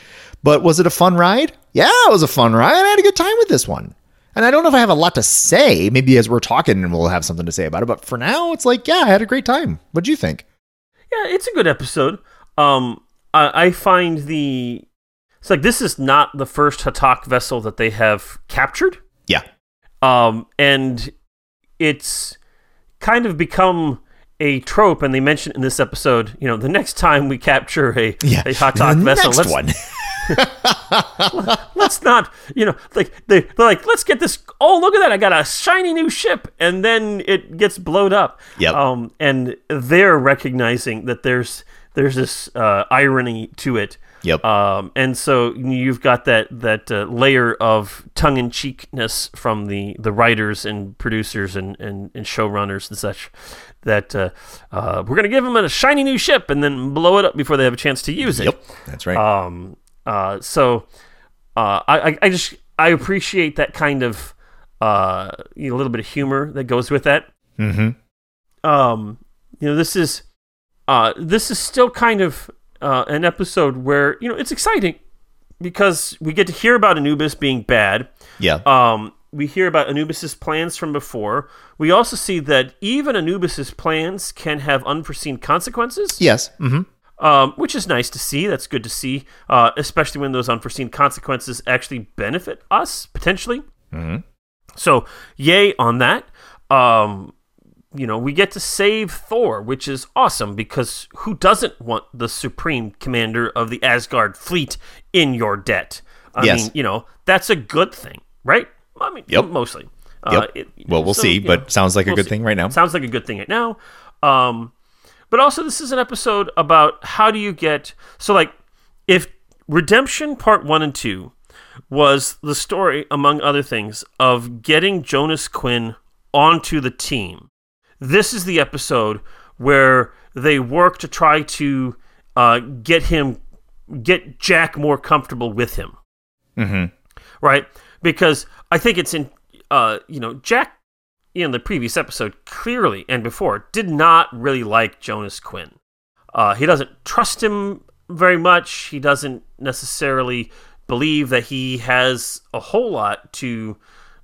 But 0.43 0.63
was 0.63 0.81
it 0.81 0.87
a 0.87 0.91
fun 0.91 1.15
ride? 1.15 1.53
Yeah, 1.73 1.89
it 1.89 2.11
was 2.13 2.23
a 2.23 2.29
fun 2.29 2.53
ride. 2.53 2.73
I 2.73 2.89
had 2.89 2.99
a 2.99 3.03
good 3.03 3.17
time 3.17 3.35
with 3.39 3.49
this 3.49 3.69
one. 3.69 3.95
And 4.35 4.45
I 4.45 4.51
don't 4.51 4.63
know 4.63 4.71
if 4.71 4.75
I 4.75 4.81
have 4.81 4.89
a 4.89 4.95
lot 4.95 5.15
to 5.17 5.23
say. 5.23 5.91
Maybe 5.91 6.17
as 6.17 6.29
we're 6.29 6.41
talking, 6.41 6.83
and 6.83 6.93
we'll 6.93 7.09
have 7.09 7.25
something 7.25 7.47
to 7.47 7.53
say 7.53 7.67
about 7.67 7.83
it. 7.83 7.87
But 7.87 8.05
for 8.05 8.17
now, 8.17 8.53
it's 8.53 8.65
like, 8.65 8.89
yeah, 8.89 9.03
I 9.05 9.09
had 9.09 9.23
a 9.23 9.27
great 9.27 9.45
time. 9.45 9.79
What'd 9.93 10.09
you 10.09 10.17
think? 10.17 10.47
Yeah, 11.13 11.35
it's 11.35 11.47
a 11.47 11.55
good 11.55 11.67
episode. 11.67 12.19
Um, 12.59 13.03
I, 13.35 13.67
I 13.67 13.71
find 13.71 14.19
the 14.19 14.85
it's 15.41 15.51
like 15.51 15.63
this 15.63 15.81
is 15.83 15.99
not 15.99 16.31
the 16.37 16.47
first 16.47 16.83
Ha'tak 16.83 17.25
vessel 17.25 17.61
that 17.63 17.77
they 17.77 17.91
have 17.91 18.39
captured. 18.49 18.99
Yeah. 19.27 19.43
Um, 20.01 20.47
and 20.59 21.11
it's 21.79 22.37
kind 23.01 23.27
of 23.27 23.37
become 23.37 24.01
a 24.39 24.61
trope, 24.61 25.03
and 25.03 25.13
they 25.15 25.21
mention 25.21 25.53
in 25.55 25.61
this 25.61 25.79
episode, 25.81 26.37
you 26.41 26.47
know, 26.49 26.57
the 26.57 26.69
next 26.69 26.97
time 26.97 27.29
we 27.29 27.39
capture 27.39 27.97
a, 27.99 28.17
Yeah. 28.23 28.43
a 28.47 28.53
Ha'tak 28.55 28.99
The 28.99 29.05
vessel, 29.05 29.33
let's, 29.33 29.51
one. 29.51 29.67
let's 31.75 32.03
not, 32.03 32.33
you 32.55 32.65
know, 32.65 32.77
like 32.95 33.13
they, 33.27 33.41
they're 33.41 33.67
like, 33.67 33.87
let's 33.87 34.05
get 34.05 34.21
this. 34.21 34.39
Oh, 34.61 34.79
look 34.79 34.95
at 34.95 35.01
that! 35.01 35.13
I 35.13 35.17
got 35.17 35.33
a 35.33 35.45
shiny 35.45 35.93
new 35.93 36.09
ship, 36.11 36.53
and 36.61 36.85
then 36.85 37.23
it 37.27 37.57
gets 37.57 37.79
blowed 37.79 38.13
up. 38.13 38.41
Yep. 38.59 38.75
Um, 38.75 39.11
and 39.19 39.57
they're 39.69 40.19
recognizing 40.19 41.07
that 41.07 41.23
there's 41.23 41.65
there's 41.95 42.15
this 42.15 42.49
uh, 42.55 42.85
irony 42.91 43.49
to 43.57 43.77
it. 43.77 43.99
Yep. 44.23 44.45
Um, 44.45 44.93
and 44.95 45.19
so 45.19 45.53
you've 45.55 46.01
got 46.01 46.25
that 46.27 46.47
that 46.51 46.91
uh, 46.93 47.05
layer 47.05 47.55
of 47.55 48.09
tongue 48.15 48.37
in 48.37 48.51
cheekness 48.51 49.31
from 49.35 49.67
the, 49.67 49.97
the 49.99 50.13
writers 50.13 50.65
and 50.65 50.97
producers 50.97 51.57
and, 51.57 51.79
and, 51.81 52.11
and 52.15 52.25
showrunners 52.25 52.89
and 52.89 52.97
such 52.97 53.31
that 53.83 54.15
uh, 54.15 54.31
uh, 54.71 55.03
we're 55.07 55.17
going 55.17 55.25
to 55.25 55.29
give 55.29 55.43
them 55.43 55.57
a 55.57 55.69
shiny 55.69 56.05
new 56.05 56.17
ship 56.17 56.51
and 56.51 56.63
then 56.63 56.95
blow 56.95 57.19
it 57.19 57.25
up 57.25 57.37
before 57.37 57.57
they 57.57 57.65
have 57.65 57.73
a 57.73 57.77
chance 57.77 58.01
to 58.03 58.13
use 58.13 58.39
it. 58.39 58.45
yep. 58.45 58.63
That's 58.87 59.07
right. 59.07 59.17
Um, 59.17 59.77
uh, 60.07 60.41
so 60.41 60.87
uh, 61.57 61.81
I, 61.89 62.11
I- 62.13 62.19
I 62.23 62.29
just 62.31 62.55
I 62.79 62.89
appreciate 62.91 63.57
that 63.57 63.75
kind 63.75 64.03
of 64.05 64.35
uh, 64.81 65.31
you 65.57 65.69
know, 65.71 65.77
a 65.77 65.79
little 65.79 65.91
bit 65.91 66.01
of 66.01 66.07
humor 66.07 66.51
that 66.53 66.65
goes 66.65 66.91
with 66.91 67.03
that. 67.05 67.27
mm-hmm. 67.59 67.91
Um, 68.69 69.19
you 69.61 69.69
know, 69.69 69.75
this 69.77 69.97
is 69.97 70.23
uh, 70.93 71.15
this 71.17 71.51
is 71.51 71.59
still 71.59 71.89
kind 71.89 72.21
of 72.21 72.51
uh, 72.83 73.05
an 73.09 73.25
episode 73.25 73.79
where 73.79 74.19
you 74.21 74.29
know 74.29 74.37
it's 74.37 74.53
exciting 74.53 74.97
because 75.61 76.17
we 76.21 76.33
get 76.33 76.47
to 76.49 76.53
hear 76.53 76.75
about 76.75 76.99
Anubis 76.99 77.35
being 77.35 77.63
bad. 77.63 78.09
Yeah. 78.39 78.61
Um, 78.67 79.13
we 79.33 79.47
hear 79.47 79.67
about 79.67 79.89
Anubis's 79.89 80.35
plans 80.35 80.77
from 80.77 80.93
before. 80.93 81.49
We 81.79 81.91
also 81.91 82.17
see 82.17 82.39
that 82.41 82.75
even 82.83 83.17
Anubis's 83.17 83.71
plans 83.71 84.33
can 84.33 84.59
have 84.61 84.85
unforeseen 84.85 85.39
consequences. 85.39 86.21
yes. 86.21 86.51
hmm 86.59 86.83
um, 87.19 87.53
which 87.53 87.77
is 87.77 87.87
nice 87.87 88.11
to 88.11 88.19
see. 88.19 88.49
That's 88.49 88.67
good 88.67 88.83
to 88.83 88.91
see, 88.91 89.25
uh, 89.49 89.71
especially 89.77 90.21
when 90.21 90.33
those 90.33 90.49
unforeseen 90.49 90.89
consequences 90.89 91.63
actually 91.69 92.01
benefit 92.17 92.63
us 92.69 93.07
potentially. 93.07 93.63
So, 94.75 95.05
yay 95.37 95.75
on 95.79 95.99
that. 95.99 96.25
Um, 96.69 97.33
you 97.95 98.07
know, 98.07 98.19
we 98.19 98.33
get 98.33 98.51
to 98.53 98.61
save 98.61 99.11
Thor, 99.11 99.61
which 99.63 99.87
is 99.89 100.07
awesome 100.17 100.55
because 100.55 101.09
who 101.19 101.35
doesn't 101.35 101.81
want 101.81 102.05
the 102.15 102.29
supreme 102.29 102.93
commander 103.01 103.51
of 103.51 103.71
the 103.71 103.83
Asgard 103.83 104.37
fleet 104.37 104.77
in 105.13 105.35
your 105.35 105.57
debt? 105.57 106.01
I 106.35 106.45
Yes. 106.45 106.63
mean, 106.63 106.71
you 106.75 106.83
know, 106.83 107.07
that's 107.27 107.51
a 107.51 107.57
good 107.57 107.95
thing, 107.95 108.21
right? 108.45 108.69
I 109.01 109.11
mean, 109.11 109.25
Yep. 109.29 109.47
mostly. 109.47 109.89
Yep. 110.31 110.43
Uh, 110.43 110.47
it- 110.55 110.69
Well, 110.89 111.05
we'll 111.05 111.15
see, 111.15 111.35
you 111.35 111.41
but 111.47 111.71
sounds 111.73 111.97
like 111.97 112.07
a 112.07 112.15
good 112.15 112.25
see. 112.25 112.31
thing 112.31 112.43
right 112.43 112.57
now. 112.57 112.69
Sounds 112.69 112.95
like 112.95 113.03
a 113.03 113.09
good 113.09 113.27
thing 113.27 113.39
right 113.39 113.49
now. 113.49 113.77
Um, 114.23 114.73
but 115.31 115.41
also, 115.41 115.63
this 115.63 115.81
is 115.81 115.93
an 115.93 115.99
episode 115.99 116.51
about 116.57 117.05
how 117.05 117.31
do 117.31 117.39
you 117.39 117.53
get 117.53 117.95
so 118.19 118.33
like 118.33 118.53
if 119.09 119.27
Redemption 119.69 120.37
Part 120.37 120.65
One 120.65 120.83
and 120.83 120.95
Two 120.95 121.33
was 121.91 122.37
the 122.43 122.55
story, 122.55 123.07
among 123.11 123.41
other 123.41 123.63
things, 123.63 124.05
of 124.21 124.63
getting 124.63 125.03
Jonas 125.03 125.49
Quinn 125.49 125.97
onto 126.33 126.81
the 126.81 126.91
team. 126.91 127.49
This 128.03 128.33
is 128.33 128.45
the 128.45 128.61
episode 128.61 129.21
where 129.57 130.13
they 130.35 130.59
work 130.59 130.99
to 130.99 131.09
try 131.09 131.43
to 131.43 131.97
uh, 132.37 132.59
get 132.59 133.05
him, 133.05 133.41
get 134.03 134.39
Jack 134.39 134.77
more 134.77 134.99
comfortable 134.99 135.53
with 135.53 135.77
him 135.77 135.97
right? 137.43 137.67
Because 138.01 138.47
I 138.71 138.79
think 138.79 138.97
it's 138.97 139.13
in, 139.13 139.31
uh, 139.71 139.99
you 140.09 140.21
know, 140.21 140.35
Jack 140.35 140.79
in 141.35 141.51
the 141.51 141.61
previous 141.61 141.97
episode 141.97 142.35
clearly 142.47 143.05
and 143.09 143.23
before 143.23 143.67
did 143.73 143.89
not 143.89 144.29
really 144.33 144.65
like 144.65 145.01
Jonas 145.01 145.41
Quinn. 145.41 145.73
Uh, 146.35 146.55
he 146.55 146.65
doesn't 146.65 146.91
trust 147.05 147.43
him 147.43 147.85
very 148.09 148.39
much. 148.39 148.71
He 148.87 148.99
doesn't 148.99 149.43
necessarily 149.59 150.51
believe 150.87 151.29
that 151.29 151.45
he 151.45 151.79
has 151.79 152.41
a 152.55 152.61
whole 152.61 152.91
lot 152.91 153.33
to 153.35 153.77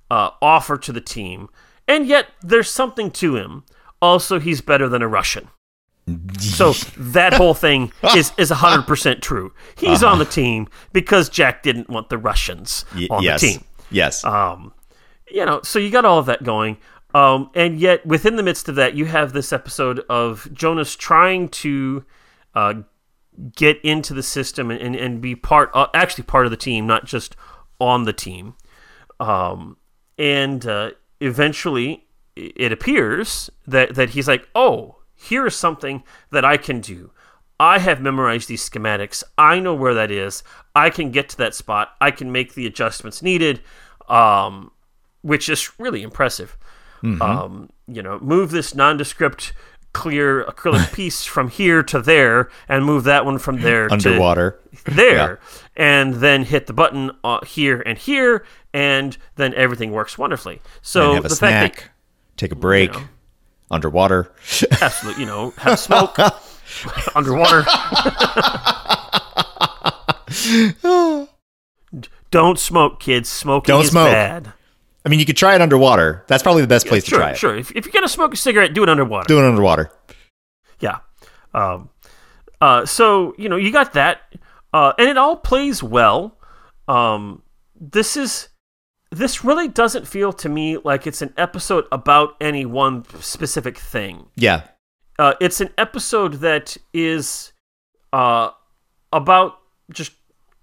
uh, 0.09 0.31
offer 0.41 0.77
to 0.77 0.91
the 0.91 1.01
team, 1.01 1.49
and 1.89 2.07
yet 2.07 2.27
there's 2.41 2.69
something 2.69 3.11
to 3.11 3.35
him. 3.35 3.65
Also, 4.01 4.39
he's 4.39 4.61
better 4.61 4.87
than 4.87 5.01
a 5.01 5.07
Russian. 5.07 5.49
So 6.39 6.71
that 6.97 7.33
whole 7.33 7.53
thing 7.53 7.91
is 8.15 8.31
is 8.37 8.49
hundred 8.49 8.87
percent 8.87 9.21
true. 9.21 9.53
He's 9.77 10.03
on 10.03 10.19
the 10.19 10.25
team 10.25 10.69
because 10.93 11.27
Jack 11.27 11.63
didn't 11.63 11.89
want 11.89 12.09
the 12.09 12.17
Russians 12.17 12.85
Y- 12.95 13.07
on 13.09 13.23
yes. 13.23 13.41
the 13.41 13.47
team. 13.47 13.63
Yes. 13.91 14.23
Um, 14.23 14.73
you 15.29 15.45
know, 15.45 15.61
so 15.63 15.79
you 15.79 15.89
got 15.89 16.05
all 16.05 16.19
of 16.19 16.27
that 16.27 16.43
going. 16.43 16.77
Um, 17.13 17.49
and 17.55 17.79
yet 17.79 18.05
within 18.05 18.35
the 18.35 18.43
midst 18.43 18.69
of 18.69 18.75
that, 18.75 18.93
you 18.93 19.05
have 19.05 19.33
this 19.33 19.51
episode 19.51 19.99
of 20.09 20.47
Jonas 20.53 20.95
trying 20.95 21.49
to 21.49 22.05
uh, 22.53 22.73
get 23.55 23.81
into 23.83 24.13
the 24.13 24.21
system 24.21 24.69
and, 24.69 24.79
and, 24.79 24.95
and 24.95 25.21
be 25.21 25.35
part, 25.35 25.71
uh, 25.73 25.87
actually 25.93 26.25
part 26.25 26.45
of 26.45 26.51
the 26.51 26.57
team, 26.57 26.85
not 26.85 27.05
just 27.05 27.35
on 27.79 28.03
the 28.03 28.13
team. 28.13 28.55
Um, 29.19 29.77
and 30.19 30.65
uh, 30.67 30.91
eventually, 31.19 32.05
it 32.35 32.71
appears 32.71 33.49
that 33.67 33.95
that 33.95 34.11
he's 34.11 34.27
like, 34.27 34.47
oh, 34.55 34.97
here 35.15 35.45
is 35.47 35.55
something 35.55 36.03
that 36.31 36.45
I 36.45 36.57
can 36.57 36.79
do. 36.81 37.11
I 37.59 37.79
have 37.79 37.99
memorized 38.01 38.47
these 38.47 38.67
schematics. 38.67 39.21
I 39.37 39.59
know 39.59 39.73
where 39.73 39.93
that 39.93 40.11
is. 40.11 40.43
I 40.73 40.89
can 40.89 41.11
get 41.11 41.27
to 41.29 41.37
that 41.37 41.53
spot. 41.53 41.89
I 41.99 42.09
can 42.11 42.31
make 42.31 42.53
the 42.53 42.65
adjustments 42.65 43.21
needed, 43.21 43.61
um, 44.07 44.71
which 45.21 45.49
is 45.49 45.77
really 45.77 46.01
impressive. 46.01 46.57
Um, 47.21 47.69
you 47.87 48.01
know, 48.01 48.19
move 48.19 48.51
this 48.51 48.73
nondescript 48.75 49.53
clear 49.91 50.43
acrylic 50.45 50.93
piece 50.99 51.25
from 51.25 51.49
here 51.49 51.81
to 51.83 52.01
there, 52.01 52.49
and 52.67 52.85
move 52.85 53.03
that 53.05 53.25
one 53.25 53.39
from 53.39 53.61
there 53.61 53.87
to 53.87 53.93
Underwater. 53.93 54.59
there, 54.85 55.39
and 55.75 56.15
then 56.15 56.43
hit 56.43 56.67
the 56.67 56.73
button 56.73 57.11
uh, 57.23 57.43
here 57.45 57.81
and 57.85 57.97
here, 57.97 58.45
and 58.73 59.17
then 59.35 59.53
everything 59.53 59.91
works 59.91 60.17
wonderfully. 60.17 60.61
So 60.81 61.13
have 61.13 61.25
a 61.25 61.29
the 61.29 61.35
snack. 61.35 61.75
fact 61.81 61.89
take 62.37 62.51
a 62.51 62.55
break. 62.55 62.93
know. 62.93 63.03
Underwater. 63.71 64.31
absolutely, 64.81 65.21
you 65.21 65.27
know, 65.27 65.51
have 65.57 65.77
smoke 65.77 66.17
underwater. 67.15 67.63
Don't 72.31 72.59
smoke, 72.59 72.99
kids. 72.99 73.29
Smoking 73.29 73.73
Don't 73.73 73.83
is 73.83 73.91
smoke. 73.91 74.11
bad. 74.11 74.53
I 75.05 75.09
mean, 75.09 75.19
you 75.19 75.25
could 75.25 75.37
try 75.37 75.55
it 75.55 75.61
underwater. 75.61 76.23
That's 76.27 76.43
probably 76.43 76.61
the 76.61 76.67
best 76.67 76.87
place 76.87 77.05
sure, 77.05 77.19
to 77.19 77.23
try 77.23 77.31
it. 77.31 77.37
sure. 77.37 77.55
If, 77.55 77.71
if 77.75 77.85
you're 77.85 77.93
gonna 77.93 78.07
smoke 78.07 78.33
a 78.33 78.37
cigarette, 78.37 78.73
do 78.73 78.83
it 78.83 78.89
underwater. 78.89 79.27
Do 79.27 79.39
it 79.39 79.45
underwater. 79.45 79.91
Yeah. 80.79 80.99
Um, 81.53 81.89
uh, 82.61 82.85
so 82.85 83.33
you 83.37 83.49
know 83.49 83.55
you 83.55 83.71
got 83.71 83.93
that, 83.93 84.21
uh, 84.73 84.93
and 84.97 85.09
it 85.09 85.17
all 85.17 85.37
plays 85.37 85.81
well. 85.81 86.37
Um, 86.87 87.41
this 87.79 88.17
is 88.17 88.49
this 89.11 89.43
really 89.43 89.67
doesn't 89.67 90.07
feel 90.07 90.31
to 90.33 90.49
me 90.49 90.77
like 90.77 91.07
it's 91.07 91.21
an 91.21 91.33
episode 91.37 91.85
about 91.91 92.35
any 92.39 92.65
one 92.65 93.05
specific 93.21 93.77
thing. 93.77 94.27
Yeah. 94.35 94.63
Uh, 95.17 95.33
it's 95.41 95.59
an 95.61 95.69
episode 95.77 96.35
that 96.35 96.77
is 96.93 97.51
uh, 98.13 98.51
about 99.11 99.59
just 99.91 100.13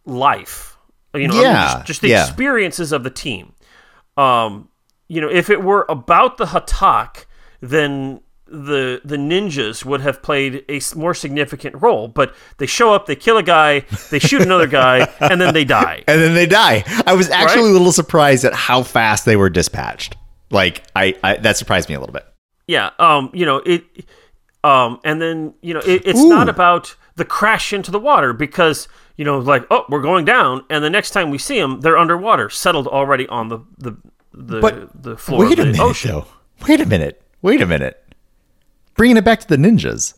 life. 0.04 0.76
You 1.14 1.28
know, 1.28 1.34
I 1.34 1.42
mean, 1.42 1.52
just, 1.52 1.86
just 1.86 2.00
the 2.02 2.08
yeah. 2.08 2.26
experiences 2.26 2.92
of 2.92 3.02
the 3.02 3.10
team. 3.10 3.54
Um, 4.16 4.68
you 5.08 5.20
know, 5.20 5.30
if 5.30 5.50
it 5.50 5.62
were 5.62 5.86
about 5.88 6.36
the 6.36 6.46
Ha'tak, 6.46 7.26
then 7.60 8.20
the 8.48 9.00
the 9.04 9.16
ninjas 9.16 9.84
would 9.84 10.00
have 10.02 10.22
played 10.22 10.64
a 10.68 10.80
more 10.94 11.14
significant 11.14 11.80
role. 11.82 12.08
But 12.08 12.34
they 12.58 12.66
show 12.66 12.94
up, 12.94 13.06
they 13.06 13.16
kill 13.16 13.36
a 13.38 13.42
guy, 13.42 13.80
they 14.10 14.18
shoot 14.18 14.42
another 14.42 14.66
guy, 14.66 15.08
and 15.20 15.40
then 15.40 15.52
they 15.54 15.64
die. 15.64 16.04
And 16.06 16.20
then 16.20 16.34
they 16.34 16.46
die. 16.46 16.84
I 17.06 17.14
was 17.14 17.28
actually 17.30 17.62
Right? 17.64 17.70
a 17.70 17.72
little 17.72 17.92
surprised 17.92 18.44
at 18.44 18.54
how 18.54 18.82
fast 18.82 19.24
they 19.24 19.36
were 19.36 19.50
dispatched. 19.50 20.16
Like 20.50 20.82
I, 20.94 21.14
I 21.24 21.36
that 21.38 21.56
surprised 21.56 21.88
me 21.88 21.94
a 21.96 22.00
little 22.00 22.12
bit. 22.12 22.24
Yeah. 22.68 22.90
Um. 22.98 23.30
You 23.32 23.46
know 23.46 23.56
it. 23.66 23.84
Um. 24.62 25.00
And 25.04 25.20
then 25.20 25.54
you 25.62 25.74
know 25.74 25.80
it, 25.80 26.02
it's 26.06 26.20
Ooh. 26.20 26.28
not 26.28 26.48
about 26.48 26.94
the 27.16 27.24
crash 27.24 27.72
into 27.72 27.90
the 27.90 27.98
water 27.98 28.32
because 28.32 28.86
you 29.16 29.24
know 29.24 29.38
like 29.38 29.64
oh 29.70 29.84
we're 29.88 30.02
going 30.02 30.24
down 30.24 30.62
and 30.70 30.84
the 30.84 30.90
next 30.90 31.10
time 31.12 31.30
we 31.30 31.38
see 31.38 31.58
them 31.58 31.80
they're 31.80 31.96
underwater 31.96 32.50
settled 32.50 32.86
already 32.86 33.26
on 33.28 33.48
the 33.48 33.58
the 33.78 33.96
the, 34.34 34.60
But 34.60 35.02
the 35.02 35.16
floor 35.16 35.40
Wait 35.46 35.58
a 35.58 35.62
of 35.62 35.66
the 35.68 35.72
minute, 35.72 35.80
ocean. 35.80 36.10
though. 36.10 36.26
Wait 36.68 36.80
a 36.80 36.86
minute. 36.86 37.22
Wait 37.40 37.62
a 37.62 37.66
minute. 37.66 38.02
Bringing 38.96 39.16
it 39.16 39.24
back 39.24 39.40
to 39.40 39.48
the 39.48 39.56
ninjas. 39.56 40.14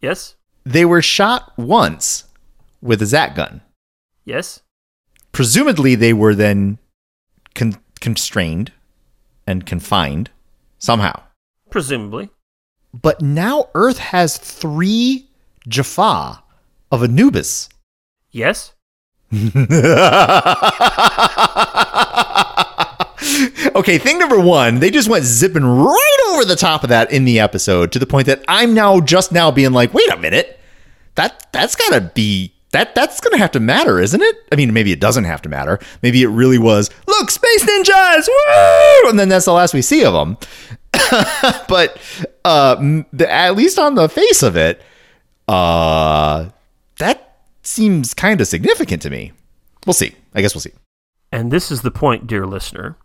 Yes. 0.00 0.36
They 0.64 0.84
were 0.84 1.02
shot 1.02 1.52
once 1.56 2.24
with 2.82 3.00
a 3.02 3.06
Zat 3.06 3.34
gun. 3.34 3.60
Yes. 4.24 4.60
Presumably, 5.32 5.94
they 5.94 6.12
were 6.12 6.34
then 6.34 6.78
con- 7.54 7.78
constrained 8.00 8.72
and 9.46 9.66
confined 9.66 10.30
somehow. 10.78 11.22
Presumably. 11.70 12.30
But 12.92 13.22
now 13.22 13.68
Earth 13.74 13.98
has 13.98 14.36
three 14.36 15.28
Jaffa 15.68 16.42
of 16.90 17.02
Anubis. 17.02 17.68
Yes. 18.30 18.72
okay, 23.74 23.98
thing 23.98 24.18
number 24.18 24.40
one, 24.40 24.80
they 24.80 24.90
just 24.90 25.08
went 25.08 25.24
zipping 25.24 25.64
right 25.64 26.18
over 26.30 26.44
the 26.44 26.56
top 26.56 26.82
of 26.82 26.88
that 26.88 27.12
in 27.12 27.24
the 27.24 27.40
episode 27.40 27.92
to 27.92 27.98
the 27.98 28.06
point 28.06 28.26
that 28.26 28.44
I'm 28.48 28.74
now 28.74 29.00
just 29.00 29.32
now 29.32 29.50
being 29.50 29.72
like, 29.72 29.94
wait 29.94 30.08
a 30.10 30.16
minute, 30.16 30.58
that 31.14 31.46
that's 31.52 31.76
gotta 31.76 32.00
be 32.00 32.52
that 32.72 32.94
that's 32.94 33.20
gonna 33.20 33.38
have 33.38 33.52
to 33.52 33.60
matter, 33.60 33.98
isn't 33.98 34.22
it? 34.22 34.36
I 34.52 34.56
mean, 34.56 34.72
maybe 34.72 34.92
it 34.92 35.00
doesn't 35.00 35.24
have 35.24 35.42
to 35.42 35.48
matter. 35.48 35.78
Maybe 36.02 36.22
it 36.22 36.28
really 36.28 36.58
was. 36.58 36.90
Look, 37.06 37.30
space 37.30 37.64
ninjas, 37.64 38.28
woo! 38.28 39.10
And 39.10 39.18
then 39.18 39.28
that's 39.28 39.46
the 39.46 39.52
last 39.52 39.74
we 39.74 39.82
see 39.82 40.04
of 40.04 40.12
them. 40.12 40.36
but 41.68 41.98
uh, 42.44 43.02
at 43.26 43.56
least 43.56 43.78
on 43.78 43.94
the 43.94 44.08
face 44.08 44.42
of 44.42 44.56
it, 44.56 44.82
uh, 45.46 46.50
that 46.98 47.36
seems 47.62 48.14
kind 48.14 48.40
of 48.40 48.46
significant 48.46 49.02
to 49.02 49.10
me. 49.10 49.32
We'll 49.86 49.94
see. 49.94 50.14
I 50.34 50.42
guess 50.42 50.54
we'll 50.54 50.60
see. 50.60 50.72
And 51.30 51.50
this 51.50 51.70
is 51.70 51.82
the 51.82 51.90
point, 51.90 52.26
dear 52.26 52.46
listener. 52.46 52.96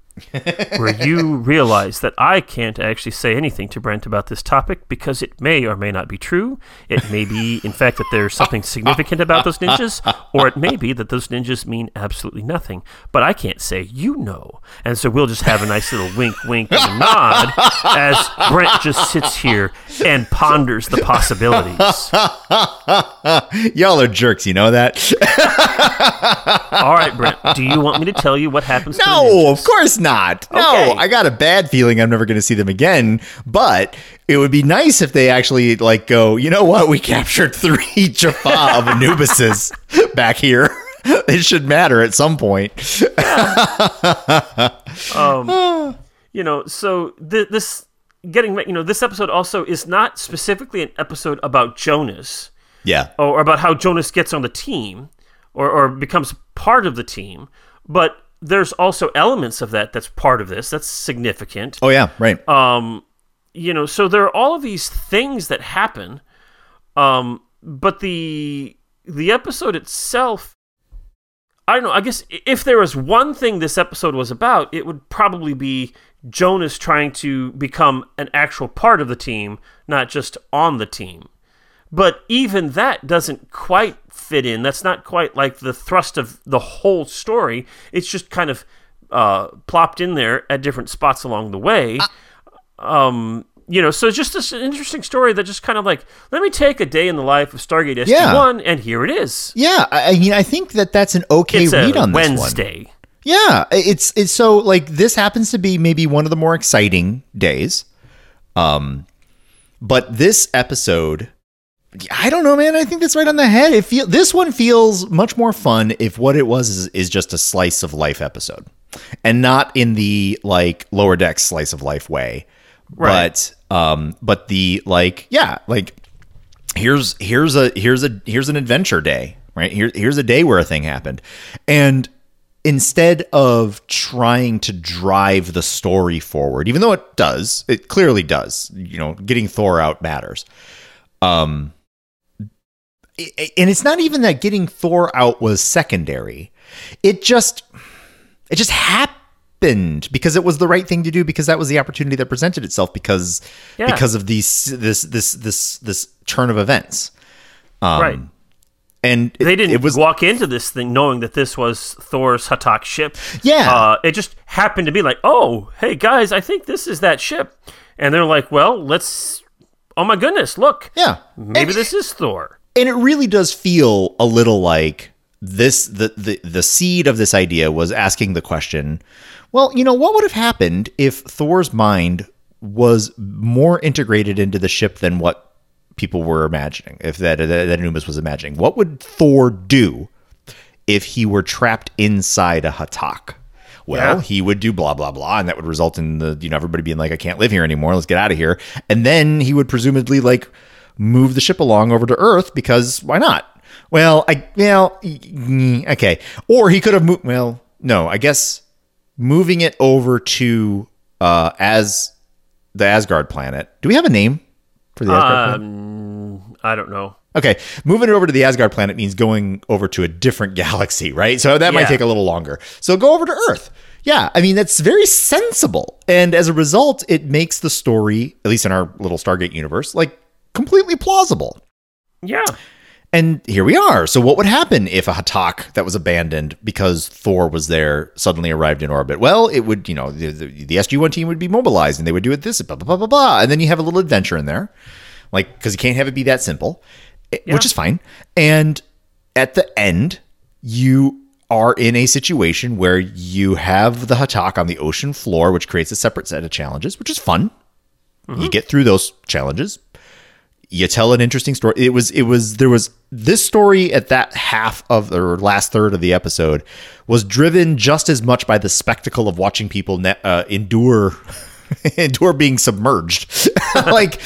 Where 0.77 0.95
you 1.03 1.37
realize 1.37 1.99
that 2.01 2.13
I 2.17 2.39
can't 2.39 2.77
actually 2.77 3.13
say 3.13 3.35
anything 3.35 3.67
to 3.69 3.79
Brent 3.79 4.05
about 4.05 4.27
this 4.27 4.43
topic 4.43 4.87
because 4.87 5.21
it 5.23 5.41
may 5.41 5.65
or 5.65 5.75
may 5.75 5.91
not 5.91 6.07
be 6.07 6.17
true. 6.17 6.59
It 6.87 7.09
may 7.11 7.25
be, 7.25 7.61
in 7.63 7.71
fact, 7.71 7.97
that 7.97 8.05
there's 8.11 8.35
something 8.35 8.61
significant 8.61 9.21
about 9.21 9.43
those 9.43 9.57
ninjas, 9.57 10.01
or 10.33 10.47
it 10.47 10.55
may 10.55 10.75
be 10.75 10.93
that 10.93 11.09
those 11.09 11.29
ninjas 11.29 11.65
mean 11.65 11.89
absolutely 11.95 12.43
nothing. 12.43 12.83
But 13.11 13.23
I 13.23 13.33
can't 13.33 13.59
say, 13.59 13.81
you 13.81 14.15
know. 14.17 14.61
And 14.85 14.97
so 14.97 15.09
we'll 15.09 15.27
just 15.27 15.43
have 15.43 15.63
a 15.63 15.65
nice 15.65 15.91
little 15.91 16.15
wink, 16.15 16.35
wink, 16.43 16.71
and 16.71 16.99
nod 16.99 17.51
as 17.83 18.17
Brent 18.49 18.81
just 18.81 19.11
sits 19.11 19.35
here 19.35 19.71
and 20.05 20.29
ponders 20.29 20.87
the 20.89 20.97
possibilities. 20.97 22.11
Y'all 23.75 23.99
are 23.99 24.07
jerks, 24.07 24.45
you 24.45 24.53
know 24.53 24.69
that? 24.71 24.95
All 26.71 26.93
right, 26.93 27.15
Brent, 27.15 27.37
do 27.55 27.63
you 27.63 27.79
want 27.79 27.99
me 27.99 28.05
to 28.05 28.13
tell 28.13 28.37
you 28.37 28.49
what 28.49 28.63
happens 28.63 28.99
No, 28.99 29.51
of 29.51 29.63
course 29.63 29.97
not. 30.03 30.47
No, 30.53 30.59
Okay. 30.59 30.91
I 30.99 31.07
got 31.07 31.25
a 31.25 31.31
bad 31.31 31.69
feeling 31.71 31.99
I'm 31.99 32.09
never 32.11 32.25
going 32.27 32.37
to 32.37 32.41
see 32.43 32.53
them 32.53 32.69
again. 32.69 33.19
But 33.47 33.95
it 34.27 34.37
would 34.37 34.51
be 34.51 34.61
nice 34.61 35.01
if 35.01 35.13
they 35.13 35.29
actually 35.29 35.75
like 35.77 36.05
go. 36.05 36.35
You 36.35 36.49
know 36.51 36.63
what? 36.63 36.87
We 36.89 36.99
captured 36.99 37.55
three 37.55 38.09
Jaffa 38.09 38.49
of 38.77 38.85
Anubises 38.85 39.71
back 40.15 40.35
here. 40.37 40.69
It 41.05 41.43
should 41.43 41.65
matter 41.65 42.01
at 42.01 42.13
some 42.13 42.37
point. 42.37 42.71
Um, 45.15 45.97
you 46.31 46.43
know 46.43 46.65
so 46.65 47.09
th- 47.29 47.49
this 47.49 47.85
getting 48.31 48.57
you 48.59 48.71
know 48.73 48.83
this 48.83 49.03
episode 49.03 49.29
also 49.29 49.65
is 49.65 49.85
not 49.85 50.17
specifically 50.17 50.81
an 50.81 50.91
episode 50.97 51.39
about 51.43 51.75
jonas 51.75 52.51
Yeah. 52.85 53.09
or 53.19 53.41
about 53.41 53.59
how 53.59 53.73
jonas 53.73 54.11
gets 54.11 54.33
on 54.33 54.41
the 54.43 54.49
team 54.49 55.09
or, 55.53 55.69
or 55.69 55.89
becomes 55.89 56.33
part 56.55 56.85
of 56.87 56.95
the 56.95 57.03
team 57.03 57.49
but 57.87 58.22
there's 58.45 58.73
also 58.73 59.09
elements 59.15 59.61
of 59.61 59.71
that 59.71 59.93
that's 59.93 60.09
part 60.09 60.41
of 60.41 60.49
this 60.49 60.69
that's 60.69 60.87
significant 60.87 61.79
Oh 61.81 61.89
yeah. 61.89 62.09
Right. 62.19 62.47
um 62.49 63.03
you 63.53 63.73
know 63.73 63.85
so 63.85 64.07
there 64.07 64.23
are 64.23 64.35
all 64.35 64.55
of 64.55 64.61
these 64.61 64.89
things 64.89 65.47
that 65.47 65.61
happen 65.61 66.21
um 66.97 67.41
but 67.61 67.99
the 68.01 68.75
the 69.05 69.31
episode 69.31 69.75
itself 69.75 70.55
i 71.67 71.73
don't 71.73 71.83
know 71.83 71.91
i 71.91 72.01
guess 72.01 72.23
if 72.29 72.63
there 72.63 72.79
was 72.79 72.95
one 72.95 73.33
thing 73.33 73.59
this 73.59 73.77
episode 73.77 74.15
was 74.15 74.31
about 74.31 74.73
it 74.73 74.85
would 74.85 75.07
probably 75.09 75.53
be 75.53 75.93
jonas 76.29 76.77
trying 76.77 77.11
to 77.11 77.51
become 77.53 78.03
an 78.17 78.29
actual 78.33 78.67
part 78.67 78.99
of 79.01 79.07
the 79.07 79.15
team 79.15 79.59
not 79.87 80.09
just 80.09 80.37
on 80.51 80.77
the 80.77 80.85
team 80.85 81.27
but 81.91 82.21
even 82.27 82.71
that 82.71 83.05
doesn't 83.05 83.51
quite 83.51 83.97
fit 84.23 84.45
in 84.45 84.63
that's 84.63 84.83
not 84.83 85.03
quite 85.03 85.35
like 85.35 85.59
the 85.59 85.73
thrust 85.73 86.17
of 86.17 86.39
the 86.45 86.59
whole 86.59 87.05
story 87.05 87.65
it's 87.91 88.07
just 88.07 88.29
kind 88.29 88.49
of 88.49 88.65
uh, 89.11 89.47
plopped 89.67 90.01
in 90.01 90.15
there 90.15 90.51
at 90.51 90.61
different 90.61 90.89
spots 90.89 91.23
along 91.23 91.51
the 91.51 91.59
way 91.59 91.99
um 92.79 93.45
you 93.67 93.81
know 93.81 93.91
so 93.91 94.07
it's 94.07 94.17
just 94.17 94.33
this 94.33 94.51
interesting 94.51 95.03
story 95.03 95.33
that 95.33 95.43
just 95.43 95.61
kind 95.61 95.77
of 95.77 95.85
like 95.85 96.03
let 96.31 96.41
me 96.41 96.49
take 96.49 96.79
a 96.79 96.85
day 96.85 97.07
in 97.07 97.15
the 97.15 97.23
life 97.23 97.53
of 97.53 97.59
stargate 97.59 97.97
sg1 97.97 98.61
and 98.65 98.79
here 98.79 99.03
it 99.05 99.11
is 99.11 99.53
yeah. 99.55 99.85
I, 99.91 100.09
I 100.11 100.19
mean, 100.19 100.33
I 100.33 100.41
think 100.43 100.71
that 100.71 100.91
that's 100.91 101.15
an 101.15 101.23
okay 101.29 101.63
it's 101.65 101.73
read 101.73 101.95
on 101.95 102.11
this 102.11 102.29
one. 102.29 102.37
wednesday 102.39 102.91
Yeah, 103.23 103.65
it's 103.71 104.11
it's 104.15 104.31
so 104.31 104.57
like 104.57 104.87
this 104.87 105.15
happens 105.15 105.51
to 105.51 105.57
be 105.57 105.77
maybe 105.77 106.05
one 106.07 106.25
of 106.25 106.29
the 106.29 106.35
more 106.35 106.55
exciting 106.55 107.23
days. 107.37 107.85
Um 108.55 109.05
but 109.81 110.17
this 110.17 110.49
episode 110.53 111.29
I 112.11 112.29
don't 112.29 112.43
know, 112.43 112.55
man. 112.55 112.75
I 112.75 112.85
think 112.85 113.01
that's 113.01 113.15
right 113.15 113.27
on 113.27 113.35
the 113.35 113.47
head. 113.47 113.73
It 113.73 113.85
feel 113.85 114.07
this 114.07 114.33
one 114.33 114.51
feels 114.51 115.09
much 115.09 115.37
more 115.37 115.53
fun 115.53 115.93
if 115.99 116.17
what 116.17 116.35
it 116.35 116.47
was 116.47 116.69
is, 116.69 116.87
is 116.89 117.09
just 117.09 117.33
a 117.33 117.37
slice 117.37 117.83
of 117.83 117.93
life 117.93 118.21
episode, 118.21 118.65
and 119.23 119.41
not 119.41 119.71
in 119.75 119.93
the 119.93 120.39
like 120.43 120.87
lower 120.91 121.15
deck 121.15 121.39
slice 121.39 121.73
of 121.73 121.81
life 121.81 122.09
way. 122.09 122.45
Right. 122.95 123.51
But 123.69 123.75
um, 123.75 124.15
but 124.21 124.47
the 124.47 124.81
like, 124.85 125.27
yeah, 125.29 125.59
like 125.67 125.93
here's 126.75 127.15
here's 127.19 127.55
a 127.55 127.71
here's 127.75 128.03
a 128.03 128.21
here's 128.25 128.49
an 128.49 128.55
adventure 128.55 129.01
day 129.01 129.37
right 129.55 129.71
here 129.71 129.91
here's 129.93 130.17
a 130.17 130.23
day 130.23 130.43
where 130.43 130.59
a 130.59 130.63
thing 130.63 130.83
happened 130.83 131.21
and 131.67 132.09
instead 132.63 133.27
of 133.33 133.85
trying 133.87 134.59
to 134.59 134.73
drive 134.73 135.53
the 135.53 135.61
story 135.61 136.19
forward 136.19 136.67
even 136.67 136.81
though 136.81 136.91
it 136.91 137.15
does 137.15 137.65
it 137.67 137.87
clearly 137.87 138.23
does 138.23 138.71
you 138.73 138.97
know 138.97 139.13
getting 139.13 139.47
thor 139.47 139.79
out 139.79 140.01
matters 140.01 140.45
um 141.21 141.73
and 143.17 143.69
it's 143.69 143.83
not 143.83 143.99
even 143.99 144.21
that 144.21 144.41
getting 144.41 144.67
thor 144.67 145.15
out 145.15 145.41
was 145.41 145.61
secondary. 145.61 146.51
It 147.03 147.21
just 147.21 147.63
it 148.49 148.55
just 148.55 148.71
happened 148.71 150.09
because 150.11 150.35
it 150.35 150.43
was 150.43 150.57
the 150.57 150.67
right 150.67 150.87
thing 150.87 151.03
to 151.03 151.11
do 151.11 151.23
because 151.23 151.45
that 151.45 151.57
was 151.59 151.67
the 151.69 151.79
opportunity 151.79 152.15
that 152.17 152.25
presented 152.27 152.65
itself 152.65 152.91
because 152.93 153.41
Yeah. 153.77 153.85
because 153.85 154.15
of 154.15 154.25
these 154.27 154.65
this 154.65 155.03
this 155.03 155.33
this 155.33 155.77
this 155.77 156.07
turn 156.25 156.49
of 156.49 156.57
events. 156.57 157.11
Um, 157.81 158.01
right. 158.01 158.19
and 159.03 159.35
it, 159.39 159.43
they 159.43 159.55
didn't 159.57 159.75
it 159.75 159.81
was 159.81 159.97
walk 159.97 160.23
into 160.23 160.47
this 160.47 160.69
thing 160.71 160.93
knowing 160.93 161.19
that 161.19 161.33
this 161.33 161.57
was 161.57 161.95
thor's 161.95 162.47
Ha'tak 162.47 162.83
ship. 162.85 163.17
Yeah. 163.43 163.69
uh, 163.71 163.97
it 164.03 164.13
just 164.13 164.35
happened 164.45 164.85
to 164.87 164.91
be 164.91 165.01
like 165.01 165.17
oh 165.23 165.69
hey 165.79 165.93
guys 165.95 166.31
i 166.31 166.39
think 166.39 166.65
this 166.65 166.87
is 166.87 166.99
that 167.01 167.19
ship. 167.21 167.55
And 167.99 168.13
they're 168.13 168.25
like 168.25 168.51
well 168.51 168.81
let's 168.83 169.43
oh 169.95 170.03
my 170.03 170.15
goodness 170.15 170.57
look. 170.57 170.89
Yeah. 170.95 171.17
Maybe 171.37 171.59
and, 171.71 171.73
this 171.75 171.93
is 171.93 172.11
thor 172.11 172.59
and 172.75 172.89
it 172.89 172.93
really 172.93 173.27
does 173.27 173.53
feel 173.53 174.15
a 174.19 174.25
little 174.25 174.61
like 174.61 175.11
this 175.41 175.87
the, 175.87 176.13
the 176.17 176.39
the 176.43 176.63
seed 176.63 177.07
of 177.07 177.17
this 177.17 177.33
idea 177.33 177.71
was 177.71 177.91
asking 177.91 178.33
the 178.33 178.41
question 178.41 179.01
well 179.51 179.71
you 179.75 179.83
know 179.83 179.93
what 179.93 180.13
would 180.13 180.23
have 180.23 180.31
happened 180.31 180.89
if 180.97 181.19
thor's 181.21 181.73
mind 181.73 182.25
was 182.61 183.11
more 183.17 183.79
integrated 183.81 184.39
into 184.39 184.57
the 184.57 184.69
ship 184.69 184.99
than 184.99 185.19
what 185.19 185.51
people 185.97 186.23
were 186.23 186.45
imagining 186.45 186.97
if 187.01 187.17
that 187.17 187.37
that, 187.39 187.47
that 187.47 187.79
Anubis 187.79 188.07
was 188.07 188.17
imagining? 188.17 188.55
What 188.57 188.77
would 188.77 188.99
thor 189.01 189.49
do 189.51 190.07
if 190.87 191.03
he 191.03 191.25
were 191.25 191.43
trapped 191.43 191.91
inside 191.97 192.63
a 192.65 192.71
Ha'tak? 192.71 193.35
Well 193.85 194.15
Yeah. 194.15 194.21
he 194.21 194.41
would 194.41 194.61
do 194.61 194.71
blah 194.71 194.93
blah 194.93 195.11
blah 195.11 195.39
and 195.39 195.49
that 195.49 195.57
would 195.57 195.67
result 195.67 195.97
in 195.97 196.19
the 196.19 196.37
you 196.39 196.49
know 196.49 196.55
everybody 196.55 196.83
being 196.83 196.97
like 196.97 197.11
i 197.11 197.17
can't 197.17 197.37
live 197.37 197.51
here 197.51 197.65
anymore. 197.65 197.93
Let's 197.93 198.05
get 198.05 198.17
out 198.17 198.31
of 198.31 198.37
here. 198.37 198.59
And 198.89 199.05
then 199.05 199.41
he 199.41 199.53
would 199.53 199.67
presumably 199.67 200.21
like 200.21 200.47
move 200.97 201.35
the 201.35 201.41
ship 201.41 201.59
along 201.59 201.91
over 201.91 202.05
to 202.05 202.15
earth 202.17 202.53
because 202.53 203.03
why 203.03 203.17
not? 203.17 203.49
Well 203.91 204.25
i 204.27 204.47
well 204.55 204.99
okay. 205.03 206.19
Or 206.47 206.69
he 206.69 206.81
could 206.81 206.93
have 206.93 207.03
moved 207.03 207.23
well 207.23 207.61
no 207.79 208.07
i 208.07 208.17
guess 208.17 208.61
moving 209.17 209.61
it 209.61 209.75
over 209.79 210.19
to 210.19 210.87
uh 211.21 211.51
as 211.59 212.11
the 212.75 212.85
asgard 212.85 213.29
planet. 213.29 213.69
Do 213.81 213.89
we 213.89 213.95
have 213.95 214.05
a 214.05 214.09
name 214.09 214.39
for 214.95 215.05
the 215.05 215.13
asgard 215.13 215.59
planet? 215.59 215.67
Um, 215.67 216.55
i 216.63 216.75
don't 216.75 216.89
know. 216.89 217.15
Okay, 217.35 217.59
moving 217.83 218.09
it 218.09 218.11
over 218.11 218.27
to 218.27 218.31
the 218.31 218.43
Asgard 218.43 218.71
planet 218.71 218.95
means 218.95 219.15
going 219.15 219.63
over 219.67 219.87
to 219.87 220.03
a 220.03 220.07
different 220.07 220.53
galaxy, 220.63 221.11
right? 221.11 221.41
So 221.41 221.57
that 221.57 221.73
might 221.73 221.87
take 221.87 222.01
a 222.01 222.05
little 222.05 222.25
longer. 222.25 222.59
So 222.79 222.95
go 222.95 223.15
over 223.15 223.25
to 223.25 223.31
Earth. 223.49 223.71
Yeah, 224.03 224.29
I 224.35 224.41
mean 224.41 224.55
that's 224.55 224.79
very 224.79 225.05
sensible, 225.05 225.99
and 226.07 226.35
as 226.35 226.47
a 226.49 226.53
result, 226.53 227.03
it 227.07 227.23
makes 227.23 227.59
the 227.59 227.69
story, 227.69 228.35
at 228.43 228.49
least 228.51 228.65
in 228.65 228.71
our 228.71 228.93
little 228.99 229.17
Stargate 229.17 229.53
universe, 229.53 229.95
like 229.95 230.19
completely 230.53 230.95
plausible. 230.95 231.59
yeah 232.21 232.45
And 233.11 233.41
here 233.45 233.63
we 233.63 233.77
are. 233.77 234.07
So 234.07 234.19
what 234.19 234.37
would 234.37 234.47
happen 234.47 234.87
if 234.87 235.07
a 235.07 235.13
Ha'tak 235.13 235.73
that 235.73 235.85
was 235.85 235.93
abandoned 235.93 236.57
because 236.63 237.07
Thor 237.07 237.47
was 237.47 237.67
there 237.67 238.11
suddenly 238.15 238.49
arrived 238.49 238.81
in 238.81 238.89
orbit? 238.89 239.19
Well, 239.19 239.47
it 239.49 239.61
would, 239.61 239.87
you 239.87 239.93
know, 239.93 240.09
the, 240.09 240.31
the, 240.31 240.65
the 240.65 240.77
SG-1 240.77 241.11
team 241.11 241.27
would 241.27 241.37
be 241.37 241.47
mobilized 241.47 241.99
and 241.99 242.07
they 242.07 242.11
would 242.11 242.23
do 242.23 242.31
it 242.31 242.41
this, 242.41 242.59
blah, 242.61 242.75
blah, 242.75 242.85
blah, 242.85 242.97
blah, 242.97 243.07
blah. 243.07 243.41
And 243.41 243.51
then 243.51 243.59
you 243.59 243.67
have 243.67 243.77
a 243.77 243.83
little 243.83 243.99
adventure 243.99 244.35
in 244.35 244.45
there. 244.45 244.73
Like, 245.31 245.53
because 245.53 245.73
you 245.73 245.77
can't 245.77 245.95
have 245.95 246.07
it 246.07 246.15
be 246.15 246.23
that 246.23 246.41
simple, 246.41 246.81
eh, 247.31 247.37
which 247.45 247.65
is 247.65 247.73
fine. 247.73 247.99
And 248.35 248.81
at 249.35 249.53
the 249.53 249.67
end, 249.77 250.19
you 250.61 251.21
are 251.51 251.73
in 251.73 251.95
a 251.95 252.07
situation 252.07 252.77
where 252.77 252.97
you 252.97 253.55
have 253.55 254.07
the 254.07 254.15
Ha'tak 254.15 254.57
on 254.57 254.65
the 254.65 254.79
ocean 254.79 255.13
floor, 255.13 255.51
which 255.51 255.67
creates 255.67 255.91
a 255.91 255.95
separate 255.95 256.27
set 256.27 256.43
of 256.43 256.49
challenges, 256.49 256.97
which 256.97 257.11
is 257.11 257.19
fun. 257.19 257.51
You 258.37 258.49
get 258.49 258.69
through 258.69 258.85
those 258.85 259.11
challenges 259.27 259.79
you 260.69 260.87
tell 260.87 261.13
an 261.13 261.21
interesting 261.21 261.55
story. 261.55 261.73
It 261.77 261.89
was 261.89 262.09
it 262.11 262.23
was 262.23 262.57
there 262.57 262.69
was 262.69 262.89
this 263.11 263.45
story 263.45 263.93
at 263.93 264.07
that 264.07 264.33
half 264.33 264.83
of 264.89 265.11
or 265.11 265.37
last 265.37 265.71
third 265.71 265.93
of 265.93 266.01
the 266.01 266.13
episode 266.13 266.63
was 267.07 267.23
driven 267.23 267.77
just 267.77 268.09
as 268.09 268.21
much 268.21 268.47
by 268.47 268.57
the 268.57 268.69
spectacle 268.69 269.27
of 269.27 269.37
watching 269.37 269.69
people 269.69 269.97
ne- 269.99 270.15
uh, 270.23 270.43
endure 270.49 271.13
endure 271.97 272.33
being 272.33 272.57
submerged 272.57 273.49
like 273.85 274.19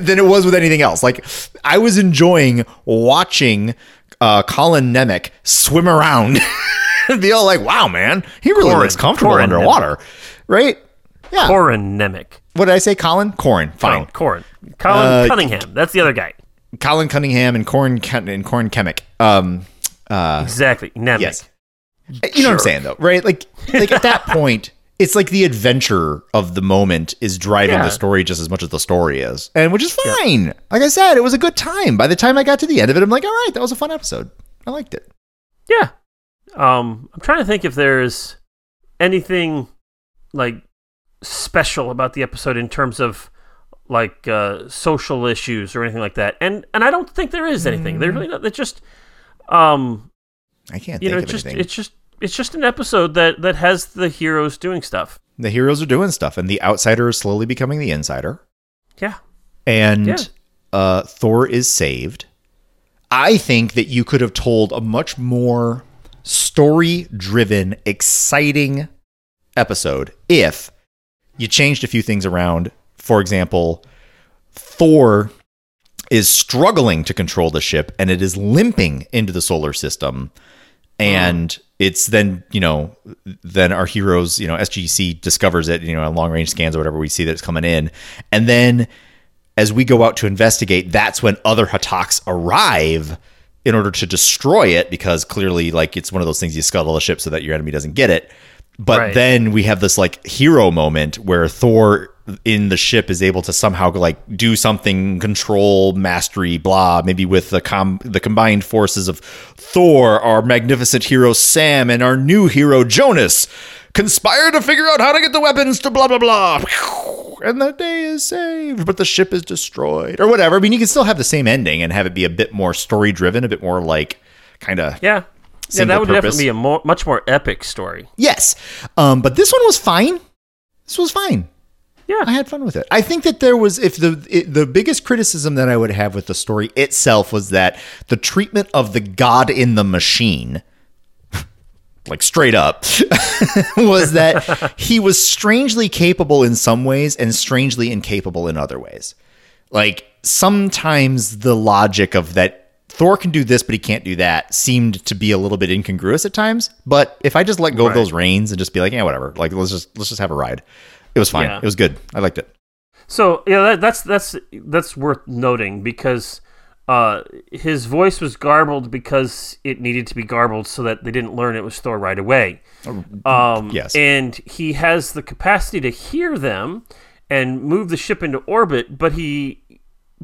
than 0.00 0.18
it 0.18 0.24
was 0.26 0.44
with 0.44 0.54
anything 0.54 0.82
else. 0.82 1.02
Like 1.02 1.24
I 1.64 1.78
was 1.78 1.96
enjoying 1.98 2.64
watching 2.84 3.74
uh, 4.20 4.42
Colin 4.42 4.92
Nemec 4.92 5.30
swim 5.42 5.88
around 5.88 6.38
and 7.08 7.20
be 7.20 7.30
all 7.32 7.44
like, 7.44 7.60
"Wow, 7.60 7.88
man, 7.88 8.24
he 8.40 8.50
really 8.52 8.64
Corin. 8.70 8.80
looks 8.80 8.96
comfortable 8.96 9.32
Corin 9.32 9.44
underwater." 9.44 9.98
Right? 10.46 10.78
Yeah. 11.32 11.46
Corin 11.46 11.98
Nemec. 11.98 12.26
what 12.54 12.66
did 12.66 12.74
I 12.74 12.78
say? 12.78 12.94
Colin? 12.94 13.32
Corin. 13.32 13.72
Fine. 13.72 14.06
Corin. 14.06 14.44
Colin 14.78 15.06
Uh, 15.06 15.26
Cunningham. 15.28 15.74
That's 15.74 15.92
the 15.92 16.00
other 16.00 16.12
guy. 16.12 16.32
Colin 16.80 17.08
Cunningham 17.08 17.54
and 17.54 17.66
Corn 17.66 18.00
and 18.12 18.44
Corin 18.44 18.70
Nemec. 18.70 19.00
Um, 19.20 19.64
exactly. 20.10 20.90
Nemec. 20.90 21.20
yes. 21.20 21.48
you 22.34 22.42
know 22.42 22.48
what 22.50 22.52
I'm 22.54 22.58
saying 22.58 22.82
though, 22.82 22.96
right? 22.98 23.24
Like, 23.24 23.44
like 23.72 23.92
at 23.92 24.02
that 24.02 24.22
point, 24.26 24.72
it's 24.98 25.14
like 25.14 25.30
the 25.30 25.44
adventure 25.44 26.22
of 26.34 26.54
the 26.54 26.62
moment 26.62 27.14
is 27.20 27.38
driving 27.38 27.76
Yeah. 27.76 27.84
the 27.84 27.90
story 27.90 28.22
just 28.24 28.40
as 28.40 28.48
much 28.50 28.62
as 28.62 28.68
the 28.68 28.78
story 28.80 29.20
is, 29.20 29.50
and 29.54 29.72
which 29.72 29.82
is 29.82 29.92
fine. 29.92 30.52
Like 30.70 30.82
I 30.82 30.88
said, 30.88 31.16
it 31.16 31.22
was 31.22 31.34
a 31.34 31.38
good 31.38 31.56
time. 31.56 31.96
By 31.96 32.06
the 32.06 32.16
time 32.16 32.36
I 32.38 32.44
got 32.44 32.58
to 32.60 32.66
the 32.66 32.80
end 32.80 32.90
of 32.90 32.96
it, 32.96 33.02
I'm 33.02 33.10
like, 33.10 33.24
all 33.24 33.30
right, 33.30 33.50
that 33.54 33.60
was 33.60 33.72
a 33.72 33.76
fun 33.76 33.90
episode. 33.90 34.30
I 34.66 34.70
liked 34.70 34.94
it. 34.94 35.10
Yeah. 35.68 35.90
Um, 36.54 37.08
I'm 37.12 37.20
trying 37.20 37.38
to 37.38 37.44
think 37.44 37.64
if 37.64 37.74
there's 37.74 38.36
anything 39.00 39.66
like 40.32 40.62
special 41.22 41.90
about 41.90 42.12
the 42.12 42.22
episode 42.22 42.56
in 42.56 42.68
terms 42.68 43.00
of 43.00 43.30
like 43.88 44.26
uh, 44.28 44.68
social 44.68 45.26
issues 45.26 45.74
or 45.76 45.82
anything 45.84 46.00
like 46.00 46.14
that. 46.14 46.36
And 46.40 46.64
and 46.74 46.82
I 46.84 46.90
don't 46.90 47.08
think 47.08 47.30
there 47.30 47.46
is 47.46 47.66
anything. 47.66 47.98
They're 47.98 48.12
really 48.12 48.28
not. 48.28 48.42
They're 48.42 48.50
just 48.50 48.80
um, 49.48 50.10
I 50.72 50.78
can't 50.78 51.02
you 51.02 51.10
think 51.10 51.12
know, 51.12 51.18
of 51.18 51.22
it's 51.24 51.32
just 51.32 51.46
anything. 51.46 51.60
it's 51.60 51.74
just 51.74 51.92
it's 52.20 52.36
just 52.36 52.54
an 52.54 52.64
episode 52.64 53.14
that 53.14 53.42
that 53.42 53.56
has 53.56 53.86
the 53.86 54.08
heroes 54.08 54.56
doing 54.58 54.80
stuff. 54.82 55.18
the 55.38 55.50
heroes 55.50 55.82
are 55.82 55.86
doing 55.86 56.10
stuff, 56.10 56.38
and 56.38 56.48
the 56.48 56.62
outsider 56.62 57.08
is 57.08 57.18
slowly 57.18 57.44
becoming 57.46 57.78
the 57.78 57.90
insider. 57.90 58.40
Yeah. 58.98 59.14
and 59.66 60.06
Yeah. 60.06 60.16
uh, 60.72 61.02
Thor 61.02 61.46
is 61.46 61.70
saved. 61.70 62.26
I 63.10 63.36
think 63.36 63.72
that 63.74 63.86
you 63.88 64.04
could 64.04 64.20
have 64.20 64.32
told 64.32 64.72
a 64.72 64.80
much 64.80 65.18
more 65.18 65.84
story 66.22 67.06
driven, 67.16 67.74
exciting 67.84 68.88
episode 69.56 70.12
if 70.28 70.70
you 71.36 71.46
changed 71.48 71.84
a 71.84 71.88
few 71.88 72.02
things 72.02 72.24
around. 72.24 72.70
For 73.04 73.20
example, 73.20 73.84
Thor 74.52 75.30
is 76.10 76.26
struggling 76.26 77.04
to 77.04 77.12
control 77.12 77.50
the 77.50 77.60
ship 77.60 77.92
and 77.98 78.10
it 78.10 78.22
is 78.22 78.34
limping 78.34 79.06
into 79.12 79.30
the 79.30 79.42
solar 79.42 79.74
system. 79.74 80.30
And 80.98 81.58
it's 81.78 82.06
then, 82.06 82.44
you 82.50 82.60
know, 82.60 82.96
then 83.42 83.72
our 83.72 83.84
heroes, 83.84 84.38
you 84.38 84.46
know, 84.46 84.56
SGC 84.56 85.20
discovers 85.20 85.68
it, 85.68 85.82
you 85.82 85.94
know, 85.94 86.02
on 86.02 86.14
long 86.14 86.30
range 86.30 86.48
scans 86.48 86.74
or 86.74 86.78
whatever, 86.78 86.98
we 86.98 87.10
see 87.10 87.24
that 87.24 87.32
it's 87.32 87.42
coming 87.42 87.62
in. 87.64 87.90
And 88.32 88.48
then 88.48 88.88
as 89.58 89.70
we 89.70 89.84
go 89.84 90.02
out 90.02 90.16
to 90.18 90.26
investigate, 90.26 90.90
that's 90.90 91.22
when 91.22 91.36
other 91.44 91.66
Ha'taks 91.66 92.22
arrive 92.26 93.18
in 93.66 93.74
order 93.74 93.90
to 93.90 94.06
destroy 94.06 94.68
it 94.68 94.88
because 94.88 95.26
clearly, 95.26 95.72
like, 95.72 95.94
it's 95.98 96.10
one 96.10 96.22
of 96.22 96.26
those 96.26 96.40
things 96.40 96.56
you 96.56 96.62
scuttle 96.62 96.94
the 96.94 97.00
ship 97.00 97.20
so 97.20 97.28
that 97.28 97.42
your 97.42 97.52
enemy 97.52 97.70
doesn't 97.70 97.92
get 97.92 98.08
it. 98.08 98.30
But 98.78 98.98
Right. 98.98 99.14
then 99.14 99.52
we 99.52 99.64
have 99.64 99.80
this 99.80 99.98
like 99.98 100.26
hero 100.26 100.70
moment 100.70 101.18
where 101.18 101.48
Thor 101.48 102.13
in 102.44 102.70
the 102.70 102.76
ship 102.76 103.10
is 103.10 103.22
able 103.22 103.42
to 103.42 103.52
somehow 103.52 103.92
like 103.92 104.16
do 104.36 104.56
something, 104.56 105.18
control, 105.18 105.92
mastery, 105.92 106.56
blah. 106.58 107.02
Maybe 107.04 107.26
with 107.26 107.50
the 107.50 107.60
com 107.60 108.00
the 108.02 108.20
combined 108.20 108.64
forces 108.64 109.08
of 109.08 109.18
Thor, 109.20 110.20
our 110.20 110.40
magnificent 110.42 111.04
hero 111.04 111.32
Sam, 111.32 111.90
and 111.90 112.02
our 112.02 112.16
new 112.16 112.46
hero 112.46 112.82
Jonas 112.84 113.46
conspire 113.92 114.50
to 114.50 114.60
figure 114.60 114.86
out 114.88 115.00
how 115.00 115.12
to 115.12 115.20
get 115.20 115.32
the 115.32 115.40
weapons 115.40 115.78
to 115.80 115.90
blah 115.90 116.08
blah 116.08 116.18
blah. 116.18 116.62
And 117.44 117.60
the 117.60 117.72
day 117.72 118.04
is 118.04 118.24
saved, 118.24 118.86
but 118.86 118.96
the 118.96 119.04
ship 119.04 119.34
is 119.34 119.42
destroyed, 119.42 120.18
or 120.18 120.26
whatever. 120.28 120.56
I 120.56 120.60
mean, 120.60 120.72
you 120.72 120.78
can 120.78 120.86
still 120.86 121.04
have 121.04 121.18
the 121.18 121.24
same 121.24 121.46
ending 121.46 121.82
and 121.82 121.92
have 121.92 122.06
it 122.06 122.14
be 122.14 122.24
a 122.24 122.30
bit 122.30 122.54
more 122.54 122.72
story 122.72 123.12
driven, 123.12 123.44
a 123.44 123.48
bit 123.48 123.62
more 123.62 123.82
like 123.82 124.18
kind 124.60 124.80
of 124.80 125.02
Yeah. 125.02 125.24
Yeah, 125.70 125.84
that 125.86 125.98
would 125.98 126.08
purpose. 126.08 126.22
definitely 126.36 126.44
be 126.44 126.48
a 126.48 126.54
more, 126.54 126.80
much 126.84 127.06
more 127.06 127.22
epic 127.26 127.64
story. 127.64 128.08
Yes. 128.16 128.54
Um, 128.96 129.20
but 129.22 129.34
this 129.34 129.52
one 129.52 129.62
was 129.66 129.76
fine. 129.76 130.20
This 130.86 130.98
was 130.98 131.10
fine. 131.10 131.48
Yeah. 132.06 132.22
I 132.26 132.32
had 132.32 132.48
fun 132.48 132.64
with 132.64 132.76
it. 132.76 132.86
I 132.90 133.00
think 133.00 133.24
that 133.24 133.40
there 133.40 133.56
was 133.56 133.78
if 133.78 133.96
the 133.96 134.26
it, 134.30 134.52
the 134.52 134.66
biggest 134.66 135.04
criticism 135.04 135.54
that 135.54 135.68
I 135.68 135.76
would 135.76 135.90
have 135.90 136.14
with 136.14 136.26
the 136.26 136.34
story 136.34 136.70
itself 136.76 137.32
was 137.32 137.50
that 137.50 137.78
the 138.08 138.16
treatment 138.16 138.68
of 138.74 138.92
the 138.92 139.00
god 139.00 139.50
in 139.50 139.74
the 139.74 139.84
machine 139.84 140.62
like 142.08 142.22
straight 142.22 142.54
up 142.54 142.84
was 143.76 144.12
that 144.12 144.74
he 144.76 145.00
was 145.00 145.26
strangely 145.26 145.88
capable 145.88 146.42
in 146.42 146.54
some 146.54 146.84
ways 146.84 147.16
and 147.16 147.34
strangely 147.34 147.90
incapable 147.90 148.46
in 148.48 148.56
other 148.56 148.78
ways. 148.78 149.14
Like 149.70 150.06
sometimes 150.22 151.38
the 151.38 151.56
logic 151.56 152.14
of 152.14 152.34
that 152.34 152.60
Thor 152.88 153.16
can 153.16 153.30
do 153.30 153.42
this 153.42 153.62
but 153.62 153.72
he 153.72 153.78
can't 153.78 154.04
do 154.04 154.16
that 154.16 154.54
seemed 154.54 155.04
to 155.06 155.14
be 155.14 155.30
a 155.32 155.38
little 155.38 155.58
bit 155.58 155.70
incongruous 155.70 156.26
at 156.26 156.34
times. 156.34 156.70
But 156.86 157.16
if 157.22 157.36
I 157.36 157.42
just 157.42 157.58
let 157.58 157.74
go 157.74 157.86
of 157.86 157.94
those 157.94 158.12
reins 158.12 158.52
and 158.52 158.58
just 158.58 158.74
be 158.74 158.80
like, 158.80 158.92
yeah, 158.92 159.02
whatever. 159.02 159.32
Like 159.36 159.52
let's 159.52 159.70
just 159.70 159.96
let's 159.96 160.10
just 160.10 160.20
have 160.20 160.30
a 160.30 160.34
ride. 160.34 160.62
It 161.14 161.18
was 161.18 161.30
fine. 161.30 161.46
Yeah. 161.46 161.58
It 161.58 161.64
was 161.64 161.76
good. 161.76 161.98
I 162.14 162.20
liked 162.20 162.38
it. 162.38 162.54
So 163.06 163.42
yeah, 163.46 163.62
that, 163.62 163.80
that's 163.80 164.02
that's 164.02 164.36
that's 164.52 164.96
worth 164.96 165.26
noting 165.26 165.82
because 165.82 166.40
uh, 166.86 167.22
his 167.50 167.86
voice 167.86 168.20
was 168.20 168.36
garbled 168.36 168.90
because 168.90 169.58
it 169.64 169.80
needed 169.80 170.06
to 170.08 170.14
be 170.14 170.22
garbled 170.22 170.66
so 170.66 170.82
that 170.82 171.04
they 171.04 171.10
didn't 171.10 171.34
learn 171.34 171.56
it 171.56 171.64
was 171.64 171.78
Thor 171.78 171.98
right 171.98 172.18
away. 172.18 172.60
Um, 173.24 173.70
yes. 173.70 173.94
and 173.94 174.36
he 174.44 174.74
has 174.74 175.12
the 175.12 175.22
capacity 175.22 175.80
to 175.80 175.90
hear 175.90 176.38
them 176.38 176.84
and 177.30 177.62
move 177.62 177.88
the 177.88 177.96
ship 177.96 178.22
into 178.22 178.38
orbit, 178.38 178.98
but 178.98 179.12
he 179.14 179.62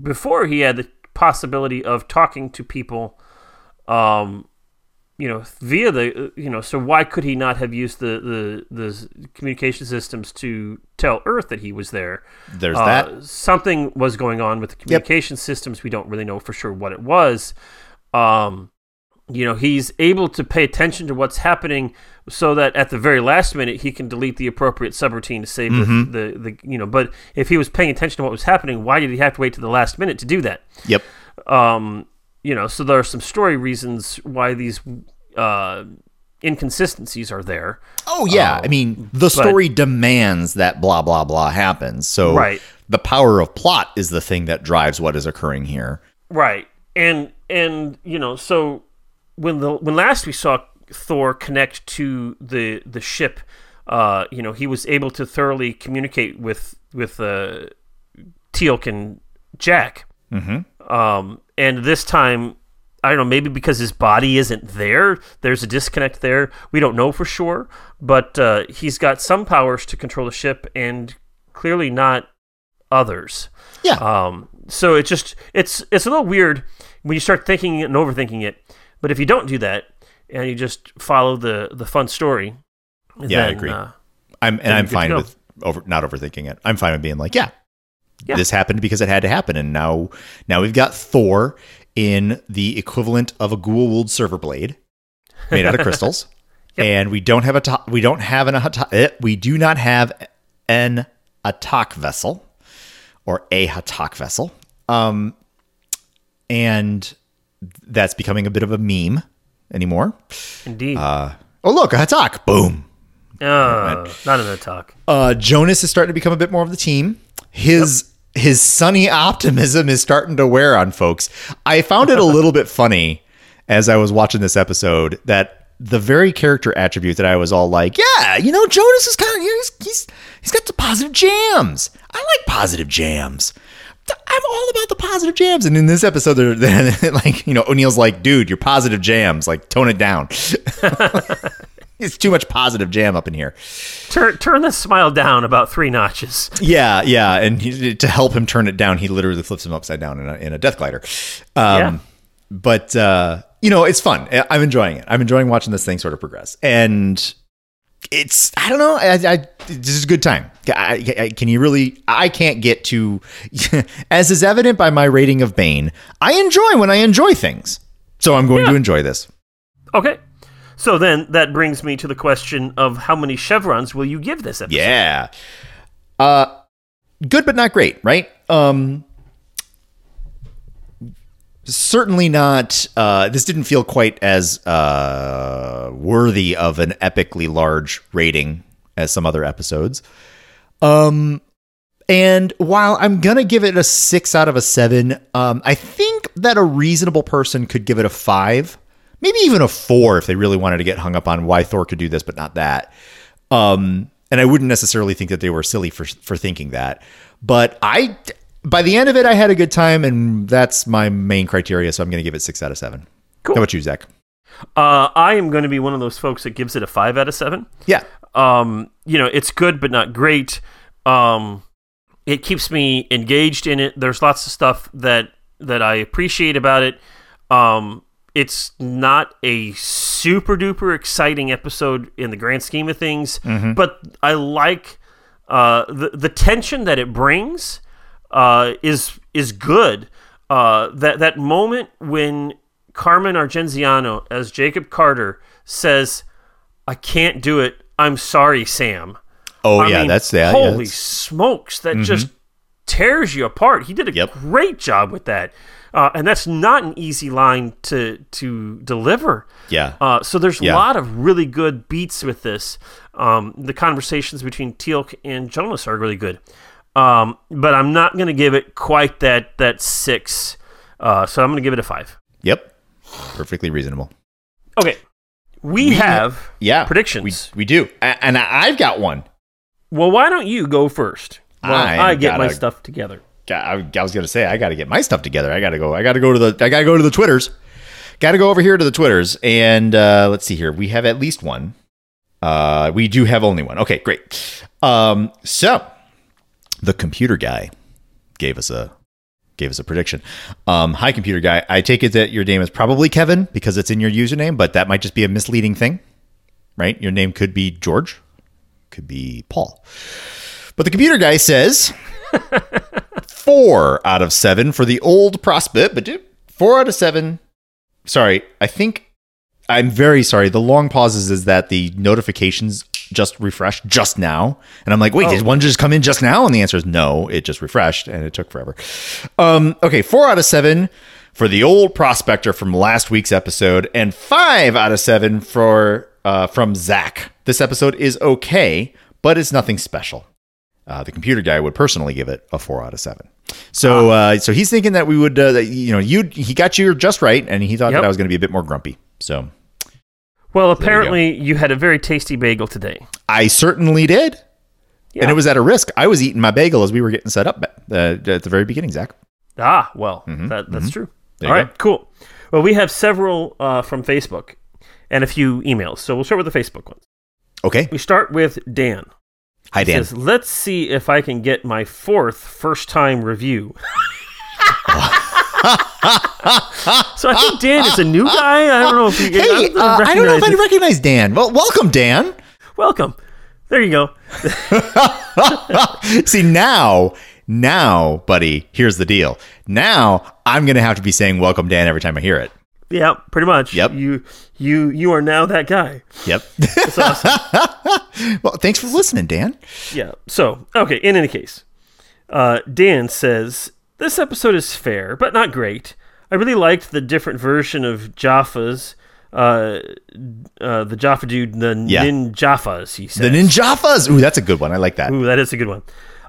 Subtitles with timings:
[0.00, 3.18] before he had the possibility of talking to people.
[3.88, 4.46] Um,
[5.20, 8.14] you know, via the uh, you know, so why could he not have used the
[8.30, 12.22] the the communication systems to tell Earth that he was there?
[12.52, 13.24] There's Uh, that.
[13.24, 15.82] something was going on with the communication systems.
[15.82, 17.54] We don't really know for sure what it was.
[18.14, 18.70] Um,
[19.32, 21.94] you know, he's able to pay attention to what's happening
[22.28, 25.70] so that at the very last minute he can delete the appropriate subroutine to save
[25.72, 26.10] Mm-hmm.
[26.10, 28.82] the, the, the, you know, but if he was paying attention to what was happening,
[28.84, 30.62] why did he have to wait to the last minute to do that?
[30.86, 31.02] Yep.
[31.46, 32.06] Um,
[32.42, 34.80] you know, so there are some story reasons why these
[35.36, 35.84] uh,
[36.42, 37.80] inconsistencies are there.
[38.06, 42.08] Oh yeah, I mean the story demands that blah blah blah happens.
[42.08, 42.60] So Right.
[42.88, 46.00] the power of plot is the thing that drives what is occurring here.
[46.30, 46.66] Right.
[46.96, 48.84] And and you know, so
[49.36, 50.58] when the when last we saw
[50.92, 53.40] Thor connect to the the ship,
[53.86, 57.66] uh, you know, he was able to thoroughly communicate with with uh,
[58.52, 59.20] Teal'c and
[59.58, 60.06] Jack.
[60.32, 60.60] Mm-hmm.
[60.90, 62.56] Um, and this time,
[63.04, 66.50] I don't know, maybe because his body isn't there, there's a disconnect there.
[66.72, 67.68] We don't know for sure,
[68.00, 71.14] but uh, he's got some powers to control the ship, and
[71.52, 72.28] clearly not
[72.90, 73.48] others.
[73.82, 73.94] Yeah.
[73.94, 76.64] Um, so it just it's it's a little weird
[77.02, 78.56] when you start thinking it and overthinking it.
[79.00, 79.84] But if you don't do that
[80.28, 82.56] and you just follow the the fun story,
[83.18, 83.70] Yeah, I agree.
[83.70, 83.88] Uh,
[84.42, 86.58] I'm and I'm fine with over not overthinking it.
[86.64, 87.50] I'm fine with being like, yeah,
[88.26, 88.36] Yeah.
[88.36, 90.10] this happened because it had to happen, and now
[90.48, 91.56] now we've got Thor
[91.96, 94.76] in the equivalent of a Goa'uld server blade
[95.50, 96.26] made out of crystals,
[96.76, 99.78] and we don't have a to- we don't have an atta- eh, we do not
[99.78, 100.12] have
[100.68, 101.06] an
[101.44, 102.46] attack vessel
[103.24, 104.52] or a Ha'tak vessel,
[104.88, 105.34] um,
[106.48, 107.14] and
[107.86, 109.22] that's becoming a bit of a meme
[109.72, 110.14] anymore.
[110.66, 111.32] indeed, Uh,
[111.64, 112.84] oh look, a Ha'tak, boom.
[113.40, 114.94] uh, not an talk.
[115.08, 117.18] Uh, Jonas is starting to become a bit more of the team.
[117.50, 121.28] His his sunny optimism is starting to wear on folks.
[121.66, 123.22] I found it a little bit funny
[123.68, 127.68] as I was watching this episode that the very character attribute that I was all
[127.68, 130.06] like, yeah, you know, Jonas is kind of he's he's
[130.42, 131.90] he's got the positive jams.
[132.12, 133.52] I like positive jams.
[134.26, 135.66] I'm all about the positive jams.
[135.66, 136.54] And in this episode, they're,
[136.90, 140.28] they're like, you know, O'Neill's like, dude, your positive jams, like tone it down.
[142.00, 143.54] it's too much positive jam up in here.
[144.08, 146.50] Turn turn the smile down about three notches.
[146.60, 150.00] Yeah, yeah, and he, to help him turn it down, he literally flips him upside
[150.00, 151.02] down in a, in a death glider.
[151.56, 151.98] Um, Yeah.
[152.50, 154.28] But uh, you know, it's fun.
[154.50, 155.04] I'm enjoying it.
[155.06, 157.34] I'm enjoying watching this thing sort of progress, and
[158.10, 158.96] it's I don't know.
[158.96, 160.50] I, I this is a good time.
[160.68, 162.02] I, I, can you really?
[162.08, 163.20] I can't get to,
[164.10, 165.92] as is evident by my rating of Bane.
[166.20, 167.80] I enjoy when I enjoy things,
[168.18, 169.28] so I'm going to enjoy this.
[169.94, 170.18] Okay.
[170.80, 174.42] So then that brings me to the question of how many chevrons will you give
[174.42, 174.78] this episode?
[174.78, 175.28] Yeah.
[176.18, 176.56] Uh
[177.28, 178.30] good but not great, right?
[178.48, 179.04] Um
[181.64, 188.64] certainly not uh this didn't feel quite as uh worthy of an epically large rating
[188.96, 190.02] as some other episodes.
[190.80, 191.42] Um
[192.08, 196.32] and while I'm gonna give it a six out of a seven, um, I think
[196.36, 198.78] that a reasonable person could give it a five,
[199.20, 201.84] maybe even a four if they really wanted to get hung up on why Thor
[201.84, 202.92] could do this but not that.
[203.50, 207.02] Um, and I wouldn't necessarily think that they were silly for for thinking that.
[207.42, 208.16] But I,
[208.64, 211.90] by the end of it, I had a good time, and that's my main criteria.
[211.92, 213.06] So I'm going to give it six out of seven.
[213.42, 213.56] Cool.
[213.56, 214.06] How about you, Zach?
[214.76, 217.16] Uh, I am going to be one of those folks that gives it a five
[217.16, 217.66] out of seven.
[217.86, 218.04] Yeah,
[218.34, 220.60] Um, you know, it's good but not great.
[221.06, 221.62] Um,
[222.26, 223.98] it keeps me engaged in it.
[223.98, 227.00] There's lots of stuff that that I appreciate about it.
[227.50, 228.02] Um,
[228.34, 234.34] it's not a super duper exciting episode in the grand scheme of things, but I
[234.34, 234.98] like
[235.48, 237.80] uh, the the tension that it brings
[238.30, 240.08] uh, is is good.
[240.48, 242.54] Uh, that that moment when
[242.92, 246.24] Carmen Argenziano as Jacob Carter says,
[246.88, 247.82] "I can't do it.
[247.98, 249.16] I'm sorry, Sam."
[249.64, 250.52] Oh I yeah, mean, that's that.
[250.52, 252.28] Holy yeah, that's- smokes, that just
[252.86, 253.84] tears you apart.
[253.84, 254.32] He did a Yep.
[254.32, 255.52] great job with that,
[255.94, 259.46] uh, and that's not an easy line to to deliver.
[259.68, 259.94] yeah.
[260.00, 260.74] Uh, so there's Yeah.
[260.74, 262.78] a lot of really good beats with this.
[263.14, 266.38] Um, the conversations between Teal'c and Jonas are really good,
[266.96, 270.56] um, but I'm not going to give it quite that that six.
[270.98, 272.18] Uh, so I'm going to give it a five.
[272.42, 272.74] yep.
[273.34, 274.10] Perfectly reasonable.
[274.78, 274.96] Okay,
[275.62, 277.50] we, have Yeah, predictions.
[277.54, 279.24] We we do, and I've got one.
[279.90, 281.40] well, why don't you go first?
[281.62, 283.20] I I get my gotta- stuff together.
[283.50, 285.52] I, I was gonna say I got to get my stuff together.
[285.52, 285.94] I got to go.
[285.94, 286.64] I got to go to the.
[286.64, 287.50] I got to go to the Twitters.
[288.20, 290.72] Got to go over here to the Twitters, and uh, let's see here.
[290.72, 291.74] We have at least one.
[292.42, 293.78] Uh, we do have only one.
[293.78, 294.64] Okay, great.
[294.82, 295.86] Um, so
[296.82, 297.70] the computer guy
[298.38, 298.92] gave us a
[299.56, 300.22] gave us a prediction.
[300.66, 301.64] Um, hi, computer guy.
[301.68, 304.72] I take it that your name is probably Kevin because it's in your username, but
[304.72, 306.00] that might just be a misleading thing,
[306.76, 307.00] right?
[307.00, 308.20] Your name could be George,
[308.88, 309.84] could be Paul.
[310.76, 311.92] But the computer guy says
[313.40, 316.08] four out of seven for the old prospect, but
[316.46, 317.38] four out of seven.
[318.04, 319.10] Sorry, I think
[319.68, 320.48] I'm very sorry.
[320.48, 325.28] The long pauses is that the notifications just refreshed just now, and I'm like, wait,
[325.28, 326.46] did one just come in just now?
[326.46, 328.74] And the answer is no, it just refreshed, and it took forever.
[329.38, 330.88] Um, okay, four out of seven
[331.32, 336.46] for the old prospector from last week's episode, and five out of seven for uh,
[336.46, 337.32] from Zach.
[337.44, 340.26] This episode is okay, but it's nothing special.
[340.86, 343.28] Uh, the computer guy would personally give it a four out of seven.
[343.72, 346.78] So, uh, so he's thinking that we would, uh, that, you know, you he got
[346.78, 348.00] you just right, and he thought Yep.
[348.02, 348.96] that I was going to be a bit more grumpy.
[349.20, 349.48] So
[350.54, 353.06] Well, you apparently you, had a very tasty bagel today.
[353.28, 354.40] I certainly did,
[355.12, 355.22] Yeah.
[355.22, 355.90] and it was at a risk.
[355.96, 358.64] I was eating my bagel as we were getting set up uh, at the very
[358.64, 359.14] beginning, Zach.
[359.58, 361.06] Ah, well, that, that's true.
[361.06, 361.14] Mm-hmm.
[361.38, 362.08] There All you right, cool.
[362.52, 364.54] Well, we have several uh, from Facebook
[365.10, 365.98] and a few emails.
[365.98, 367.02] So we'll start with the Facebook ones.
[367.64, 369.04] Okay, We start with Dan.
[369.72, 370.04] Hi Dan.
[370.04, 373.74] says, "Let's see if I can get my fourth first-time review."
[377.16, 378.64] so I think Dan is a new guy.
[378.64, 379.26] I don't know if you.
[379.30, 381.34] Hey, don't uh, I don't know if I recognize recognize Dan.
[381.34, 382.34] Well, welcome, Dan.
[382.76, 383.14] Welcome.
[383.68, 384.10] There you go.
[386.26, 387.14] See now,
[387.46, 388.68] now, buddy.
[388.72, 389.38] Here's the deal.
[389.68, 392.50] Now I'm going to have to be saying "Welcome, Dan" every time I hear it.
[392.90, 393.72] Yeah, pretty much.
[393.72, 393.92] Yep.
[393.92, 394.24] You
[394.58, 396.02] you you are now that guy.
[396.26, 396.42] Yep.
[396.58, 397.30] That's awesome.
[398.42, 399.56] well, thanks for listening, Dan.
[399.92, 400.12] Yeah.
[400.26, 401.64] So, okay, in any case,
[402.28, 405.94] uh, Dan says, This episode is fair, but not great.
[406.32, 408.94] I really liked the different version of Jaffa's,
[409.32, 409.78] uh,
[410.60, 412.04] uh, the Jaffa dude, the Yeah.
[412.04, 413.22] Ninjafas, he says.
[413.22, 414.10] The Ninjafas.
[414.10, 414.72] Ooh, that's a good one.
[414.72, 415.12] I like that.
[415.12, 415.82] Ooh, that is a good one.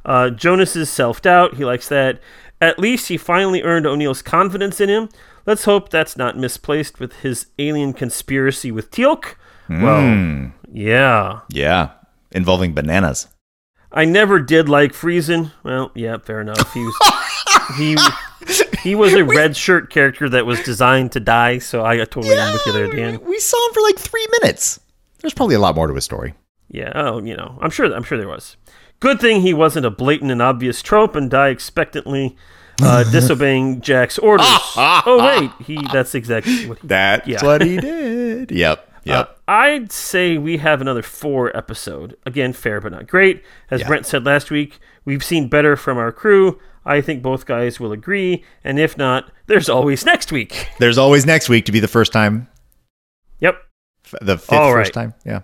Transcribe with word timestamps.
Uh, 0.06 0.30
Jonas's 0.30 0.90
self 0.90 1.22
doubt, 1.24 1.56
he 1.56 1.66
likes 1.66 1.88
that. 1.90 2.20
At 2.60 2.78
least 2.78 3.08
he 3.08 3.18
finally 3.18 3.64
earned 3.64 3.88
O'Neill's 3.88 4.22
confidence 4.22 4.80
in 4.80 4.90
him. 4.90 5.10
Let's 5.46 5.66
hope 5.66 5.90
that's 5.90 6.18
not 6.18 6.38
misplaced 6.38 7.00
with 7.00 7.14
his 7.22 7.48
alien 7.58 7.94
conspiracy 7.94 8.72
with 8.72 8.92
Teal'c. 8.92 9.36
Hmm. 9.68 9.84
Well, 9.84 10.52
yeah. 10.72 11.42
Yeah, 11.50 11.92
involving 12.32 12.74
bananas. 12.74 13.28
I 13.92 14.06
never 14.06 14.40
did 14.40 14.70
like 14.70 14.94
Friesen. 14.94 15.52
Well, 15.64 15.92
yeah, 15.96 16.18
fair 16.18 16.42
enough. 16.42 16.74
He 16.74 16.80
was 16.80 16.96
he 17.78 17.98
he 18.84 18.96
was 18.96 19.14
a 19.14 19.26
red 19.26 19.56
shirt 19.58 19.90
character 19.90 20.30
that 20.30 20.46
was 20.46 20.62
designed 20.64 21.12
to 21.14 21.20
die. 21.20 21.58
So 21.58 21.84
I 21.84 21.98
totally 21.98 22.36
am 22.36 22.54
with 22.54 22.66
you 22.66 22.74
there, 22.74 22.92
Dan. 22.92 23.20
We 23.26 23.40
saw 23.40 23.68
him 23.68 23.74
for 23.74 23.82
like 23.82 24.00
three 24.00 24.26
minutes. 24.40 24.80
There's 25.20 25.34
probably 25.34 25.56
a 25.56 25.60
lot 25.60 25.76
more 25.76 25.88
to 25.88 25.94
his 25.94 26.06
story. 26.06 26.34
Yeah, 26.70 26.92
oh, 26.96 27.22
you 27.22 27.36
know, 27.36 27.58
I'm 27.62 27.70
sure. 27.70 27.94
I'm 27.94 28.04
sure 28.04 28.18
there 28.18 28.28
was. 28.28 28.56
Good 29.02 29.20
thing 29.20 29.42
he 29.42 29.54
wasn't 29.54 29.86
a 29.86 29.92
blatant 29.92 30.32
and 30.32 30.42
obvious 30.42 30.82
trope 30.82 31.16
and 31.16 31.30
die 31.30 31.50
expectantly, 31.50 32.38
uh, 32.84 33.04
disobeying 33.12 33.82
Jack's 33.82 34.18
orders. 34.18 34.46
oh 34.50 35.40
wait, 35.42 35.52
he. 35.66 35.80
That's 35.94 36.16
exactly 36.16 36.68
what 36.68 36.80
he. 36.80 36.88
That's 36.88 37.28
Yeah. 37.28 37.44
what 37.44 37.62
he 37.62 37.78
did. 37.80 38.52
Yep. 38.52 38.88
Yep. 39.04 39.30
Uh, 39.30 39.52
I'd 39.52 39.92
say 39.92 40.38
we 40.38 40.58
have 40.58 40.80
another 40.80 41.02
four 41.02 41.56
episode. 41.58 42.16
Again, 42.26 42.54
fair 42.54 42.80
but 42.80 42.92
not 42.92 43.08
great. 43.08 43.44
As 43.72 43.82
Yeah. 43.82 43.88
Brent 43.88 44.06
said 44.06 44.26
last 44.26 44.52
week, 44.52 44.80
we've 45.06 45.24
seen 45.24 45.48
better 45.50 45.76
from 45.76 45.98
our 45.98 46.12
crew. 46.12 46.60
I 46.86 47.02
think 47.02 47.22
both 47.24 47.46
guys 47.46 47.80
will 47.80 47.92
agree, 47.92 48.44
and 48.64 48.80
if 48.80 48.98
not, 48.98 49.32
there's 49.48 49.70
always 49.70 50.06
next 50.06 50.32
week. 50.32 50.68
There's 50.80 50.98
always 50.98 51.26
next 51.26 51.48
week 51.50 51.66
to 51.66 51.72
be 51.72 51.80
the 51.80 51.88
first 51.88 52.12
time, 52.12 52.48
Yep. 53.40 53.56
f- 54.06 54.16
the 54.22 54.38
fifth 54.38 54.54
All 54.54 54.72
first 54.72 54.96
right. 54.96 55.04
time. 55.10 55.14
Yeah. 55.26 55.42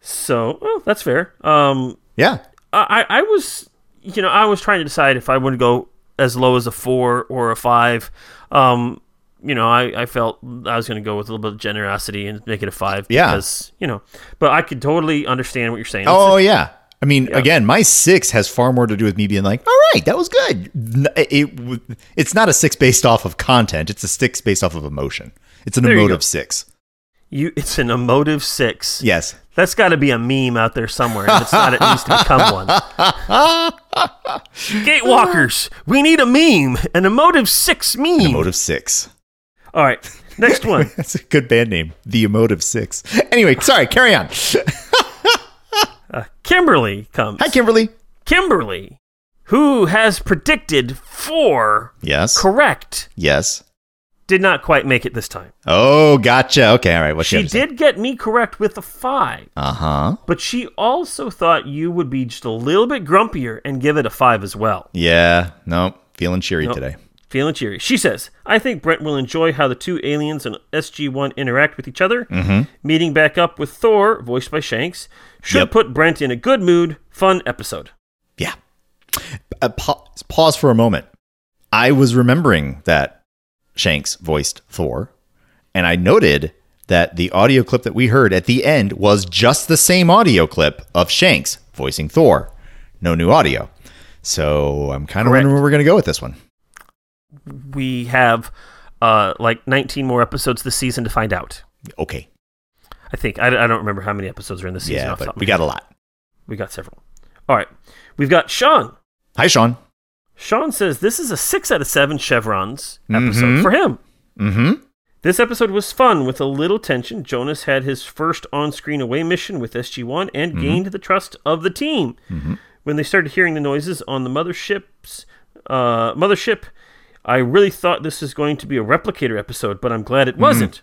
So, 0.00 0.58
well, 0.60 0.80
that's 0.84 1.02
fair. 1.02 1.34
Um, 1.42 1.98
Yeah. 2.16 2.38
I, 2.72 3.04
I 3.08 3.22
was, 3.22 3.68
you 4.02 4.22
know, 4.22 4.28
I 4.28 4.44
was 4.46 4.60
trying 4.60 4.78
to 4.80 4.84
decide 4.84 5.16
if 5.16 5.28
I 5.28 5.36
would 5.36 5.58
go 5.58 5.88
as 6.18 6.36
low 6.36 6.56
as 6.56 6.66
a 6.66 6.72
four 6.72 7.24
or 7.24 7.50
a 7.50 7.56
five. 7.56 8.10
Um, 8.50 9.00
you 9.44 9.54
know, 9.54 9.68
I, 9.68 10.02
I 10.02 10.06
felt 10.06 10.38
I 10.66 10.76
was 10.76 10.86
going 10.86 11.02
to 11.02 11.04
go 11.04 11.16
with 11.16 11.28
a 11.28 11.32
little 11.32 11.42
bit 11.42 11.52
of 11.52 11.58
generosity 11.58 12.26
and 12.28 12.46
make 12.46 12.62
it 12.62 12.68
a 12.68 12.72
five. 12.72 13.06
Yeah. 13.08 13.26
Because, 13.32 13.72
you 13.78 13.86
know, 13.86 14.02
but 14.38 14.52
I 14.52 14.62
could 14.62 14.80
totally 14.80 15.26
understand 15.26 15.72
what 15.72 15.78
you're 15.78 15.84
saying. 15.84 16.06
Oh 16.08 16.36
yeah. 16.36 16.70
I 17.00 17.04
mean, 17.04 17.32
again, 17.32 17.66
my 17.66 17.82
six 17.82 18.30
has 18.30 18.48
far 18.48 18.72
more 18.72 18.86
to 18.86 18.96
do 18.96 19.04
with 19.04 19.16
me 19.16 19.26
being 19.26 19.42
like, 19.42 19.66
all 19.66 19.78
right, 19.94 20.04
that 20.04 20.16
was 20.16 20.28
good. 20.28 20.70
It, 21.16 21.32
it- 21.32 21.98
it's 22.16 22.32
not 22.34 22.48
a 22.48 22.52
six 22.52 22.76
based 22.76 23.04
off 23.04 23.24
of 23.24 23.36
content. 23.38 23.90
It's 23.90 24.04
a 24.04 24.08
six 24.08 24.40
based 24.40 24.62
off 24.62 24.76
of 24.76 24.84
emotion. 24.84 25.32
It's 25.66 25.76
an 25.76 25.82
There 25.82 25.94
you 25.94 25.98
emotive 26.00 26.22
six. 26.22 26.66
You, 27.28 27.52
it's 27.56 27.78
an 27.80 27.90
emotive 27.90 28.44
six. 28.44 29.02
Yes. 29.02 29.34
That's 29.54 29.74
got 29.74 29.88
to 29.90 29.96
be 29.96 30.10
a 30.10 30.18
meme 30.18 30.56
out 30.56 30.74
there 30.74 30.88
somewhere. 30.88 31.26
If 31.28 31.42
it's 31.42 31.52
not, 31.52 31.74
it 31.74 31.80
needs 31.80 32.04
to 32.04 32.16
become 32.18 32.52
one. 32.52 32.66
Gatewalkers, 34.84 35.68
we 35.86 36.02
need 36.02 36.20
a 36.20 36.26
meme, 36.26 36.78
an 36.94 37.04
emotive 37.04 37.48
six 37.48 37.96
meme. 37.96 38.20
An 38.20 38.26
Emotive 38.26 38.56
six. 38.56 39.10
All 39.74 39.84
right, 39.84 40.20
next 40.38 40.64
one. 40.64 40.90
That's 40.96 41.14
a 41.14 41.22
good 41.24 41.48
band 41.48 41.70
name. 41.70 41.92
The 42.04 42.24
Emotive 42.24 42.62
Six. 42.62 43.02
Anyway, 43.32 43.56
sorry, 43.60 43.86
carry 43.86 44.14
on. 44.14 44.28
Uh, 46.14 46.24
Kimberly 46.42 47.06
comes. 47.14 47.38
Hi, 47.40 47.48
Kimberly. 47.48 47.88
Kimberly, 48.26 48.98
who 49.44 49.86
has 49.86 50.18
predicted 50.20 50.98
four 50.98 51.94
Yes. 52.02 52.38
correct, 52.38 53.08
Yes. 53.16 53.64
Did 54.32 54.40
not 54.40 54.62
quite 54.62 54.86
make 54.86 55.04
it 55.04 55.12
this 55.12 55.28
time. 55.28 55.52
Oh, 55.66 56.16
gotcha. 56.16 56.70
Okay, 56.70 56.96
all 56.96 57.02
right. 57.02 57.12
What 57.14 57.26
She 57.26 57.42
did 57.42 57.76
get 57.76 57.98
me 57.98 58.16
correct 58.16 58.58
with 58.58 58.78
a 58.78 58.82
five, 58.82 59.48
Uh 59.56 59.74
huh. 59.74 60.16
but 60.26 60.40
she 60.40 60.66
also 60.78 61.28
thought 61.28 61.66
you 61.66 61.90
would 61.90 62.08
be 62.08 62.24
just 62.24 62.44
a 62.46 62.50
little 62.50 62.86
bit 62.86 63.04
grumpier 63.04 63.60
and 63.64 63.80
give 63.80 63.96
it 63.98 64.06
a 64.06 64.10
five 64.10 64.42
as 64.42 64.56
well. 64.56 64.88
Yeah. 64.94 65.50
No, 65.66 65.94
feeling 66.14 66.40
cheery 66.40 66.64
Nope. 66.66 66.74
today. 66.76 66.96
Feeling 67.28 67.54
cheery. 67.54 67.78
She 67.78 67.96
says, 67.96 68.30
I 68.46 68.58
think 68.58 68.82
Brent 68.82 69.02
will 69.02 69.16
enjoy 69.16 69.52
how 69.52 69.68
the 69.68 69.74
two 69.74 70.00
aliens 70.02 70.44
and 70.46 70.58
SG1 70.72 71.34
interact 71.36 71.76
with 71.76 71.86
each 71.88 72.00
other. 72.00 72.24
Mm-hmm. 72.26 72.62
Meeting 72.82 73.12
back 73.12 73.36
up 73.38 73.58
with 73.58 73.70
Thor, 73.70 74.22
voiced 74.22 74.50
by 74.50 74.60
Shanks, 74.60 75.08
should 75.42 75.58
Yep. 75.60 75.70
put 75.70 75.94
Brent 75.94 76.20
in 76.22 76.30
a 76.30 76.36
good 76.36 76.60
mood. 76.62 76.96
Fun 77.10 77.42
episode. 77.46 77.90
Yeah. 78.38 78.54
Uh, 79.62 79.68
pa- 79.70 80.04
pause 80.28 80.56
for 80.56 80.70
a 80.70 80.74
moment. 80.74 81.06
I 81.72 81.90
was 81.92 82.14
remembering 82.14 82.82
that 82.84 83.21
Shanks 83.74 84.16
voiced 84.16 84.60
Thor, 84.68 85.12
and 85.74 85.86
I 85.86 85.96
noted 85.96 86.52
that 86.88 87.16
the 87.16 87.30
audio 87.30 87.62
clip 87.62 87.82
that 87.84 87.94
we 87.94 88.08
heard 88.08 88.32
at 88.32 88.44
the 88.46 88.64
end 88.64 88.92
was 88.92 89.24
just 89.24 89.68
the 89.68 89.76
same 89.76 90.10
audio 90.10 90.46
clip 90.46 90.82
of 90.94 91.10
Shanks 91.10 91.58
voicing 91.72 92.08
Thor. 92.08 92.52
No 93.00 93.14
new 93.14 93.30
audio. 93.30 93.70
So 94.22 94.92
I'm 94.92 95.06
kind 95.06 95.26
of 95.26 95.32
wondering 95.32 95.54
where 95.54 95.62
we're 95.62 95.70
going 95.70 95.80
to 95.80 95.84
go 95.84 95.94
with 95.96 96.04
this 96.04 96.22
one. 96.22 96.36
We 97.72 98.04
have 98.06 98.52
uh, 99.00 99.34
like 99.40 99.66
19 99.66 100.06
more 100.06 100.22
episodes 100.22 100.62
this 100.62 100.76
season 100.76 101.02
to 101.04 101.10
find 101.10 101.32
out. 101.32 101.62
Okay. 101.98 102.28
I 103.12 103.16
think. 103.16 103.38
I, 103.38 103.48
I 103.48 103.66
don't 103.66 103.78
remember 103.78 104.02
how 104.02 104.12
many 104.12 104.28
episodes 104.28 104.62
are 104.62 104.68
in 104.68 104.74
this 104.74 104.84
season. 104.84 105.04
Yeah, 105.04 105.12
off 105.12 105.18
the 105.18 105.26
top 105.26 105.34
but 105.34 105.40
we 105.40 105.46
got 105.46 105.60
a 105.60 105.64
lot. 105.64 105.92
We 106.46 106.56
got 106.56 106.72
several. 106.72 107.02
All 107.48 107.56
right. 107.56 107.68
We've 108.16 108.30
got 108.30 108.48
Sean. 108.48 108.96
Hi, 109.36 109.46
Sean. 109.46 109.76
Sean 110.42 110.72
says 110.72 110.98
this 110.98 111.18
is 111.20 111.30
a 111.30 111.36
six 111.36 111.70
out 111.70 111.80
of 111.80 111.86
seven 111.86 112.18
chevrons 112.18 112.98
episode 113.08 113.58
Mhm. 113.58 113.62
for 113.62 113.70
him. 113.70 113.98
Mm-hmm. 114.38 114.72
This 115.22 115.38
episode 115.38 115.70
was 115.70 115.92
fun 115.92 116.26
with 116.26 116.40
a 116.40 116.44
little 116.44 116.80
tension. 116.80 117.22
Jonas 117.22 117.64
had 117.64 117.84
his 117.84 118.02
first 118.04 118.44
on 118.52 118.72
screen 118.72 119.00
away 119.00 119.22
mission 119.22 119.60
with 119.60 119.74
SG1 119.76 120.30
and 120.34 120.58
gained 120.60 120.86
the 120.86 120.98
trust 120.98 121.36
of 121.46 121.62
the 121.62 121.70
team. 121.70 122.16
When 122.82 122.96
they 122.96 123.04
started 123.04 123.32
hearing 123.32 123.54
the 123.54 123.60
noises 123.60 124.02
on 124.08 124.24
the 124.24 124.30
mothership's 124.30 125.24
uh, 125.70 126.12
mothership, 126.14 126.62
I 127.24 127.36
really 127.36 127.70
thought 127.70 128.02
this 128.02 128.20
was 128.20 128.34
going 128.34 128.56
to 128.56 128.66
be 128.66 128.76
a 128.76 128.82
replicator 128.84 129.38
episode, 129.38 129.80
but 129.80 129.92
I'm 129.92 130.02
glad 130.02 130.26
it 130.26 130.36
wasn't. 130.38 130.82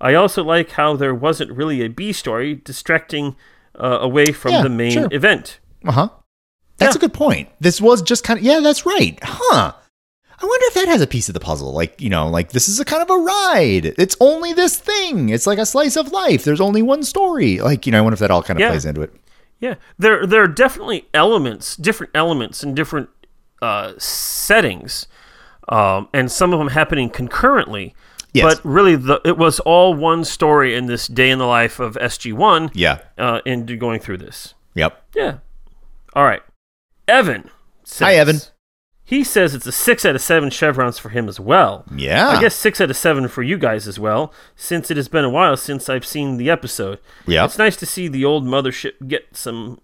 I 0.00 0.14
also 0.14 0.42
like 0.42 0.70
how 0.70 0.96
there 0.96 1.14
wasn't 1.14 1.52
really 1.52 1.82
a 1.82 1.88
B 1.88 2.14
story 2.14 2.54
distracting 2.54 3.36
uh, 3.78 3.98
away 4.00 4.32
from 4.32 4.52
Yeah, 4.52 4.62
the 4.62 4.70
main 4.70 4.92
sure. 4.92 5.08
event. 5.10 5.60
Uh 5.86 5.92
huh. 5.92 6.08
That's 6.78 6.94
Yeah. 6.94 6.98
a 6.98 7.00
good 7.00 7.14
point. 7.14 7.48
This 7.60 7.80
was 7.80 8.02
just 8.02 8.24
kind 8.24 8.38
of 8.38 8.44
yeah, 8.44 8.60
that's 8.60 8.84
right. 8.86 9.18
Huh. 9.22 9.72
I 10.36 10.46
wonder 10.46 10.66
if 10.66 10.74
that 10.74 10.88
has 10.88 11.00
a 11.00 11.06
piece 11.06 11.28
of 11.28 11.34
the 11.34 11.40
puzzle. 11.40 11.72
Like, 11.72 12.00
you 12.00 12.10
know, 12.10 12.28
like 12.28 12.50
this 12.50 12.68
is 12.68 12.80
a 12.80 12.84
kind 12.84 13.00
of 13.02 13.08
a 13.08 13.16
ride. 13.16 13.94
It's 13.98 14.16
only 14.20 14.52
this 14.52 14.76
thing. 14.76 15.28
It's 15.28 15.46
like 15.46 15.58
a 15.58 15.64
slice 15.66 15.96
of 15.96 16.10
life. 16.12 16.42
There's 16.44 16.60
only 16.60 16.82
one 16.82 17.02
story. 17.04 17.60
Like, 17.60 17.86
you 17.86 17.92
know, 17.92 17.98
I 17.98 18.00
wonder 18.02 18.14
if 18.14 18.20
that 18.20 18.30
all 18.32 18.42
kind 18.42 18.58
of 18.58 18.62
Yeah. 18.62 18.70
plays 18.70 18.84
into 18.84 19.02
it. 19.02 19.14
Yeah, 19.60 19.74
there 19.98 20.26
there 20.26 20.42
are 20.42 20.48
definitely 20.48 21.06
elements, 21.14 21.76
different 21.76 22.10
elements 22.14 22.62
in 22.64 22.74
different 22.74 23.08
uh, 23.62 23.92
settings, 23.98 25.06
um, 25.68 26.08
and 26.12 26.30
some 26.30 26.52
of 26.52 26.58
them 26.58 26.68
happening 26.68 27.08
concurrently. 27.08 27.94
Yes. 28.34 28.56
But 28.56 28.64
really, 28.68 28.96
the 28.96 29.20
it 29.24 29.38
was 29.38 29.60
all 29.60 29.94
one 29.94 30.24
story 30.24 30.74
in 30.74 30.86
this 30.86 31.06
day 31.06 31.30
in 31.30 31.38
the 31.38 31.46
life 31.46 31.78
of 31.78 31.96
SG 32.00 32.32
One. 32.32 32.70
Yeah. 32.74 32.98
Uh, 33.16 33.40
in 33.46 33.64
going 33.78 34.00
through 34.00 34.18
this. 34.18 34.54
Yep. 34.74 35.00
Yeah. 35.14 35.34
All 36.14 36.24
right. 36.24 36.42
Evan. 37.08 37.50
Says, 37.84 38.06
Hi, 38.06 38.14
Evan. 38.14 38.40
He 39.06 39.22
says 39.22 39.54
it's 39.54 39.66
a 39.66 39.72
six 39.72 40.06
out 40.06 40.14
of 40.14 40.22
seven 40.22 40.48
chevrons 40.48 40.98
for 40.98 41.10
him 41.10 41.28
as 41.28 41.38
well. 41.38 41.84
Yeah. 41.94 42.28
I 42.28 42.40
guess 42.40 42.54
six 42.54 42.80
out 42.80 42.88
of 42.88 42.96
seven 42.96 43.28
for 43.28 43.42
you 43.42 43.58
guys 43.58 43.86
as 43.86 43.98
well, 43.98 44.32
since 44.56 44.90
it 44.90 44.96
has 44.96 45.08
been 45.08 45.26
a 45.26 45.30
while 45.30 45.58
since 45.58 45.90
I've 45.90 46.06
seen 46.06 46.38
the 46.38 46.48
episode. 46.48 46.98
Yeah. 47.26 47.44
It's 47.44 47.58
nice 47.58 47.76
to 47.76 47.86
see 47.86 48.08
the 48.08 48.24
old 48.24 48.46
mothership 48.46 49.06
get 49.06 49.36
some 49.36 49.80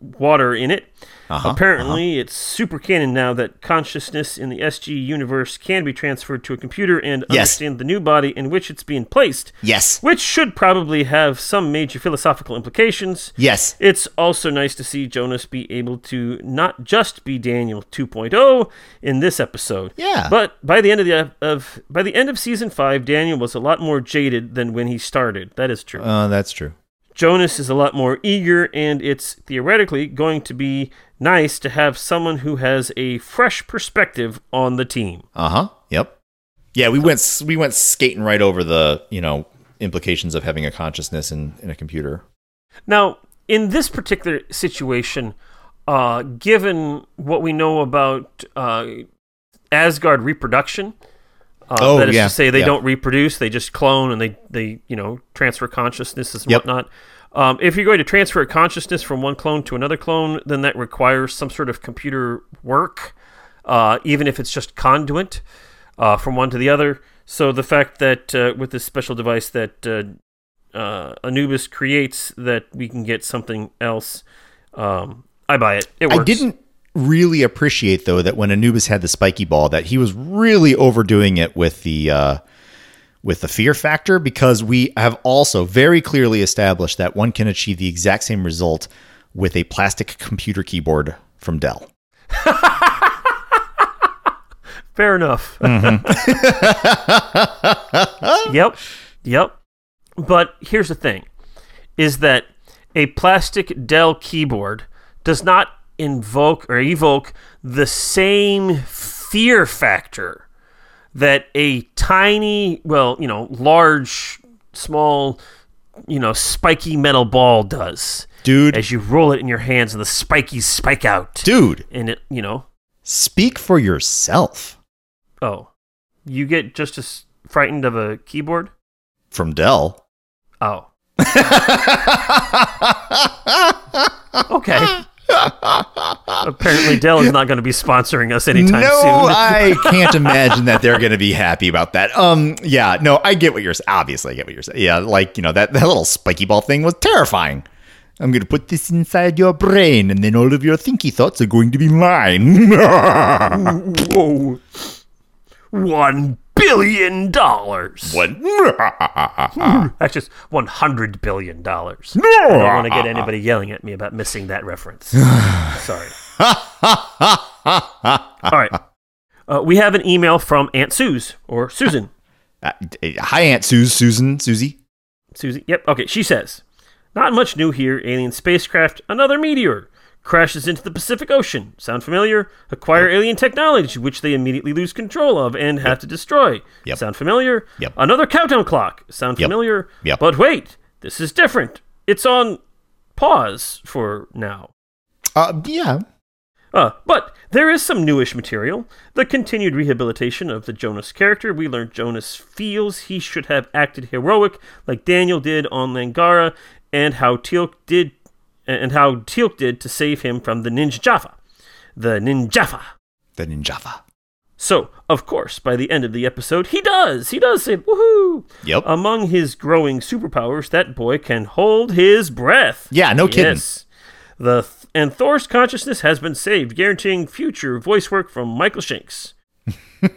water 0.00 0.54
in 0.54 0.70
it. 0.70 0.84
Uh-huh, 1.30 1.50
Apparently, 1.50 2.18
it's 2.18 2.32
super 2.34 2.78
canon 2.78 3.12
now 3.12 3.34
that 3.34 3.60
consciousness 3.60 4.38
in 4.38 4.48
the 4.48 4.60
SG 4.60 4.88
universe 5.04 5.56
can 5.58 5.84
be 5.84 5.92
transferred 5.92 6.42
to 6.44 6.52
a 6.54 6.56
computer 6.56 6.98
and 6.98 7.24
Yes. 7.30 7.38
understand 7.60 7.78
the 7.78 7.84
new 7.84 8.00
body 8.00 8.30
in 8.36 8.48
which 8.50 8.70
it's 8.70 8.82
being 8.82 9.04
placed, 9.04 9.52
Yes. 9.62 10.02
which 10.02 10.20
should 10.20 10.56
probably 10.56 11.04
have 11.04 11.38
some 11.38 11.70
major 11.70 11.98
philosophical 11.98 12.56
implications. 12.56 13.32
Yes. 13.36 13.76
It's 13.78 14.08
also 14.16 14.50
nice 14.50 14.74
to 14.76 14.84
see 14.84 15.06
Jonas 15.06 15.44
be 15.46 15.70
able 15.70 15.98
to 15.98 16.40
not 16.42 16.84
just 16.84 17.24
be 17.24 17.38
Daniel 17.38 17.82
2.0 17.90 18.70
in 19.02 19.20
this 19.20 19.38
episode. 19.40 19.92
Yeah. 19.96 20.28
But 20.30 20.56
by 20.64 20.80
the 20.80 20.90
end 20.90 21.00
of 21.00 21.06
the 21.06 21.30
of 21.42 21.80
by 21.90 22.02
the 22.02 22.14
end 22.14 22.28
of 22.28 22.38
season 22.38 22.70
5, 22.70 23.04
Daniel 23.04 23.38
was 23.38 23.54
a 23.54 23.60
lot 23.60 23.80
more 23.80 24.00
jaded 24.00 24.54
than 24.54 24.72
when 24.72 24.86
he 24.86 24.98
started. 24.98 25.50
That 25.56 25.70
is 25.70 25.84
true. 25.84 26.00
Uh, 26.02 26.28
that's 26.28 26.52
true. 26.52 26.72
Jonas 27.18 27.58
is 27.58 27.68
a 27.68 27.74
lot 27.74 27.94
more 27.94 28.20
eager 28.22 28.70
and 28.72 29.02
it's 29.02 29.34
theoretically 29.34 30.06
going 30.06 30.40
to 30.42 30.54
be 30.54 30.92
nice 31.18 31.58
to 31.58 31.68
have 31.68 31.98
someone 31.98 32.38
who 32.38 32.56
has 32.56 32.92
a 32.96 33.18
fresh 33.18 33.66
perspective 33.66 34.40
on 34.52 34.76
the 34.76 34.84
team. 34.84 35.24
Uh 35.34 35.48
huh. 35.48 35.68
Yep. 35.90 36.16
Yeah, 36.74 36.90
we 36.90 37.00
went 37.00 37.42
we 37.44 37.56
went 37.56 37.74
skating 37.74 38.22
right 38.22 38.40
over 38.40 38.62
the 38.62 39.02
you 39.10 39.20
know 39.20 39.46
implications 39.80 40.36
of 40.36 40.44
having 40.44 40.64
a 40.64 40.70
consciousness 40.70 41.32
in, 41.32 41.54
in 41.60 41.70
a 41.70 41.74
computer. 41.74 42.22
Now, 42.86 43.18
in 43.48 43.70
this 43.70 43.88
particular 43.88 44.42
situation, 44.52 45.34
uh, 45.88 46.22
given 46.22 47.04
what 47.16 47.42
we 47.42 47.52
know 47.52 47.80
about 47.80 48.44
uh, 48.54 48.86
Asgard 49.72 50.22
reproduction, 50.22 50.94
uh, 51.70 51.76
Oh, 51.80 51.98
that 51.98 52.08
is 52.08 52.14
yeah, 52.14 52.24
to 52.24 52.30
say, 52.30 52.50
they 52.50 52.60
yeah. 52.60 52.66
don't 52.66 52.84
reproduce; 52.84 53.38
they 53.38 53.48
just 53.50 53.72
clone 53.72 54.10
and 54.12 54.20
they 54.20 54.36
they 54.50 54.80
you 54.88 54.96
know 54.96 55.20
transfer 55.34 55.68
consciousnesses 55.68 56.44
and 56.44 56.50
Yep. 56.52 56.60
whatnot. 56.62 56.88
Um, 57.32 57.58
if 57.60 57.76
you're 57.76 57.84
going 57.84 57.98
to 57.98 58.04
transfer 58.04 58.44
consciousness 58.46 59.02
from 59.02 59.20
one 59.22 59.34
clone 59.34 59.62
to 59.64 59.76
another 59.76 59.96
clone, 59.98 60.40
then 60.46 60.62
that 60.62 60.74
requires 60.76 61.34
some 61.34 61.50
sort 61.50 61.68
of 61.68 61.82
computer 61.82 62.42
work, 62.62 63.14
uh, 63.66 63.98
even 64.02 64.26
if 64.26 64.40
it's 64.40 64.50
just 64.50 64.74
conduit 64.74 65.42
uh, 65.98 66.16
from 66.16 66.36
one 66.36 66.48
to 66.50 66.58
the 66.58 66.70
other. 66.70 67.02
So 67.26 67.52
the 67.52 67.62
fact 67.62 67.98
that 67.98 68.34
uh, 68.34 68.54
with 68.56 68.70
this 68.70 68.84
special 68.84 69.14
device 69.14 69.50
that 69.50 69.86
uh, 69.86 70.76
uh, 70.76 71.14
Anubis 71.22 71.66
creates, 71.66 72.32
that 72.38 72.64
we 72.74 72.88
can 72.88 73.02
get 73.04 73.22
something 73.24 73.70
else, 73.78 74.24
um, 74.72 75.24
I 75.50 75.58
buy 75.58 75.76
it. 75.76 75.86
It 76.00 76.06
works. 76.06 76.20
I 76.20 76.24
didn't 76.24 76.58
really 76.98 77.42
appreciate 77.42 78.04
though 78.04 78.22
that 78.22 78.36
when 78.36 78.50
Anubis 78.50 78.86
had 78.88 79.00
the 79.00 79.08
spiky 79.08 79.44
ball 79.44 79.68
that 79.68 79.86
he 79.86 79.98
was 79.98 80.12
really 80.12 80.74
overdoing 80.74 81.36
it 81.36 81.56
with 81.56 81.82
the 81.82 82.10
uh 82.10 82.38
with 83.22 83.40
the 83.40 83.48
fear 83.48 83.74
factor 83.74 84.18
because 84.18 84.62
we 84.62 84.92
have 84.96 85.18
also 85.22 85.64
very 85.64 86.00
clearly 86.00 86.40
established 86.42 86.98
that 86.98 87.16
one 87.16 87.32
can 87.32 87.46
achieve 87.48 87.78
the 87.78 87.88
exact 87.88 88.24
same 88.24 88.44
result 88.44 88.88
with 89.34 89.56
a 89.56 89.64
plastic 89.64 90.16
computer 90.18 90.62
keyboard 90.62 91.14
from 91.36 91.58
Dell. 91.58 91.90
Fair 94.94 95.14
enough. 95.16 95.58
Mm-hmm. 95.60 96.04
yep. 98.54 98.76
Yep. 99.24 99.60
But 100.16 100.54
here's 100.60 100.88
the 100.88 100.94
thing 100.94 101.24
is 101.96 102.18
that 102.18 102.46
a 102.94 103.06
plastic 103.06 103.86
Dell 103.86 104.14
keyboard 104.14 104.84
does 105.24 105.44
not 105.44 105.68
invoke 105.98 106.68
or 106.68 106.78
evoke 106.78 107.32
the 107.62 107.86
same 107.86 108.76
fear 108.78 109.66
factor 109.66 110.48
that 111.14 111.46
a 111.54 111.82
tiny, 111.96 112.80
well, 112.84 113.16
you 113.18 113.26
know, 113.28 113.48
large, 113.50 114.38
small, 114.72 115.40
you 116.06 116.18
know, 116.20 116.32
spiky 116.32 116.96
metal 116.96 117.24
ball 117.24 117.62
does. 117.62 118.26
Dude, 118.44 118.76
As 118.76 118.90
you 118.90 119.00
roll 119.00 119.32
it 119.32 119.40
in 119.40 119.48
your 119.48 119.58
hands 119.58 119.92
and 119.92 120.00
the 120.00 120.06
spikies 120.06 120.62
spike 120.62 121.04
out. 121.04 121.34
dude, 121.44 121.84
And 121.90 122.08
it, 122.10 122.20
you 122.30 122.40
know, 122.40 122.66
speak 123.02 123.58
for 123.58 123.78
yourself 123.78 124.78
oh, 125.42 125.68
you 126.24 126.46
get 126.46 126.74
just 126.74 126.98
as 126.98 127.24
frightened 127.46 127.84
of 127.84 127.94
a 127.96 128.18
keyboard? 128.18 128.70
from 129.30 129.52
Dell. 129.54 130.06
Oh. 130.60 130.86
okay. 134.50 135.04
Apparently, 135.28 136.98
Dell 136.98 137.20
is 137.20 137.32
not 137.32 137.46
going 137.48 137.56
to 137.56 137.62
be 137.62 137.70
sponsoring 137.70 138.32
us 138.32 138.48
anytime 138.48 138.80
no, 138.80 139.00
soon. 139.00 139.10
I 139.10 139.76
can't 139.90 140.14
imagine 140.14 140.64
that 140.66 140.80
they're 140.82 140.98
going 140.98 141.12
to 141.12 141.18
be 141.18 141.32
happy 141.32 141.68
about 141.68 141.92
that. 141.92 142.16
Um, 142.16 142.56
yeah, 142.62 142.98
no, 143.00 143.20
I 143.22 143.34
get 143.34 143.52
what 143.52 143.62
you're. 143.62 143.74
Obviously, 143.86 144.32
I 144.32 144.36
get 144.36 144.46
what 144.46 144.54
you're 144.54 144.62
saying. 144.62 144.82
Yeah, 144.82 144.98
like 144.98 145.36
you 145.36 145.42
know 145.42 145.52
that 145.52 145.72
that 145.72 145.86
little 145.86 146.04
spiky 146.04 146.46
ball 146.46 146.60
thing 146.60 146.82
was 146.82 146.94
terrifying. 147.00 147.64
I'm 148.20 148.32
going 148.32 148.40
to 148.40 148.46
put 148.46 148.68
this 148.68 148.90
inside 148.90 149.38
your 149.38 149.52
brain, 149.52 150.10
and 150.10 150.24
then 150.24 150.34
all 150.34 150.52
of 150.52 150.64
your 150.64 150.76
thinky 150.76 151.12
thoughts 151.12 151.40
are 151.40 151.46
going 151.46 151.70
to 151.70 151.78
be 151.78 151.88
mine. 151.88 152.70
Whoa. 152.70 154.60
One 155.70 156.38
billion 156.58 157.30
dollars. 157.30 158.12
what? 158.12 158.30
That's 159.98 160.12
just 160.14 160.30
one 160.50 160.66
hundred 160.66 161.20
billion 161.20 161.62
dollars. 161.62 162.16
No, 162.16 162.24
I 162.24 162.48
don't 162.48 162.74
want 162.74 162.84
to 162.86 162.90
get 162.90 163.06
anybody 163.06 163.38
yelling 163.38 163.70
at 163.70 163.82
me 163.84 163.92
about 163.92 164.12
missing 164.12 164.48
that 164.48 164.64
reference. 164.64 165.06
Sorry. 165.80 166.08
All 167.64 168.50
right. 168.52 168.70
Uh, 169.46 169.62
we 169.64 169.76
have 169.76 169.94
an 169.94 170.06
email 170.06 170.38
from 170.38 170.68
Aunt 170.74 170.92
Suze 170.92 171.34
or 171.46 171.70
Susan. 171.70 172.10
Uh, 172.60 172.72
hi, 173.20 173.42
Aunt 173.42 173.64
Suze, 173.64 173.92
Susan, 173.92 174.40
Susie. 174.40 174.80
Susie. 175.32 175.62
Yep. 175.68 175.86
Okay. 175.86 176.06
She 176.06 176.24
says, 176.24 176.62
"Not 177.14 177.32
much 177.32 177.56
new 177.56 177.70
here. 177.70 178.02
Alien 178.04 178.32
spacecraft, 178.32 179.00
another 179.08 179.38
meteor." 179.38 179.88
Crashes 180.28 180.68
into 180.68 180.82
the 180.82 180.90
Pacific 180.90 181.30
Ocean. 181.30 181.72
Sound 181.78 182.04
familiar? 182.04 182.50
Acquire 182.70 183.08
alien 183.08 183.34
technology, 183.34 183.98
which 183.98 184.20
they 184.20 184.34
immediately 184.34 184.74
lose 184.74 184.92
control 184.92 185.38
of 185.38 185.56
and 185.56 185.78
have 185.78 185.98
to 186.00 186.06
destroy. 186.06 186.60
Yep. 186.84 186.98
Sound 186.98 187.16
familiar? 187.16 187.66
Yep. 187.78 187.94
Another 187.96 188.26
countdown 188.26 188.66
clock. 188.66 189.04
Sound 189.10 189.38
Yep. 189.38 189.46
familiar? 189.46 189.88
Yep. 190.04 190.18
But 190.18 190.36
wait, 190.36 190.76
this 191.00 191.18
is 191.18 191.32
different. 191.32 191.80
It's 192.06 192.26
on 192.26 192.58
pause 193.16 193.80
for 193.86 194.28
now. 194.34 194.68
Uh, 195.34 195.62
yeah. 195.64 196.00
Uh, 196.74 196.90
but 197.06 197.34
there 197.52 197.70
is 197.70 197.80
some 197.80 198.04
newish 198.04 198.34
material. 198.34 198.84
The 199.14 199.24
continued 199.24 199.74
rehabilitation 199.74 200.50
of 200.50 200.66
the 200.66 200.74
Jonas 200.74 201.10
character. 201.10 201.54
We 201.54 201.68
learned 201.68 201.92
Jonas 201.92 202.36
feels 202.36 202.98
he 203.04 203.18
should 203.18 203.46
have 203.46 203.70
acted 203.72 204.10
heroic, 204.10 204.58
like 204.86 205.06
Daniel 205.06 205.40
did 205.40 205.66
on 205.72 205.94
Langara, 205.94 206.54
and 206.92 207.14
how 207.14 207.36
Teal'c 207.36 207.72
did, 207.86 208.12
and 208.68 208.92
how 208.92 209.16
Teal'c 209.16 209.56
did 209.56 209.80
to 209.80 209.88
save 209.88 210.22
him 210.22 210.40
from 210.40 210.62
the 210.62 210.70
Ninja 210.70 211.00
Jaffa, 211.00 211.34
the 211.96 212.20
Ninjafa. 212.20 212.82
The 213.36 213.46
Ninjava. 213.46 214.02
So, 214.60 214.90
of 215.08 215.24
course, 215.24 215.60
by 215.60 215.76
the 215.76 215.88
end 215.90 216.04
of 216.04 216.12
the 216.12 216.26
episode, 216.26 216.68
he 216.68 216.80
does. 216.80 217.30
He 217.30 217.38
does 217.38 217.62
say, 217.62 217.76
woohoo! 217.76 218.44
Yep. 218.64 218.82
Among 218.86 219.28
his 219.28 219.54
growing 219.54 220.00
superpowers, 220.00 220.68
that 220.70 220.96
boy 220.96 221.18
can 221.18 221.44
hold 221.44 221.92
his 221.92 222.28
breath. 222.30 222.88
Yeah, 222.90 223.12
no 223.12 223.28
kidding. 223.28 223.54
Yes. 223.54 223.86
The 224.36 224.62
th- 224.62 224.86
and 224.94 225.14
Thor's 225.14 225.46
consciousness 225.46 226.00
has 226.00 226.18
been 226.18 226.34
saved, 226.34 226.74
guaranteeing 226.74 227.28
future 227.28 227.78
voice 227.78 228.10
work 228.10 228.30
from 228.30 228.48
Michael 228.48 228.82
Shanks. 228.82 229.34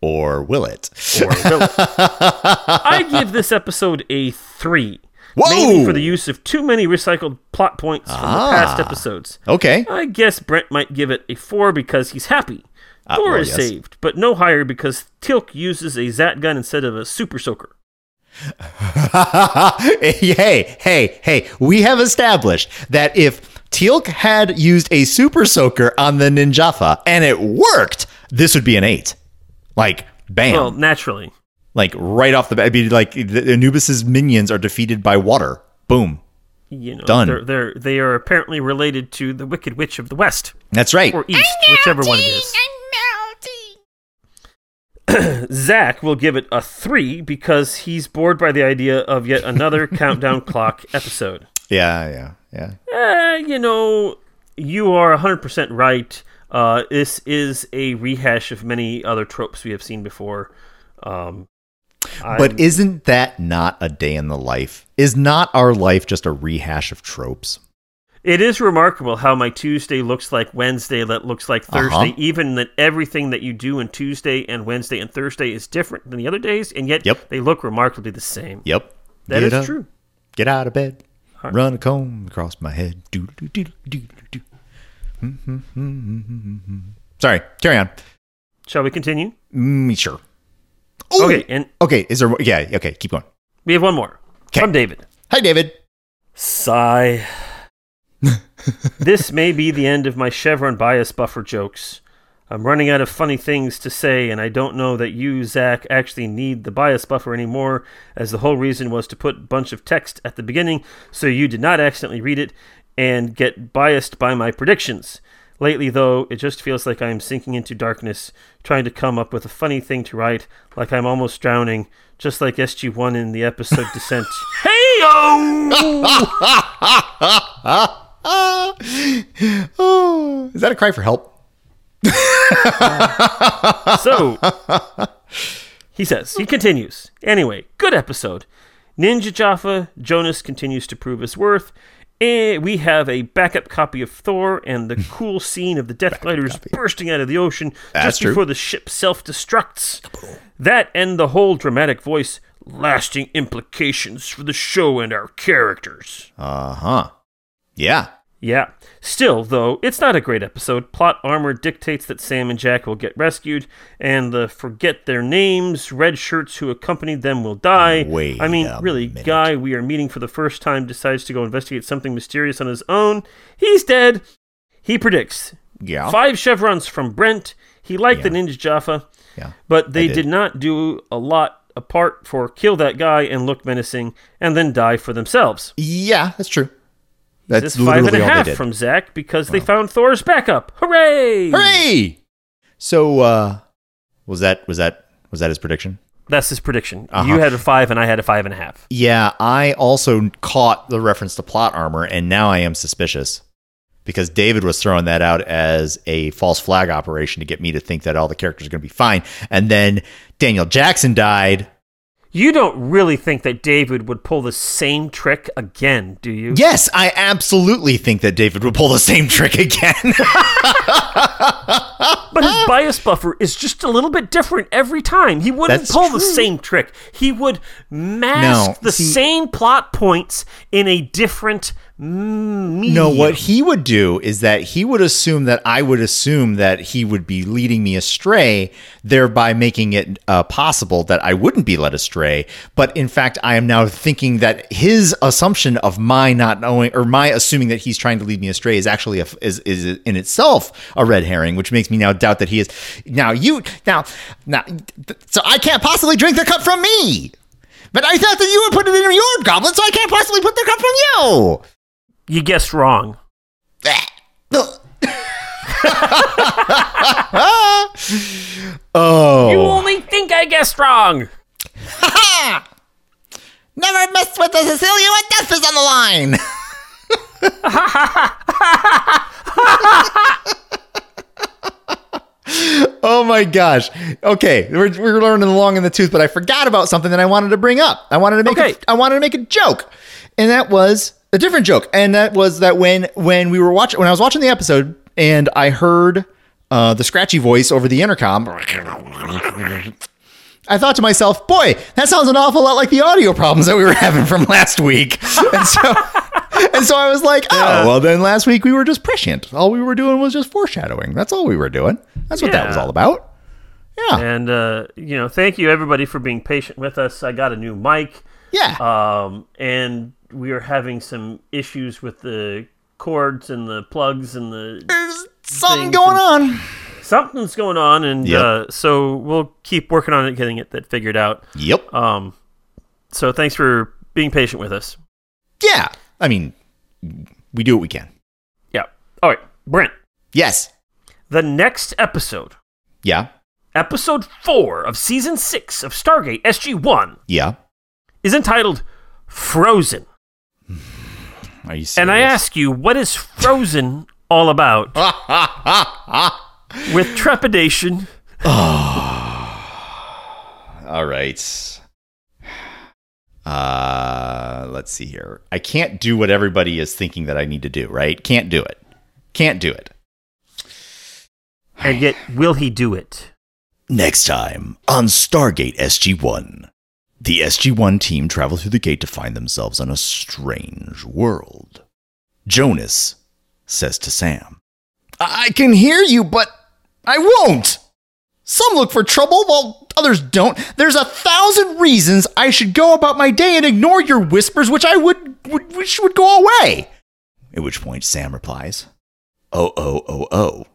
Or 0.00 0.42
will 0.42 0.64
it? 0.64 0.90
Or 1.20 1.28
will 1.28 1.62
it? 1.62 1.74
I 1.78 3.06
give 3.10 3.32
this 3.32 3.50
episode 3.50 4.04
a 4.08 4.30
three. 4.30 5.00
Whoa! 5.38 5.50
Mainly 5.50 5.84
for 5.84 5.92
the 5.92 6.02
use 6.02 6.28
of 6.28 6.42
too 6.44 6.62
many 6.62 6.86
recycled 6.86 7.38
plot 7.52 7.78
points 7.78 8.10
from 8.10 8.20
the 8.22 8.26
past 8.26 8.78
Ah. 8.78 8.84
episodes. 8.84 9.38
Okay. 9.46 9.86
I 9.88 10.06
guess 10.06 10.40
Brent 10.40 10.70
might 10.70 10.92
give 10.94 11.10
it 11.10 11.24
a 11.28 11.34
four 11.34 11.72
because 11.72 12.10
he's 12.12 12.26
happy. 12.26 12.64
Thor 13.14 13.30
well, 13.32 13.34
is 13.40 13.48
yes. 13.48 13.56
saved, 13.56 13.96
but 14.02 14.16
no 14.18 14.34
higher 14.34 14.64
because 14.64 15.06
Teal'c 15.22 15.54
uses 15.54 15.96
a 15.96 16.10
Zat 16.10 16.40
gun 16.40 16.56
instead 16.58 16.84
of 16.84 16.94
a 16.94 17.06
super 17.06 17.38
soaker. 17.38 17.74
hey, 20.00 20.76
hey, 20.78 21.18
hey, 21.22 21.48
we 21.58 21.82
have 21.82 22.00
established 22.00 22.68
that 22.90 23.16
if 23.16 23.62
Teal'c 23.70 24.06
had 24.06 24.58
used 24.58 24.88
a 24.92 25.04
super 25.04 25.44
soaker 25.44 25.92
on 25.98 26.18
the 26.18 26.26
Ninjafa 26.28 27.00
and 27.06 27.24
it 27.24 27.40
worked, 27.40 28.06
this 28.30 28.54
would 28.54 28.64
be 28.64 28.76
an 28.76 28.84
eight. 28.84 29.14
Like, 29.76 30.04
bam. 30.28 30.52
Well, 30.52 30.70
naturally. 30.72 31.32
Like, 31.78 31.94
right 31.96 32.34
off 32.34 32.50
the 32.50 32.56
bat. 32.56 32.66
It'd 32.66 32.72
be 32.74 32.88
like 32.90 33.12
the 33.12 33.52
Anubis's 33.52 34.04
minions 34.04 34.50
are 34.50 34.58
defeated 34.58 35.02
by 35.02 35.16
water. 35.16 35.62
Boom. 35.86 36.20
You 36.68 36.96
know, 36.96 37.04
Done. 37.04 37.26
They're, 37.28 37.44
they're 37.44 37.74
they 37.74 37.98
are 37.98 38.14
apparently 38.14 38.60
related 38.60 39.10
to 39.12 39.32
the 39.32 39.46
Wicked 39.46 39.78
Witch 39.78 39.98
of 39.98 40.10
the 40.10 40.14
West 40.14 40.52
That's 40.70 40.92
right. 40.92 41.14
or 41.14 41.24
East, 41.26 41.48
whichever 41.70 42.02
one 42.02 42.18
it 42.18 42.22
is. 42.22 42.54
Zach 45.50 46.02
will 46.02 46.16
give 46.16 46.36
it 46.36 46.46
a 46.52 46.60
three 46.60 47.22
because 47.22 47.76
he's 47.76 48.06
bored 48.06 48.38
by 48.38 48.52
the 48.52 48.62
idea 48.62 48.98
of 49.00 49.26
yet 49.26 49.42
another 49.44 49.86
countdown 49.86 50.42
clock 50.42 50.84
episode. 50.92 51.46
Yeah, 51.70 52.10
yeah, 52.10 52.32
yeah. 52.52 52.74
Eh, 52.92 53.36
you 53.46 53.58
know, 53.58 54.18
you 54.56 54.92
are 54.92 55.16
100% 55.16 55.68
right. 55.70 56.22
Uh, 56.50 56.82
this 56.90 57.20
is 57.20 57.66
a 57.72 57.94
rehash 57.94 58.52
of 58.52 58.64
many 58.64 59.02
other 59.04 59.24
tropes 59.24 59.64
we 59.64 59.70
have 59.70 59.82
seen 59.82 60.02
before. 60.02 60.50
Um, 61.02 61.46
But 62.22 62.58
isn't 62.58 63.04
that 63.04 63.38
not 63.38 63.76
a 63.80 63.88
day 63.88 64.14
in 64.16 64.28
the 64.28 64.38
life? 64.38 64.86
Is 64.96 65.16
not 65.16 65.50
our 65.54 65.74
life 65.74 66.06
just 66.06 66.26
a 66.26 66.32
rehash 66.32 66.92
of 66.92 67.02
tropes? 67.02 67.58
it 68.24 68.40
is 68.42 68.60
remarkable 68.60 69.16
how 69.16 69.34
my 69.34 69.48
Tuesday 69.48 70.02
looks 70.02 70.32
like 70.32 70.52
Wednesday, 70.52 71.02
that 71.04 71.24
looks 71.24 71.48
like 71.48 71.62
uh-huh. 71.62 71.78
Thursday, 71.78 72.10
Uh-huh. 72.10 72.14
even 72.16 72.56
that 72.56 72.68
everything 72.76 73.30
that 73.30 73.40
you 73.42 73.52
do 73.52 73.80
on 73.80 73.88
Tuesday 73.88 74.44
and 74.48 74.66
Wednesday 74.66 74.98
and 74.98 75.10
Thursday 75.10 75.52
is 75.52 75.66
different 75.66 76.10
than 76.10 76.18
the 76.18 76.26
other 76.28 76.38
days, 76.38 76.72
and 76.72 76.88
yet 76.88 77.06
Yep. 77.06 77.28
they 77.30 77.40
look 77.40 77.62
remarkably 77.64 78.10
the 78.10 78.20
same. 78.20 78.60
Yep. 78.64 78.92
That 79.28 79.40
Get 79.40 79.42
is 79.44 79.52
up, 79.54 79.64
true. 79.64 79.86
Get 80.36 80.48
out 80.48 80.66
of 80.66 80.72
bed. 80.74 81.04
Huh. 81.36 81.50
Run 81.52 81.74
a 81.74 81.78
comb 81.78 82.26
across 82.28 82.60
my 82.60 82.72
head. 82.72 83.02
Do, 83.10 83.28
do, 83.36 83.48
do, 83.48 83.64
do, 83.64 84.00
do, 84.00 84.08
do. 84.32 84.40
Hmm, 85.20 85.30
hmm, 85.30 85.56
hmm, 85.58 86.78
Sorry, 87.20 87.40
carry 87.62 87.78
on. 87.78 87.88
Shall 88.66 88.82
we 88.82 88.90
continue? 88.90 89.32
Mm, 89.54 89.96
sure. 89.96 90.20
Ooh. 91.14 91.24
Okay, 91.24 91.44
and 91.48 91.66
Okay, 91.80 92.06
is 92.08 92.18
there 92.20 92.34
yeah, 92.40 92.68
okay, 92.74 92.92
keep 92.94 93.10
going. 93.10 93.24
we 93.64 93.72
have 93.72 93.82
one 93.82 93.94
more 93.94 94.20
'Kay. 94.52 94.60
from 94.60 94.72
David. 94.72 95.06
Hi 95.30 95.40
David. 95.40 95.72
Sigh. 96.34 97.26
this 98.98 99.32
may 99.32 99.52
be 99.52 99.70
the 99.70 99.86
end 99.86 100.06
of 100.06 100.16
my 100.16 100.28
Chevron 100.28 100.76
bias 100.76 101.12
buffer 101.12 101.42
jokes. 101.42 102.00
I'm 102.50 102.66
running 102.66 102.88
out 102.88 103.02
of 103.02 103.08
funny 103.10 103.36
things 103.36 103.78
to 103.80 103.90
say, 103.90 104.30
and 104.30 104.40
I 104.40 104.48
don't 104.48 104.74
know 104.74 104.96
that 104.96 105.10
you, 105.10 105.44
Zach, 105.44 105.86
actually 105.90 106.26
need 106.26 106.64
the 106.64 106.70
bias 106.70 107.04
buffer 107.04 107.34
anymore, 107.34 107.84
as 108.16 108.30
the 108.30 108.38
whole 108.38 108.56
reason 108.56 108.90
was 108.90 109.06
to 109.08 109.16
put 109.16 109.36
a 109.36 109.40
bunch 109.40 109.72
of 109.74 109.84
text 109.84 110.20
at 110.24 110.36
the 110.36 110.42
beginning 110.42 110.82
so 111.10 111.26
you 111.26 111.46
did 111.46 111.60
not 111.60 111.78
accidentally 111.78 112.22
read 112.22 112.38
it 112.38 112.52
and 112.96 113.36
get 113.36 113.72
biased 113.74 114.18
by 114.18 114.34
my 114.34 114.50
predictions. 114.50 115.20
Lately, 115.60 115.90
though, 115.90 116.28
it 116.30 116.36
just 116.36 116.62
feels 116.62 116.86
like 116.86 117.02
I'm 117.02 117.18
sinking 117.18 117.54
into 117.54 117.74
darkness, 117.74 118.32
trying 118.62 118.84
to 118.84 118.90
come 118.90 119.18
up 119.18 119.32
with 119.32 119.44
a 119.44 119.48
funny 119.48 119.80
thing 119.80 120.04
to 120.04 120.16
write, 120.16 120.46
like 120.76 120.92
I'm 120.92 121.04
almost 121.04 121.40
drowning, 121.40 121.88
just 122.16 122.40
like 122.40 122.56
SG1 122.56 123.16
in 123.16 123.32
the 123.32 123.42
episode 123.42 123.86
Descent. 123.92 124.26
hey 124.62 124.70
oh, 125.02 125.30
is 130.54 130.60
that 130.60 130.72
a 130.72 130.76
cry 130.76 130.92
for 130.92 131.02
help? 131.02 131.34
So, 134.00 134.38
he 135.92 136.04
says, 136.04 136.34
he 136.34 136.46
continues. 136.46 137.10
Anyway, 137.22 137.64
good 137.76 137.92
episode. 137.92 138.46
Ninja 138.98 139.32
Jaffa, 139.32 139.90
Jonas 140.00 140.40
continues 140.40 140.86
to 140.86 140.96
prove 140.96 141.20
his 141.20 141.36
worth, 141.36 141.72
And 142.20 142.64
we 142.64 142.78
have 142.78 143.08
a 143.08 143.22
backup 143.22 143.68
copy 143.68 144.02
of 144.02 144.10
Thor 144.10 144.60
and 144.66 144.90
the 144.90 144.96
cool 145.08 145.38
scene 145.38 145.78
of 145.78 145.86
the 145.86 145.94
Death 145.94 146.20
Gliders 146.20 146.56
bursting 146.72 147.08
out 147.10 147.20
of 147.20 147.28
the 147.28 147.38
ocean 147.38 147.72
That's 147.92 148.06
just 148.06 148.22
true. 148.22 148.30
before 148.32 148.44
the 148.44 148.54
ship 148.54 148.88
self 148.88 149.22
destructs. 149.22 150.00
That 150.58 150.90
and 150.94 151.18
the 151.18 151.28
whole 151.28 151.54
dramatic 151.54 152.02
voice, 152.02 152.40
lasting 152.64 153.30
implications 153.34 154.28
for 154.28 154.42
the 154.42 154.52
show 154.52 154.98
and 154.98 155.12
our 155.12 155.28
characters. 155.28 156.32
Uh 156.36 156.74
huh. 156.74 157.10
Yeah. 157.76 158.08
Yeah. 158.40 158.70
Still, 159.00 159.42
though, 159.42 159.80
it's 159.82 160.00
not 160.00 160.14
a 160.14 160.20
great 160.20 160.42
episode. 160.44 160.92
Plot 160.92 161.18
armor 161.24 161.52
dictates 161.52 162.06
that 162.06 162.20
Sam 162.20 162.50
and 162.50 162.58
Jack 162.58 162.86
will 162.86 162.94
get 162.94 163.16
rescued, 163.16 163.66
and 163.98 164.32
the 164.32 164.46
forget 164.48 165.06
their 165.06 165.22
names 165.22 165.90
red 165.90 166.18
shirts 166.18 166.58
who 166.58 166.70
accompanied 166.70 167.22
them 167.22 167.42
will 167.42 167.56
die. 167.56 168.04
Wait 168.06 168.40
I 168.40 168.46
mean, 168.46 168.70
really, 168.80 169.08
minute. 169.08 169.26
guy 169.26 169.56
we 169.56 169.74
are 169.74 169.82
meeting 169.82 170.08
for 170.08 170.20
the 170.20 170.28
first 170.28 170.62
time 170.62 170.86
decides 170.86 171.24
to 171.24 171.32
go 171.32 171.42
investigate 171.44 171.84
something 171.84 172.14
mysterious 172.14 172.60
on 172.60 172.68
his 172.68 172.82
own. 172.88 173.24
He's 173.56 173.82
dead. 173.82 174.20
He 174.80 174.98
predicts 174.98 175.54
Yeah. 175.80 176.08
five 176.10 176.38
chevrons 176.38 176.86
from 176.86 177.12
Brent. 177.12 177.54
He 177.82 177.96
liked 177.96 178.22
the 178.22 178.30
Ninja 178.30 178.56
Jaffa, 178.56 179.06
Yeah. 179.36 179.52
but 179.68 179.92
they 179.94 180.06
did. 180.06 180.14
did 180.14 180.26
not 180.26 180.60
do 180.60 181.00
a 181.10 181.18
lot 181.18 181.62
apart 181.74 182.26
for 182.26 182.48
kill 182.48 182.76
that 182.76 182.98
guy 182.98 183.22
and 183.22 183.46
look 183.46 183.64
menacing, 183.64 184.14
and 184.40 184.56
then 184.56 184.72
die 184.72 184.96
for 184.96 185.12
themselves. 185.12 185.74
Yeah, 185.76 186.32
that's 186.36 186.48
true. 186.48 186.68
That's 187.48 187.62
This 187.62 187.76
five 187.76 187.96
and 187.96 188.04
literally 188.04 188.24
a 188.24 188.28
half 188.28 188.48
from 188.50 188.72
Zach 188.72 189.14
because 189.14 189.48
they 189.48 189.58
found 189.58 189.90
Thor's 189.90 190.20
backup. 190.22 190.72
Hooray! 190.76 191.50
Hooray! 191.50 192.18
So, 192.76 193.20
uh, 193.20 193.58
was 194.26 194.40
that 194.40 194.68
was 194.68 194.76
that 194.76 195.06
was 195.30 195.40
that 195.40 195.48
his 195.48 195.58
prediction? 195.58 195.98
That's 196.28 196.50
his 196.50 196.60
prediction. 196.60 197.08
Uh-huh. 197.10 197.26
You 197.26 197.40
had 197.40 197.54
a 197.54 197.58
five, 197.58 197.90
and 197.90 197.98
I 197.98 198.04
had 198.04 198.18
a 198.18 198.22
five 198.22 198.44
and 198.44 198.52
a 198.52 198.56
half. 198.56 198.86
Yeah, 198.90 199.32
I 199.40 199.72
also 199.72 200.30
caught 200.42 200.90
the 200.90 201.00
reference 201.00 201.34
to 201.36 201.42
plot 201.42 201.74
armor, 201.74 202.04
and 202.04 202.28
now 202.28 202.50
I 202.50 202.58
am 202.58 202.74
suspicious 202.74 203.40
because 204.04 204.28
David 204.28 204.62
was 204.62 204.80
throwing 204.80 205.06
that 205.06 205.22
out 205.22 205.40
as 205.42 205.98
a 206.06 206.30
false 206.32 206.60
flag 206.60 206.90
operation 206.90 207.40
to 207.40 207.46
get 207.46 207.60
me 207.60 207.72
to 207.72 207.80
think 207.80 208.02
that 208.02 208.16
all 208.16 208.28
the 208.28 208.34
characters 208.34 208.66
are 208.66 208.70
going 208.70 208.80
to 208.80 208.82
be 208.82 208.88
fine, 208.88 209.22
and 209.48 209.70
then 209.70 210.02
Daniel 210.38 210.66
Jackson 210.66 211.14
died. 211.14 211.66
You 212.30 212.52
don't 212.52 212.90
really 212.90 213.16
think 213.16 213.42
that 213.42 213.62
David 213.62 214.06
would 214.08 214.22
pull 214.22 214.42
the 214.42 214.52
same 214.52 215.08
trick 215.08 215.48
again, 215.56 216.18
do 216.20 216.30
you? 216.30 216.52
Yes, 216.56 216.88
I 216.92 217.10
absolutely 217.16 217.96
think 217.96 218.20
that 218.20 218.32
David 218.32 218.62
would 218.64 218.74
pull 218.74 218.90
the 218.90 218.98
same 218.98 219.28
trick 219.28 219.54
again. 219.58 219.94
But 222.30 222.44
his 222.44 222.66
bias 222.68 223.00
buffer 223.00 223.36
is 223.40 223.56
just 223.56 223.82
a 223.82 223.88
little 223.88 224.10
bit 224.10 224.30
different 224.30 224.68
every 224.70 225.02
time. 225.02 225.40
He 225.40 225.50
wouldn't 225.50 225.80
That's 225.80 225.90
pull 225.92 226.08
the 226.10 226.20
same 226.20 226.58
trick. 226.58 226.92
He 227.10 227.32
would 227.32 227.58
mask 227.90 228.70
No, 228.70 228.76
the 228.82 228.92
see- 228.92 229.04
same 229.04 229.48
plot 229.48 229.92
points 229.92 230.44
in 230.70 230.86
a 230.86 231.00
different 231.00 231.72
mm, 232.00 232.80
medium. 232.80 232.94
No, 232.94 233.10
what 233.10 233.34
he 233.34 233.62
would 233.62 233.84
do 233.84 234.20
is 234.20 234.40
that 234.40 234.62
he 234.62 234.84
would 234.84 235.00
assume 235.00 235.44
that 235.44 235.60
I 235.64 235.82
would 235.82 236.00
assume 236.00 236.54
that 236.54 236.80
he 236.80 237.04
would 237.04 237.26
be 237.26 237.42
leading 237.44 237.82
me 237.82 237.96
astray, 237.96 238.72
thereby 239.02 239.54
making 239.54 239.92
it 239.92 240.18
uh, 240.28 240.42
possible 240.44 241.04
that 241.04 241.22
I 241.24 241.34
wouldn't 241.34 241.66
be 241.66 241.76
led 241.76 241.94
astray. 241.94 242.46
But 242.74 242.96
in 242.96 243.08
fact, 243.08 243.38
I 243.42 243.56
am 243.56 243.66
now 243.66 243.86
thinking 243.86 244.38
that 244.38 244.72
his 244.72 245.14
assumption 245.22 245.76
of 245.78 245.98
my 245.98 246.32
not 246.32 246.60
knowing 246.60 246.94
or 246.94 247.04
my 247.04 247.28
assuming 247.28 247.68
that 247.68 247.78
he's 247.78 247.98
trying 247.98 248.18
to 248.18 248.24
lead 248.24 248.40
me 248.40 248.48
astray 248.48 248.76
is 248.76 248.86
actually 248.86 249.20
a, 249.20 249.26
is 249.40 249.58
is 249.60 249.98
in 250.04 250.16
itself 250.16 250.92
a 250.96 251.04
red 251.04 251.24
herring, 251.24 251.56
which 251.56 251.72
makes 251.72 251.90
me 251.90 251.96
now 251.96 252.12
doubt 252.12 252.38
that 252.38 252.48
he 252.48 252.60
is. 252.60 252.68
Now 253.06 253.32
you 253.32 253.62
now 253.86 254.04
now 254.46 254.64
so 255.26 255.40
I 255.44 255.58
can't 255.58 255.82
possibly 255.82 256.16
drink 256.16 256.36
the 256.36 256.44
cup 256.44 256.62
from 256.62 256.82
me. 256.82 257.32
But 257.92 258.04
I 258.04 258.18
thought 258.18 258.38
that 258.38 258.44
you 258.44 258.62
would 258.64 258.76
put 258.76 258.86
it 258.86 258.94
in 258.94 259.12
your 259.12 259.44
goblet, 259.44 259.74
so 259.74 259.82
I 259.82 259.90
can't 259.90 260.10
possibly 260.10 260.40
put 260.40 260.54
the 260.54 260.64
cup 260.66 260.78
from 260.78 260.90
you. 260.94 261.77
You 262.28 262.42
guessed 262.42 262.74
wrong. 262.74 263.16
oh. 268.94 269.50
You 269.50 269.58
only 269.60 270.00
think 270.02 270.30
I 270.32 270.44
guessed 270.46 270.78
wrong. 270.78 271.20
Never 273.76 274.12
mess 274.12 274.36
with 274.38 274.52
the 274.52 274.62
Sicilian 274.62 275.10
when 275.12 275.22
death 275.30 275.52
is 275.52 275.64
on 275.64 275.74
the 275.74 275.80
line. 275.80 276.36
oh 283.02 283.24
my 283.26 283.44
gosh. 283.44 283.90
Okay, 284.22 284.68
we're, 284.72 284.90
we're 285.00 285.20
learning 285.20 285.48
the 285.48 285.54
long 285.54 285.76
in 285.76 285.82
the 285.82 285.90
tooth, 285.90 286.10
but 286.10 286.20
I 286.20 286.26
forgot 286.26 286.66
about 286.66 286.88
something 286.88 287.10
that 287.10 287.20
I 287.20 287.26
wanted 287.26 287.50
to 287.50 287.56
bring 287.56 287.80
up. 287.80 288.06
I 288.10 288.16
wanted 288.16 288.38
to 288.38 288.44
make 288.44 288.58
Okay. 288.58 288.72
a, 288.72 288.90
I 288.90 288.94
wanted 288.94 289.16
to 289.16 289.20
make 289.20 289.34
a 289.34 289.38
joke, 289.44 289.90
and 290.36 290.50
that 290.50 290.70
was 290.70 291.12
a 291.32 291.38
different 291.38 291.66
joke, 291.66 291.88
and 291.92 292.14
that 292.14 292.32
was 292.34 292.60
that 292.60 292.76
when 292.78 293.08
when 293.14 293.50
we 293.50 293.58
were 293.58 293.72
watching 293.72 293.98
when 293.98 294.08
I 294.08 294.10
was 294.10 294.20
watching 294.20 294.40
the 294.40 294.48
episode 294.48 294.94
and 295.16 295.48
I 295.54 295.70
heard 295.70 296.24
uh, 296.70 296.94
the 296.94 297.04
scratchy 297.04 297.38
voice 297.38 297.70
over 297.72 297.88
the 297.88 298.02
intercom. 298.02 298.48
I 300.70 300.76
thought 300.76 300.96
to 300.96 301.02
myself, 301.02 301.46
boy, 301.46 301.74
that 301.94 302.08
sounds 302.10 302.28
an 302.28 302.36
awful 302.36 302.62
lot 302.62 302.74
like 302.74 302.90
the 302.90 303.00
audio 303.00 303.32
problems 303.32 303.66
that 303.66 303.76
we 303.76 303.84
were 303.84 303.94
having 303.94 304.26
from 304.26 304.44
last 304.44 304.80
week. 304.80 305.18
And 305.50 305.66
so, 305.66 305.80
and 306.74 306.84
so 306.84 306.94
I 306.96 307.08
was 307.10 307.22
like, 307.22 307.46
oh, 307.50 307.86
well, 307.86 308.00
then 308.00 308.20
last 308.20 308.46
week 308.46 308.64
we 308.64 308.72
were 308.72 308.84
just 308.84 309.02
prescient. 309.02 309.52
All 309.54 309.70
we 309.70 309.80
were 309.80 309.94
doing 309.94 310.20
was 310.20 310.32
just 310.34 310.50
foreshadowing. 310.52 311.14
That's 311.14 311.32
all 311.32 311.46
we 311.46 311.56
were 311.56 311.70
doing. 311.70 311.98
That's 312.28 312.42
what 312.42 312.52
that 312.52 312.66
was 312.68 312.76
all 312.76 312.90
about. 312.90 313.32
Yeah. 313.96 314.18
And 314.20 314.50
uh, 314.50 314.86
you 314.94 315.16
know, 315.16 315.28
thank 315.28 315.56
you 315.58 315.70
everybody 315.70 316.04
for 316.04 316.18
being 316.18 316.42
patient 316.42 316.78
with 316.78 316.98
us. 316.98 317.22
I 317.22 317.32
got 317.32 317.52
a 317.52 317.56
new 317.56 317.74
mic, 317.74 318.22
Yeah. 318.52 318.76
um, 318.78 319.46
and 319.58 320.12
we 320.32 320.50
are 320.52 320.60
having 320.60 321.00
some 321.00 321.40
issues 321.52 322.02
with 322.02 322.20
the 322.20 322.66
cords 322.98 323.50
and 323.50 323.68
the 323.68 323.82
plugs 323.84 324.34
and 324.36 324.52
the 324.52 324.82
There's 324.86 325.26
something 325.42 325.90
going 325.90 326.16
on. 326.16 326.60
something's 327.02 327.54
going 327.56 327.76
on, 327.76 328.04
and 328.04 328.26
Yep. 328.28 328.40
uh, 328.42 328.64
so 328.70 329.16
we'll 329.16 329.52
keep 329.62 329.90
working 329.90 330.12
on 330.14 330.26
it, 330.26 330.36
getting 330.36 330.58
it 330.58 330.70
that 330.72 330.86
figured 330.90 331.16
out. 331.16 331.44
Yep. 331.56 331.92
Um, 331.94 332.34
so 333.12 333.32
thanks 333.32 333.54
for 333.54 333.94
being 334.14 334.30
patient 334.30 334.60
with 334.60 334.72
us. 334.72 334.96
yeah. 335.62 335.88
I 336.20 336.26
mean, 336.28 336.52
we 337.54 337.62
do 337.62 337.76
what 337.76 337.82
we 337.82 337.88
can. 337.88 338.08
Yeah. 338.72 338.84
All 339.22 339.30
right, 339.30 339.38
Brent. 339.66 339.92
Yes. 340.32 340.70
The 341.30 341.42
next 341.42 341.94
episode, 341.96 342.56
Yeah. 343.04 343.28
episode 343.74 344.26
four 344.42 344.82
of 344.82 344.98
season 344.98 345.36
six 345.36 345.82
of 345.84 345.92
Stargate 345.92 346.42
SG 346.44 346.74
One, 346.74 347.18
Yeah. 347.28 347.54
is 348.24 348.34
entitled 348.34 348.82
"Frozen." 349.28 350.06
Are 351.68 351.76
you 351.76 351.84
serious? 351.84 351.98
And 351.98 352.10
I 352.10 352.20
ask 352.20 352.56
you, 352.56 352.70
what 352.70 352.96
is 352.96 353.14
Frozen 353.14 354.06
all 354.30 354.48
about? 354.48 354.94
With 356.94 357.14
trepidation. 357.14 358.08
All 358.44 358.54
right. 361.06 361.80
Uh, 363.44 364.66
let's 364.70 364.92
see 364.92 365.06
here. 365.06 365.42
I 365.52 365.58
can't 365.58 366.00
do 366.00 366.16
what 366.16 366.30
everybody 366.30 366.78
is 366.78 366.94
thinking 366.94 367.26
that 367.26 367.36
I 367.36 367.44
need 367.44 367.62
to 367.62 367.68
do, 367.68 367.88
right? 367.88 368.22
Can't 368.22 368.48
do 368.48 368.62
it. 368.62 368.80
Can't 369.32 369.60
do 369.60 369.70
it. 369.70 369.90
And 371.78 372.00
yet, 372.00 372.16
will 372.34 372.54
he 372.54 372.70
do 372.70 372.94
it? 372.94 373.32
Next 373.88 374.24
time 374.24 374.76
on 374.86 375.06
Stargate 375.06 375.76
SG1. 375.76 376.68
The 377.20 377.40
SG1 377.40 378.00
team 378.00 378.28
travel 378.28 378.56
through 378.56 378.70
the 378.70 378.78
gate 378.78 379.00
to 379.00 379.06
find 379.06 379.36
themselves 379.36 379.80
on 379.80 379.90
a 379.90 379.96
strange 379.96 381.04
world. 381.04 381.82
Jonas 382.46 383.16
says 383.66 383.98
to 383.98 384.10
Sam, 384.10 384.60
I 385.20 385.50
can 385.50 385.72
hear 385.72 386.00
you, 386.02 386.22
but 386.22 386.48
I 387.04 387.18
won't. 387.18 387.78
Some 388.44 388.74
look 388.76 388.92
for 388.92 389.02
trouble 389.04 389.44
while 389.46 389.88
others 389.96 390.20
don't. 390.20 390.56
There's 390.76 390.94
a 390.94 391.04
thousand 391.04 391.80
reasons 391.80 392.26
I 392.36 392.50
should 392.50 392.72
go 392.72 392.94
about 392.94 393.18
my 393.18 393.30
day 393.30 393.56
and 393.56 393.66
ignore 393.66 394.00
your 394.00 394.20
whispers, 394.20 394.70
which 394.70 394.84
I 394.84 394.96
would, 394.96 395.36
would 395.48 395.76
which 395.76 396.00
would 396.00 396.14
go 396.14 396.40
away. 396.40 396.88
At 397.52 397.62
which 397.62 397.82
point 397.82 398.04
Sam 398.04 398.32
replies, 398.32 398.86
Oh, 399.52 399.72
oh, 399.76 400.02
oh, 400.08 400.28
oh. 400.30 400.66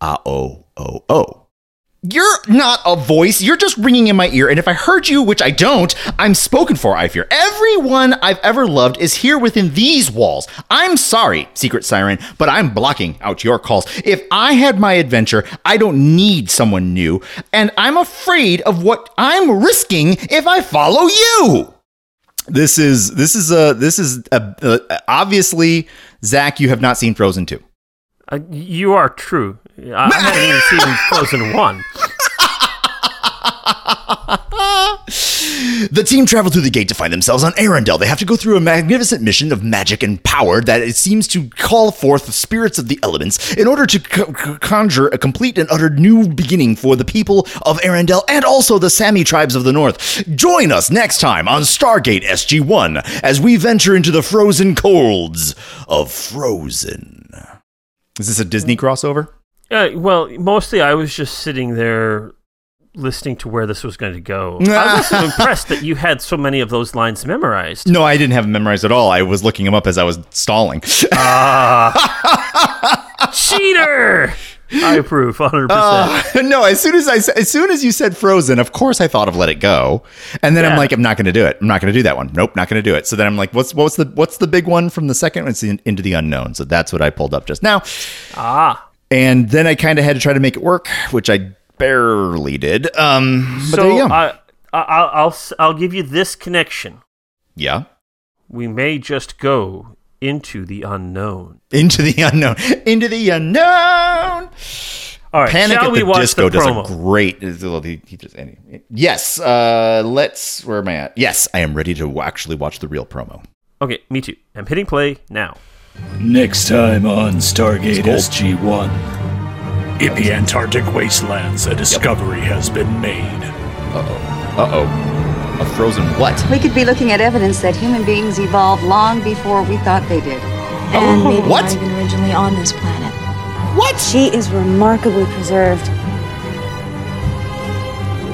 Ah, 0.00 0.20
oh, 0.26 0.66
oh, 0.76 1.04
oh. 1.08 1.45
You're 2.12 2.38
not 2.48 2.80
a 2.84 2.96
voice. 2.96 3.40
You're 3.40 3.56
just 3.56 3.76
ringing 3.78 4.08
in 4.08 4.16
my 4.16 4.28
ear. 4.28 4.48
And 4.48 4.58
if 4.58 4.68
I 4.68 4.72
heard 4.72 5.08
you, 5.08 5.22
which 5.22 5.42
I 5.42 5.50
don't, 5.50 5.94
I'm 6.18 6.34
spoken 6.34 6.76
for, 6.76 6.96
I 6.96 7.08
fear. 7.08 7.26
Everyone 7.30 8.14
I've 8.14 8.38
ever 8.40 8.66
loved 8.66 8.98
is 8.98 9.14
here 9.14 9.38
within 9.38 9.74
these 9.74 10.10
walls. 10.10 10.46
I'm 10.70 10.96
sorry, 10.96 11.48
Secret 11.54 11.84
Siren, 11.84 12.18
but 12.38 12.48
I'm 12.48 12.72
blocking 12.72 13.18
out 13.20 13.44
your 13.44 13.58
calls. 13.58 13.86
If 14.04 14.22
I 14.30 14.52
had 14.52 14.78
my 14.78 14.94
adventure, 14.94 15.44
I 15.64 15.76
don't 15.76 16.16
need 16.16 16.50
someone 16.50 16.94
new. 16.94 17.22
And 17.52 17.70
I'm 17.76 17.96
afraid 17.96 18.60
of 18.62 18.82
what 18.82 19.12
I'm 19.16 19.62
risking 19.62 20.16
if 20.30 20.46
I 20.46 20.60
follow 20.60 21.08
you. 21.08 21.72
This 22.48 22.78
is 22.78 23.16
this 23.16 23.34
is 23.34 23.50
a 23.50 23.74
this 23.74 23.98
is 23.98 24.22
a, 24.30 25.02
obviously 25.08 25.88
Zach. 26.24 26.60
You 26.60 26.68
have 26.68 26.80
not 26.80 26.96
seen 26.96 27.14
Frozen 27.14 27.46
two. 27.46 27.62
Uh, 28.28 28.38
you 28.50 28.92
are 28.92 29.08
true. 29.08 29.58
I, 29.78 30.10
haven't 30.10 30.42
even 30.42 30.60
seen 30.70 30.96
Frozen 31.08 31.52
1. 31.52 31.84
The 35.90 36.02
team 36.04 36.26
travel 36.26 36.50
through 36.50 36.62
the 36.62 36.70
gate 36.70 36.88
to 36.88 36.94
find 36.94 37.12
themselves 37.12 37.44
on 37.44 37.52
Arendelle. 37.52 37.98
They 37.98 38.06
have 38.06 38.18
to 38.18 38.24
go 38.24 38.36
through 38.36 38.56
a 38.56 38.60
magnificent 38.60 39.22
mission 39.22 39.52
of 39.52 39.62
magic 39.62 40.02
and 40.02 40.22
power 40.22 40.60
that 40.62 40.80
it 40.80 40.96
seems 40.96 41.28
to 41.28 41.48
call 41.50 41.90
forth 41.92 42.26
the 42.26 42.32
spirits 42.32 42.78
of 42.78 42.88
the 42.88 42.98
elements 43.02 43.54
in 43.54 43.66
order 43.66 43.86
to 43.86 43.98
co- 44.00 44.32
co- 44.32 44.58
conjure 44.58 45.08
a 45.08 45.18
complete 45.18 45.58
and 45.58 45.68
utter 45.70 45.90
new 45.90 46.28
beginning 46.28 46.76
for 46.76 46.96
the 46.96 47.04
people 47.04 47.40
of 47.62 47.78
Arendelle 47.82 48.22
and 48.28 48.44
also 48.44 48.78
the 48.78 48.90
Sami 48.90 49.22
tribes 49.24 49.54
of 49.54 49.64
the 49.64 49.72
north. 49.72 50.24
Join 50.34 50.72
us 50.72 50.90
next 50.90 51.20
time 51.20 51.46
on 51.46 51.62
Stargate 51.62 52.24
SG-1 52.24 53.22
as 53.22 53.40
we 53.40 53.56
venture 53.56 53.94
into 53.94 54.10
the 54.10 54.22
frozen 54.22 54.74
colds 54.74 55.54
of 55.88 56.10
Frozen. 56.10 57.30
Is 58.18 58.28
this 58.28 58.40
a 58.40 58.44
Disney 58.44 58.76
crossover? 58.76 59.28
Uh, 59.70 59.88
well, 59.94 60.28
mostly 60.38 60.80
I 60.80 60.94
was 60.94 61.14
just 61.14 61.38
sitting 61.38 61.74
there 61.74 62.32
listening 62.94 63.36
to 63.36 63.48
where 63.48 63.66
this 63.66 63.84
was 63.84 63.96
going 63.96 64.14
to 64.14 64.20
go. 64.20 64.58
I 64.60 64.96
was 64.96 65.12
also 65.12 65.24
impressed 65.24 65.68
that 65.68 65.82
you 65.82 65.96
had 65.96 66.22
so 66.22 66.36
many 66.36 66.60
of 66.60 66.70
those 66.70 66.94
lines 66.94 67.26
memorized. 67.26 67.90
No, 67.90 68.02
I 68.02 68.16
didn't 68.16 68.32
have 68.32 68.44
them 68.44 68.52
memorized 68.52 68.84
at 68.84 68.92
all. 68.92 69.10
I 69.10 69.22
was 69.22 69.44
looking 69.44 69.64
them 69.64 69.74
up 69.74 69.86
as 69.86 69.98
I 69.98 70.04
was 70.04 70.18
stalling. 70.30 70.80
Cheater! 73.32 74.32
I 74.72 74.96
approve 74.96 75.38
100%. 75.38 75.68
Uh, 75.70 76.42
no, 76.42 76.64
as 76.64 76.80
soon 76.80 76.96
as 76.96 77.06
I 77.06 77.16
as 77.38 77.48
soon 77.48 77.70
as 77.70 77.84
you 77.84 77.92
said 77.92 78.16
Frozen, 78.16 78.58
of 78.58 78.72
course 78.72 79.00
I 79.00 79.06
thought 79.06 79.28
of 79.28 79.36
Let 79.36 79.48
It 79.48 79.60
Go, 79.60 80.02
and 80.42 80.56
then 80.56 80.64
I'm 80.64 80.76
like, 80.76 80.90
I'm 80.90 81.02
not 81.02 81.16
going 81.16 81.26
to 81.26 81.32
do 81.32 81.46
it. 81.46 81.56
I'm 81.60 81.68
not 81.68 81.80
going 81.80 81.92
to 81.92 81.96
do 81.96 82.02
that 82.02 82.16
one. 82.16 82.32
Nope, 82.34 82.56
not 82.56 82.68
going 82.68 82.82
to 82.82 82.90
do 82.90 82.96
it. 82.96 83.06
So 83.06 83.14
then 83.14 83.28
I'm 83.28 83.36
like, 83.36 83.54
what's 83.54 83.74
what's 83.74 83.94
the 83.94 84.06
what's 84.14 84.38
the 84.38 84.48
big 84.48 84.66
one 84.66 84.90
from 84.90 85.06
the 85.06 85.14
second? 85.14 85.44
one? 85.44 85.50
It's 85.50 85.62
in, 85.62 85.80
Into 85.84 86.02
the 86.02 86.14
Unknown. 86.14 86.54
So 86.54 86.64
that's 86.64 86.92
what 86.92 87.00
I 87.00 87.10
pulled 87.10 87.32
up 87.32 87.46
just 87.46 87.62
now, 87.62 87.82
ah. 88.34 88.85
And 89.10 89.50
then 89.50 89.66
I 89.66 89.74
kind 89.74 89.98
of 89.98 90.04
had 90.04 90.14
to 90.14 90.20
try 90.20 90.32
to 90.32 90.40
make 90.40 90.56
it 90.56 90.62
work, 90.62 90.88
which 91.10 91.28
I 91.30 91.52
barely 91.78 92.58
did. 92.58 92.94
Um, 92.96 93.58
but 93.70 93.76
so 93.76 93.82
there 93.82 93.92
you 93.92 94.08
go. 94.08 94.14
I, 94.14 94.28
I, 94.72 94.80
I'll, 94.82 95.10
I'll, 95.12 95.36
I'll 95.58 95.74
give 95.74 95.94
you 95.94 96.02
this 96.02 96.34
connection. 96.36 97.02
yeah, 97.54 97.84
We 98.48 98.66
may 98.68 98.98
just 98.98 99.38
go 99.38 99.96
into 100.20 100.64
the 100.64 100.82
unknown. 100.82 101.60
Into 101.70 102.02
the 102.02 102.22
Unknown. 102.22 102.56
Into 102.86 103.08
the 103.08 103.28
Unknown. 103.30 104.50
All 105.32 105.42
right, 105.42 105.50
Panic 105.50 105.76
shall 105.78 105.86
at 105.86 105.92
we 105.92 105.98
the 106.00 106.06
watch 106.06 106.20
Disco 106.20 106.48
the 106.48 106.58
does 106.58 106.66
a 106.66 106.96
great. 106.96 107.42
he- 107.42 108.00
he 108.06 108.16
just- 108.16 108.36
yes. 108.90 109.38
Uh, 109.38 110.02
let's. 110.04 110.64
Where 110.64 110.78
am 110.78 110.88
I 110.88 110.94
at? 110.94 111.18
Yes, 111.18 111.46
I 111.52 111.60
am 111.60 111.74
ready 111.74 111.92
to 111.94 112.20
actually 112.22 112.56
watch 112.56 112.78
the 112.78 112.88
real 112.88 113.04
promo. 113.04 113.44
okay, 113.82 113.98
me 114.08 114.20
too. 114.22 114.36
I'm 114.54 114.64
hitting 114.66 114.86
play 114.86 115.18
now. 115.28 115.56
Next 116.20 116.68
time 116.68 117.06
on 117.06 117.34
Stargate. 117.34 118.04
SG 118.04 118.60
1. 118.62 118.90
In 120.02 120.14
the 120.14 120.32
Antarctic 120.32 120.84
wastelands, 120.94 121.66
a 121.66 121.74
discovery 121.74 122.40
has 122.40 122.68
been 122.70 123.00
made. 123.00 123.22
Uh 123.22 124.04
oh. 124.06 124.56
Uh 124.56 124.70
oh. 124.72 125.60
A 125.60 125.64
frozen 125.74 126.04
what? 126.18 126.34
We 126.50 126.58
could 126.58 126.74
be 126.74 126.84
looking 126.84 127.12
at 127.12 127.20
evidence 127.20 127.60
that 127.60 127.74
human 127.76 128.04
beings 128.04 128.38
evolved 128.38 128.82
long 128.82 129.22
before 129.22 129.62
we 129.62 129.78
thought 129.78 130.06
they 130.08 130.20
did. 130.20 130.42
And 130.92 131.24
maybe 131.24 131.48
what? 131.48 131.62
not 131.62 131.74
even 131.74 131.90
originally 131.96 132.32
on 132.32 132.54
this 132.54 132.72
planet. 132.72 133.12
What? 133.76 133.98
She 133.98 134.28
is 134.28 134.50
remarkably 134.50 135.24
preserved. 135.32 135.86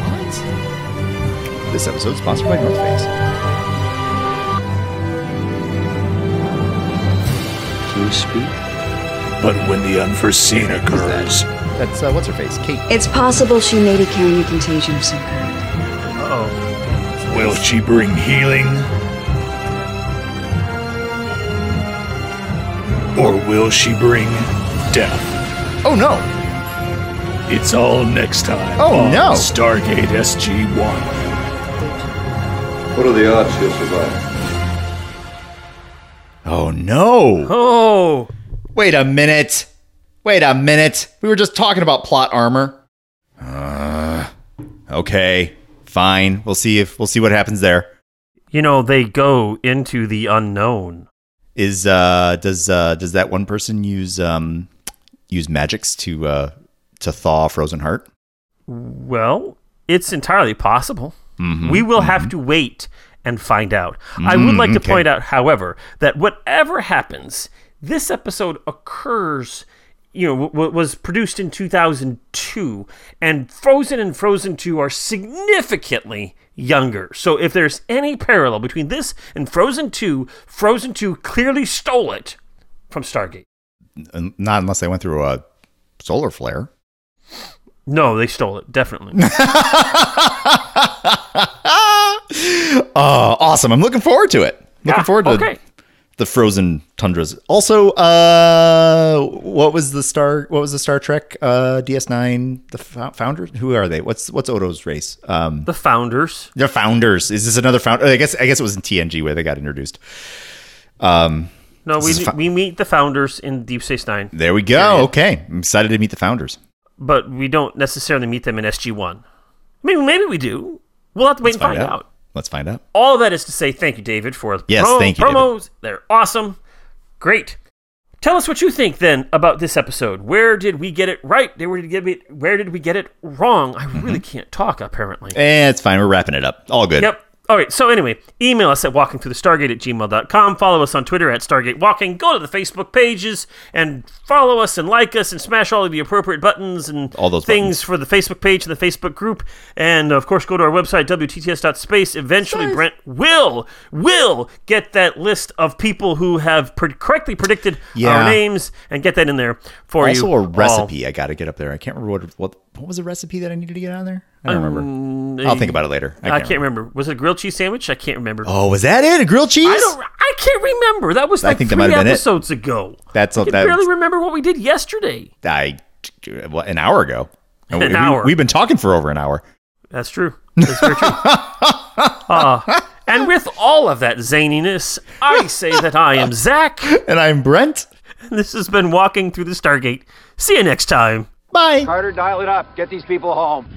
What? 0.03 1.73
This 1.73 1.87
episode 1.87 2.15
is 2.15 2.19
sponsored 2.19 2.49
by 2.49 2.57
North 2.61 2.77
Face. 2.77 3.32
You 7.97 8.11
speak? 8.11 8.49
But 9.43 9.57
when 9.69 9.83
the 9.83 10.01
unforeseen 10.03 10.71
occurs, 10.71 11.43
That's 11.79 12.03
uh, 12.03 12.13
what's 12.13 12.27
her 12.29 12.33
face, 12.33 12.59
Kate. 12.59 12.79
It's 12.91 13.07
possible 13.09 13.59
she 13.61 13.77
may 13.81 13.97
be 13.97 14.07
carrying 14.07 14.41
a 14.41 14.45
contagion 14.45 14.95
of 14.95 15.05
some 15.05 15.19
kind. 15.19 15.57
Uh-oh. 16.21 17.35
will 17.37 17.55
she 17.55 17.81
bring 17.81 18.11
healing? 18.15 18.67
Or 23.19 23.33
will 23.49 23.69
she 23.71 23.95
bring 23.95 24.27
death? 24.93 25.21
Oh 25.85 25.95
no! 25.95 26.19
It's 27.55 27.75
all 27.75 28.05
next 28.05 28.47
time. 28.47 28.81
Oh, 28.81 29.01
on 29.01 29.11
no. 29.13 29.33
Stargate 29.33 30.07
SG 30.09 30.65
1. 30.65 30.77
What 32.97 33.07
are 33.07 33.13
the 33.13 33.31
odds 33.35 33.53
she'll 33.59 33.71
survive? 33.73 34.32
Oh 36.45 36.71
no! 36.71 37.47
Oh, 37.49 38.29
Wait 38.75 38.95
a 38.95 39.05
minute. 39.05 39.67
Wait 40.25 40.43
a 40.43 40.55
minute. 40.55 41.09
We 41.21 41.29
were 41.29 41.37
just 41.37 41.55
talking 41.57 41.83
about 41.83 42.05
plot 42.05 42.31
armor. 42.33 42.81
Uh, 43.41 44.29
okay, 44.91 45.55
fine. 45.85 46.43
We'll 46.45 46.55
see 46.55 46.79
if 46.79 46.99
we'll 46.99 47.07
see 47.07 47.21
what 47.21 47.33
happens 47.33 47.61
there. 47.61 47.87
you 48.51 48.63
know 48.63 48.83
they 48.83 49.05
go 49.05 49.59
into 49.63 50.07
the 50.07 50.27
unknown. 50.27 51.09
Is 51.55 51.87
uh 51.87 52.37
does 52.41 52.69
uh 52.71 52.95
does 52.97 53.13
that 53.13 53.31
one 53.31 53.47
person 53.47 53.85
use 53.85 54.19
um 54.19 54.69
use 55.29 55.49
magics 55.49 55.95
to 55.97 56.27
uh 56.27 56.51
to 57.01 57.13
thaw 57.13 57.49
frozen 57.49 57.81
heart? 57.81 58.09
Well, 58.67 59.59
it's 59.89 60.13
entirely 60.13 60.55
possible. 60.55 61.15
Mhm, 61.39 61.71
We 61.71 61.83
will 61.83 62.03
have 62.03 62.29
to 62.31 62.39
wait 62.39 62.89
and 63.25 63.41
find 63.41 63.73
out. 63.75 63.97
I 64.19 64.37
would 64.37 64.55
Mm, 64.55 64.59
like 64.59 64.73
to 64.73 64.81
point 64.81 65.07
out, 65.09 65.23
however, 65.23 65.77
that 66.01 66.17
whatever 66.17 66.81
happens, 66.83 67.49
this 67.81 68.11
episode 68.11 68.59
occurs. 68.67 69.65
You 70.15 70.27
know, 70.29 70.35
w- 70.35 70.51
w- 70.53 70.71
was 70.73 70.95
produced 70.95 71.41
in 71.41 71.51
2002, 71.51 72.87
and 73.21 73.51
Frozen 73.51 73.99
and 73.99 74.15
Frozen 74.15 74.57
2 74.59 74.79
are 74.79 74.91
significantly 74.91 76.35
younger. 76.55 77.11
So, 77.15 77.39
if 77.39 77.55
there's 77.55 77.81
any 77.89 78.15
parallel 78.17 78.59
between 78.61 78.89
this 78.89 79.15
and 79.35 79.49
Frozen 79.51 79.91
2, 79.93 80.27
Frozen 80.47 80.93
2 80.93 81.17
clearly 81.17 81.65
stole 81.65 82.13
it 82.13 82.37
from 82.91 83.03
Stargate. 83.05 83.45
Not 84.37 84.61
unless 84.63 84.81
they 84.81 84.89
went 84.89 85.01
through 85.01 85.25
a 85.25 85.45
solar 86.01 86.31
flare. 86.31 86.71
No, 87.87 88.17
they 88.17 88.27
stole 88.27 88.59
it, 88.59 88.71
definitely. 88.71 89.13
oh, 92.35 93.37
awesome! 93.41 93.73
I'm 93.73 93.81
looking 93.81 94.01
forward 94.01 94.31
to 94.33 94.43
it. 94.43 94.55
Looking 94.85 94.99
Yeah, 95.01 95.03
forward 95.05 95.25
to 95.27 95.31
okay. 95.33 95.59
the 96.17 96.27
frozen 96.27 96.83
tundras. 96.97 97.39
Also, 97.49 97.91
uh, 97.91 99.21
what 99.43 99.73
was 99.73 99.93
the 99.93 100.03
star? 100.03 100.47
What 100.49 100.61
was 100.61 100.73
the 100.73 100.79
Star 100.79 100.99
Trek 100.99 101.37
uh, 101.41 101.83
DS9? 101.85 102.71
The 102.71 102.79
fo- 102.79 103.11
founders? 103.13 103.51
Who 103.59 103.75
are 103.75 103.89
they? 103.89 104.01
What's 104.01 104.31
what's 104.31 104.49
Odo's 104.49 104.85
race? 104.87 105.19
Um, 105.29 105.65
The 105.65 105.75
founders. 105.75 106.51
the 106.57 106.69
founders. 106.69 107.31
Is 107.31 107.45
this 107.45 107.57
another 107.57 107.79
founder? 107.79 108.07
I 108.07 108.17
guess 108.17 108.35
I 108.35 108.47
guess 108.47 108.59
it 108.61 108.63
was 108.63 108.77
in 108.77 108.83
TNG 108.83 109.23
where 109.23 109.35
they 109.35 109.43
got 109.43 109.59
introduced. 109.59 109.99
Um, 111.01 111.49
No, 111.85 111.99
we, 111.99 112.13
fo- 112.13 112.35
we 112.37 112.49
meet 112.49 112.77
the 112.77 112.85
founders 112.85 113.41
in 113.41 113.65
Deep 113.65 113.83
Space 113.83 114.07
Nine. 114.07 114.31
there 114.33 114.55
we 114.55 114.63
go. 114.63 114.99
Okay, 115.05 115.45
I'm 115.49 115.59
excited 115.61 115.89
to 115.89 115.99
meet 115.99 116.11
the 116.11 116.17
founders. 116.17 116.59
but 116.99 117.29
we 117.31 117.49
don't 117.49 117.75
necessarily 117.77 118.27
meet 118.27 118.45
them 118.45 118.59
in 118.59 118.65
SG1. 118.65 119.17
I 119.25 119.25
mean, 119.83 120.07
maybe 120.07 120.25
we 120.27 120.39
do. 120.39 120.81
We'll 121.15 121.27
have 121.27 121.39
to 121.39 121.43
wait 121.43 121.55
Let's 121.59 121.65
and 121.65 121.77
find 121.79 121.91
out. 121.91 122.12
Let's 122.35 122.49
find 122.49 122.69
out. 122.69 122.83
All 122.95 123.19
that 123.19 123.33
is 123.33 123.45
to 123.45 123.53
say, 123.53 123.73
thank 123.73 123.99
you, 123.99 124.03
David, 124.05 124.35
for 124.35 124.59
the 124.59 124.65
Yes, 124.69 124.87
thank 124.99 125.19
you, 125.19 125.25
promos. 125.25 125.71
They're 125.83 126.03
awesome. 126.09 126.57
Great. 127.19 127.59
Tell 128.21 128.37
us 128.37 128.47
what 128.47 128.63
you 128.63 128.71
think 128.71 128.99
then 128.99 129.29
about 129.33 129.59
this 129.59 129.77
episode. 129.77 130.23
Where 130.23 130.57
did 130.57 130.79
we 130.79 130.93
get 130.93 131.09
it 131.09 131.19
right? 131.25 131.51
Where 131.59 131.81
did 131.81 131.83
we 131.83 131.89
get 131.89 132.09
it, 132.09 132.33
where 132.33 132.57
did 132.57 132.69
we 132.69 132.79
get 132.79 132.95
it 132.97 133.11
wrong? 133.21 133.75
I 133.75 133.85
really 134.01 134.21
can't 134.21 134.51
talk, 134.53 134.81
apparently. 134.81 135.33
Eh, 135.35 135.69
it's 135.69 135.81
fine. 135.81 135.99
We're 135.99 136.07
wrapping 136.07 136.35
it 136.37 136.45
up. 136.45 136.67
All 136.71 136.87
good. 136.87 137.03
Yep. 137.03 137.21
All 137.49 137.57
right. 137.57 137.73
So 137.73 137.89
anyway, 137.91 138.19
email 138.41 138.71
us 138.71 138.85
at 138.85 138.93
walkingthroughthestargate 138.93 139.71
at 139.71 139.79
gmail.com. 139.79 140.57
Follow 140.57 140.81
us 140.83 140.95
on 140.95 141.05
Twitter 141.05 141.29
at 141.31 141.41
Stargate 141.41 141.81
Walking. 141.81 142.17
Go 142.17 142.33
to 142.33 142.39
the 142.39 142.47
Facebook 142.47 142.93
pages 142.93 143.49
and 143.75 144.09
follow 144.25 144.59
us 144.61 144.79
and 144.79 144.89
like 144.89 145.17
us 145.17 145.33
and 145.33 145.41
smash 145.41 145.73
all 145.73 145.85
of 145.85 145.91
the 145.91 145.99
appropriate 145.99 146.41
buttons 146.41 146.89
and 146.89 147.15
All 147.17 147.31
those 147.31 147.45
things 147.45 147.83
for 147.83 147.97
the 147.99 148.07
Facebook 148.07 148.41
page 148.41 148.65
and 148.67 148.75
the 148.75 148.87
Facebook 148.87 149.15
group. 149.17 149.43
And 149.77 150.13
of 150.13 150.27
course, 150.27 150.45
go 150.47 150.57
to 150.57 150.63
our 150.63 150.71
website, 150.71 151.07
WTTS.space. 151.09 152.15
Eventually, 152.15 152.73
Brent 152.73 152.95
will, 153.05 153.67
will 153.91 154.49
get 154.67 154.93
that 154.93 155.19
list 155.19 155.51
of 155.59 155.77
people 155.79 156.17
who 156.17 156.39
have 156.39 156.75
pre- 156.77 156.95
correctly 156.95 157.35
predicted 157.35 157.77
Yeah. 157.95 158.19
our 158.23 158.31
names 158.31 158.71
and 158.89 159.03
get 159.03 159.17
that 159.17 159.29
in 159.29 159.37
there 159.37 159.59
for 159.87 160.05
you. 160.09 160.15
Also, 160.15 160.29
a 160.29 160.31
all. 160.43 160.47
recipe 160.47 161.07
I 161.07 161.11
got 161.11 161.27
to 161.27 161.35
get 161.35 161.49
up 161.49 161.57
there. 161.57 161.73
I 161.73 161.77
can't 161.77 161.97
remember 161.97 162.13
what 162.39 162.39
what 162.39 162.57
what 162.77 162.87
was 162.89 162.97
the 162.97 163.03
recipe 163.03 163.41
that 163.41 163.53
I 163.53 163.55
needed 163.55 163.75
to 163.75 163.81
get 163.81 163.93
on 163.93 164.05
there. 164.05 164.25
I 164.45 164.53
don't 164.53 164.63
remember. 164.63 165.47
I'll 165.49 165.57
think 165.57 165.71
about 165.71 165.85
it 165.85 165.89
later. 165.89 166.17
I 166.23 166.41
can't, 166.41 166.61
remember. 166.61 166.91
Was 166.95 167.09
it 167.09 167.13
a 167.13 167.15
grilled 167.15 167.39
cheese 167.39 167.55
sandwich? 167.55 167.89
I 167.89 167.95
can't 167.95 168.19
remember. 168.19 168.45
Oh, 168.47 168.69
was 168.69 168.83
that 168.83 169.05
it? 169.05 169.21
A 169.21 169.25
grilled 169.25 169.51
cheese? 169.51 169.69
I 169.69 169.77
don't. 169.77 170.01
I 170.03 170.33
can't 170.39 170.63
remember. 170.63 171.15
That 171.15 171.29
was 171.29 171.45
I 171.45 171.49
like 171.49 171.59
think 171.59 171.71
that 171.71 171.77
three 171.77 171.85
might 171.85 171.91
have 171.91 172.01
been 172.01 172.09
it. 172.09 172.11
episodes 172.11 172.51
ago. 172.51 172.97
That's 173.13 173.37
I 173.37 173.45
can 173.45 173.53
that- 173.53 173.67
barely 173.67 173.87
remember 173.87 174.21
what 174.21 174.33
we 174.33 174.41
did 174.41 174.59
yesterday. 174.59 175.31
I 175.45 175.79
well, 176.51 176.65
an 176.65 176.79
hour 176.79 177.03
ago. 177.03 177.29
An 177.71 177.79
we, 177.79 177.95
hour. 177.95 178.25
We, 178.25 178.33
have 178.33 178.39
been 178.39 178.47
talking 178.49 178.77
for 178.77 178.95
over 178.95 179.11
an 179.11 179.17
hour. 179.17 179.43
That's 179.89 180.11
true. 180.11 180.35
That's 180.57 180.81
very 180.81 180.95
true. 180.97 181.09
Uh, 182.29 182.81
and 183.07 183.29
with 183.29 183.47
all 183.59 183.89
of 183.89 184.01
that 184.01 184.17
zaniness, 184.17 184.99
I 185.21 185.47
say 185.47 185.71
that 185.81 185.95
I 185.95 186.15
am 186.15 186.33
Zach. 186.33 186.81
And 187.09 187.21
I'm 187.21 187.43
Brent. 187.43 187.87
and 188.21 188.39
This 188.39 188.53
has 188.55 188.69
been 188.69 188.91
walking 188.91 189.31
through 189.31 189.45
the 189.45 189.51
Stargate. 189.51 190.05
See 190.39 190.57
you 190.57 190.63
next 190.63 190.87
time. 190.87 191.29
Bye. 191.53 191.85
Carter, 191.85 192.13
dial 192.13 192.41
it 192.41 192.49
up. 192.49 192.75
Get 192.77 192.89
these 192.89 193.05
people 193.05 193.35
home. 193.35 193.69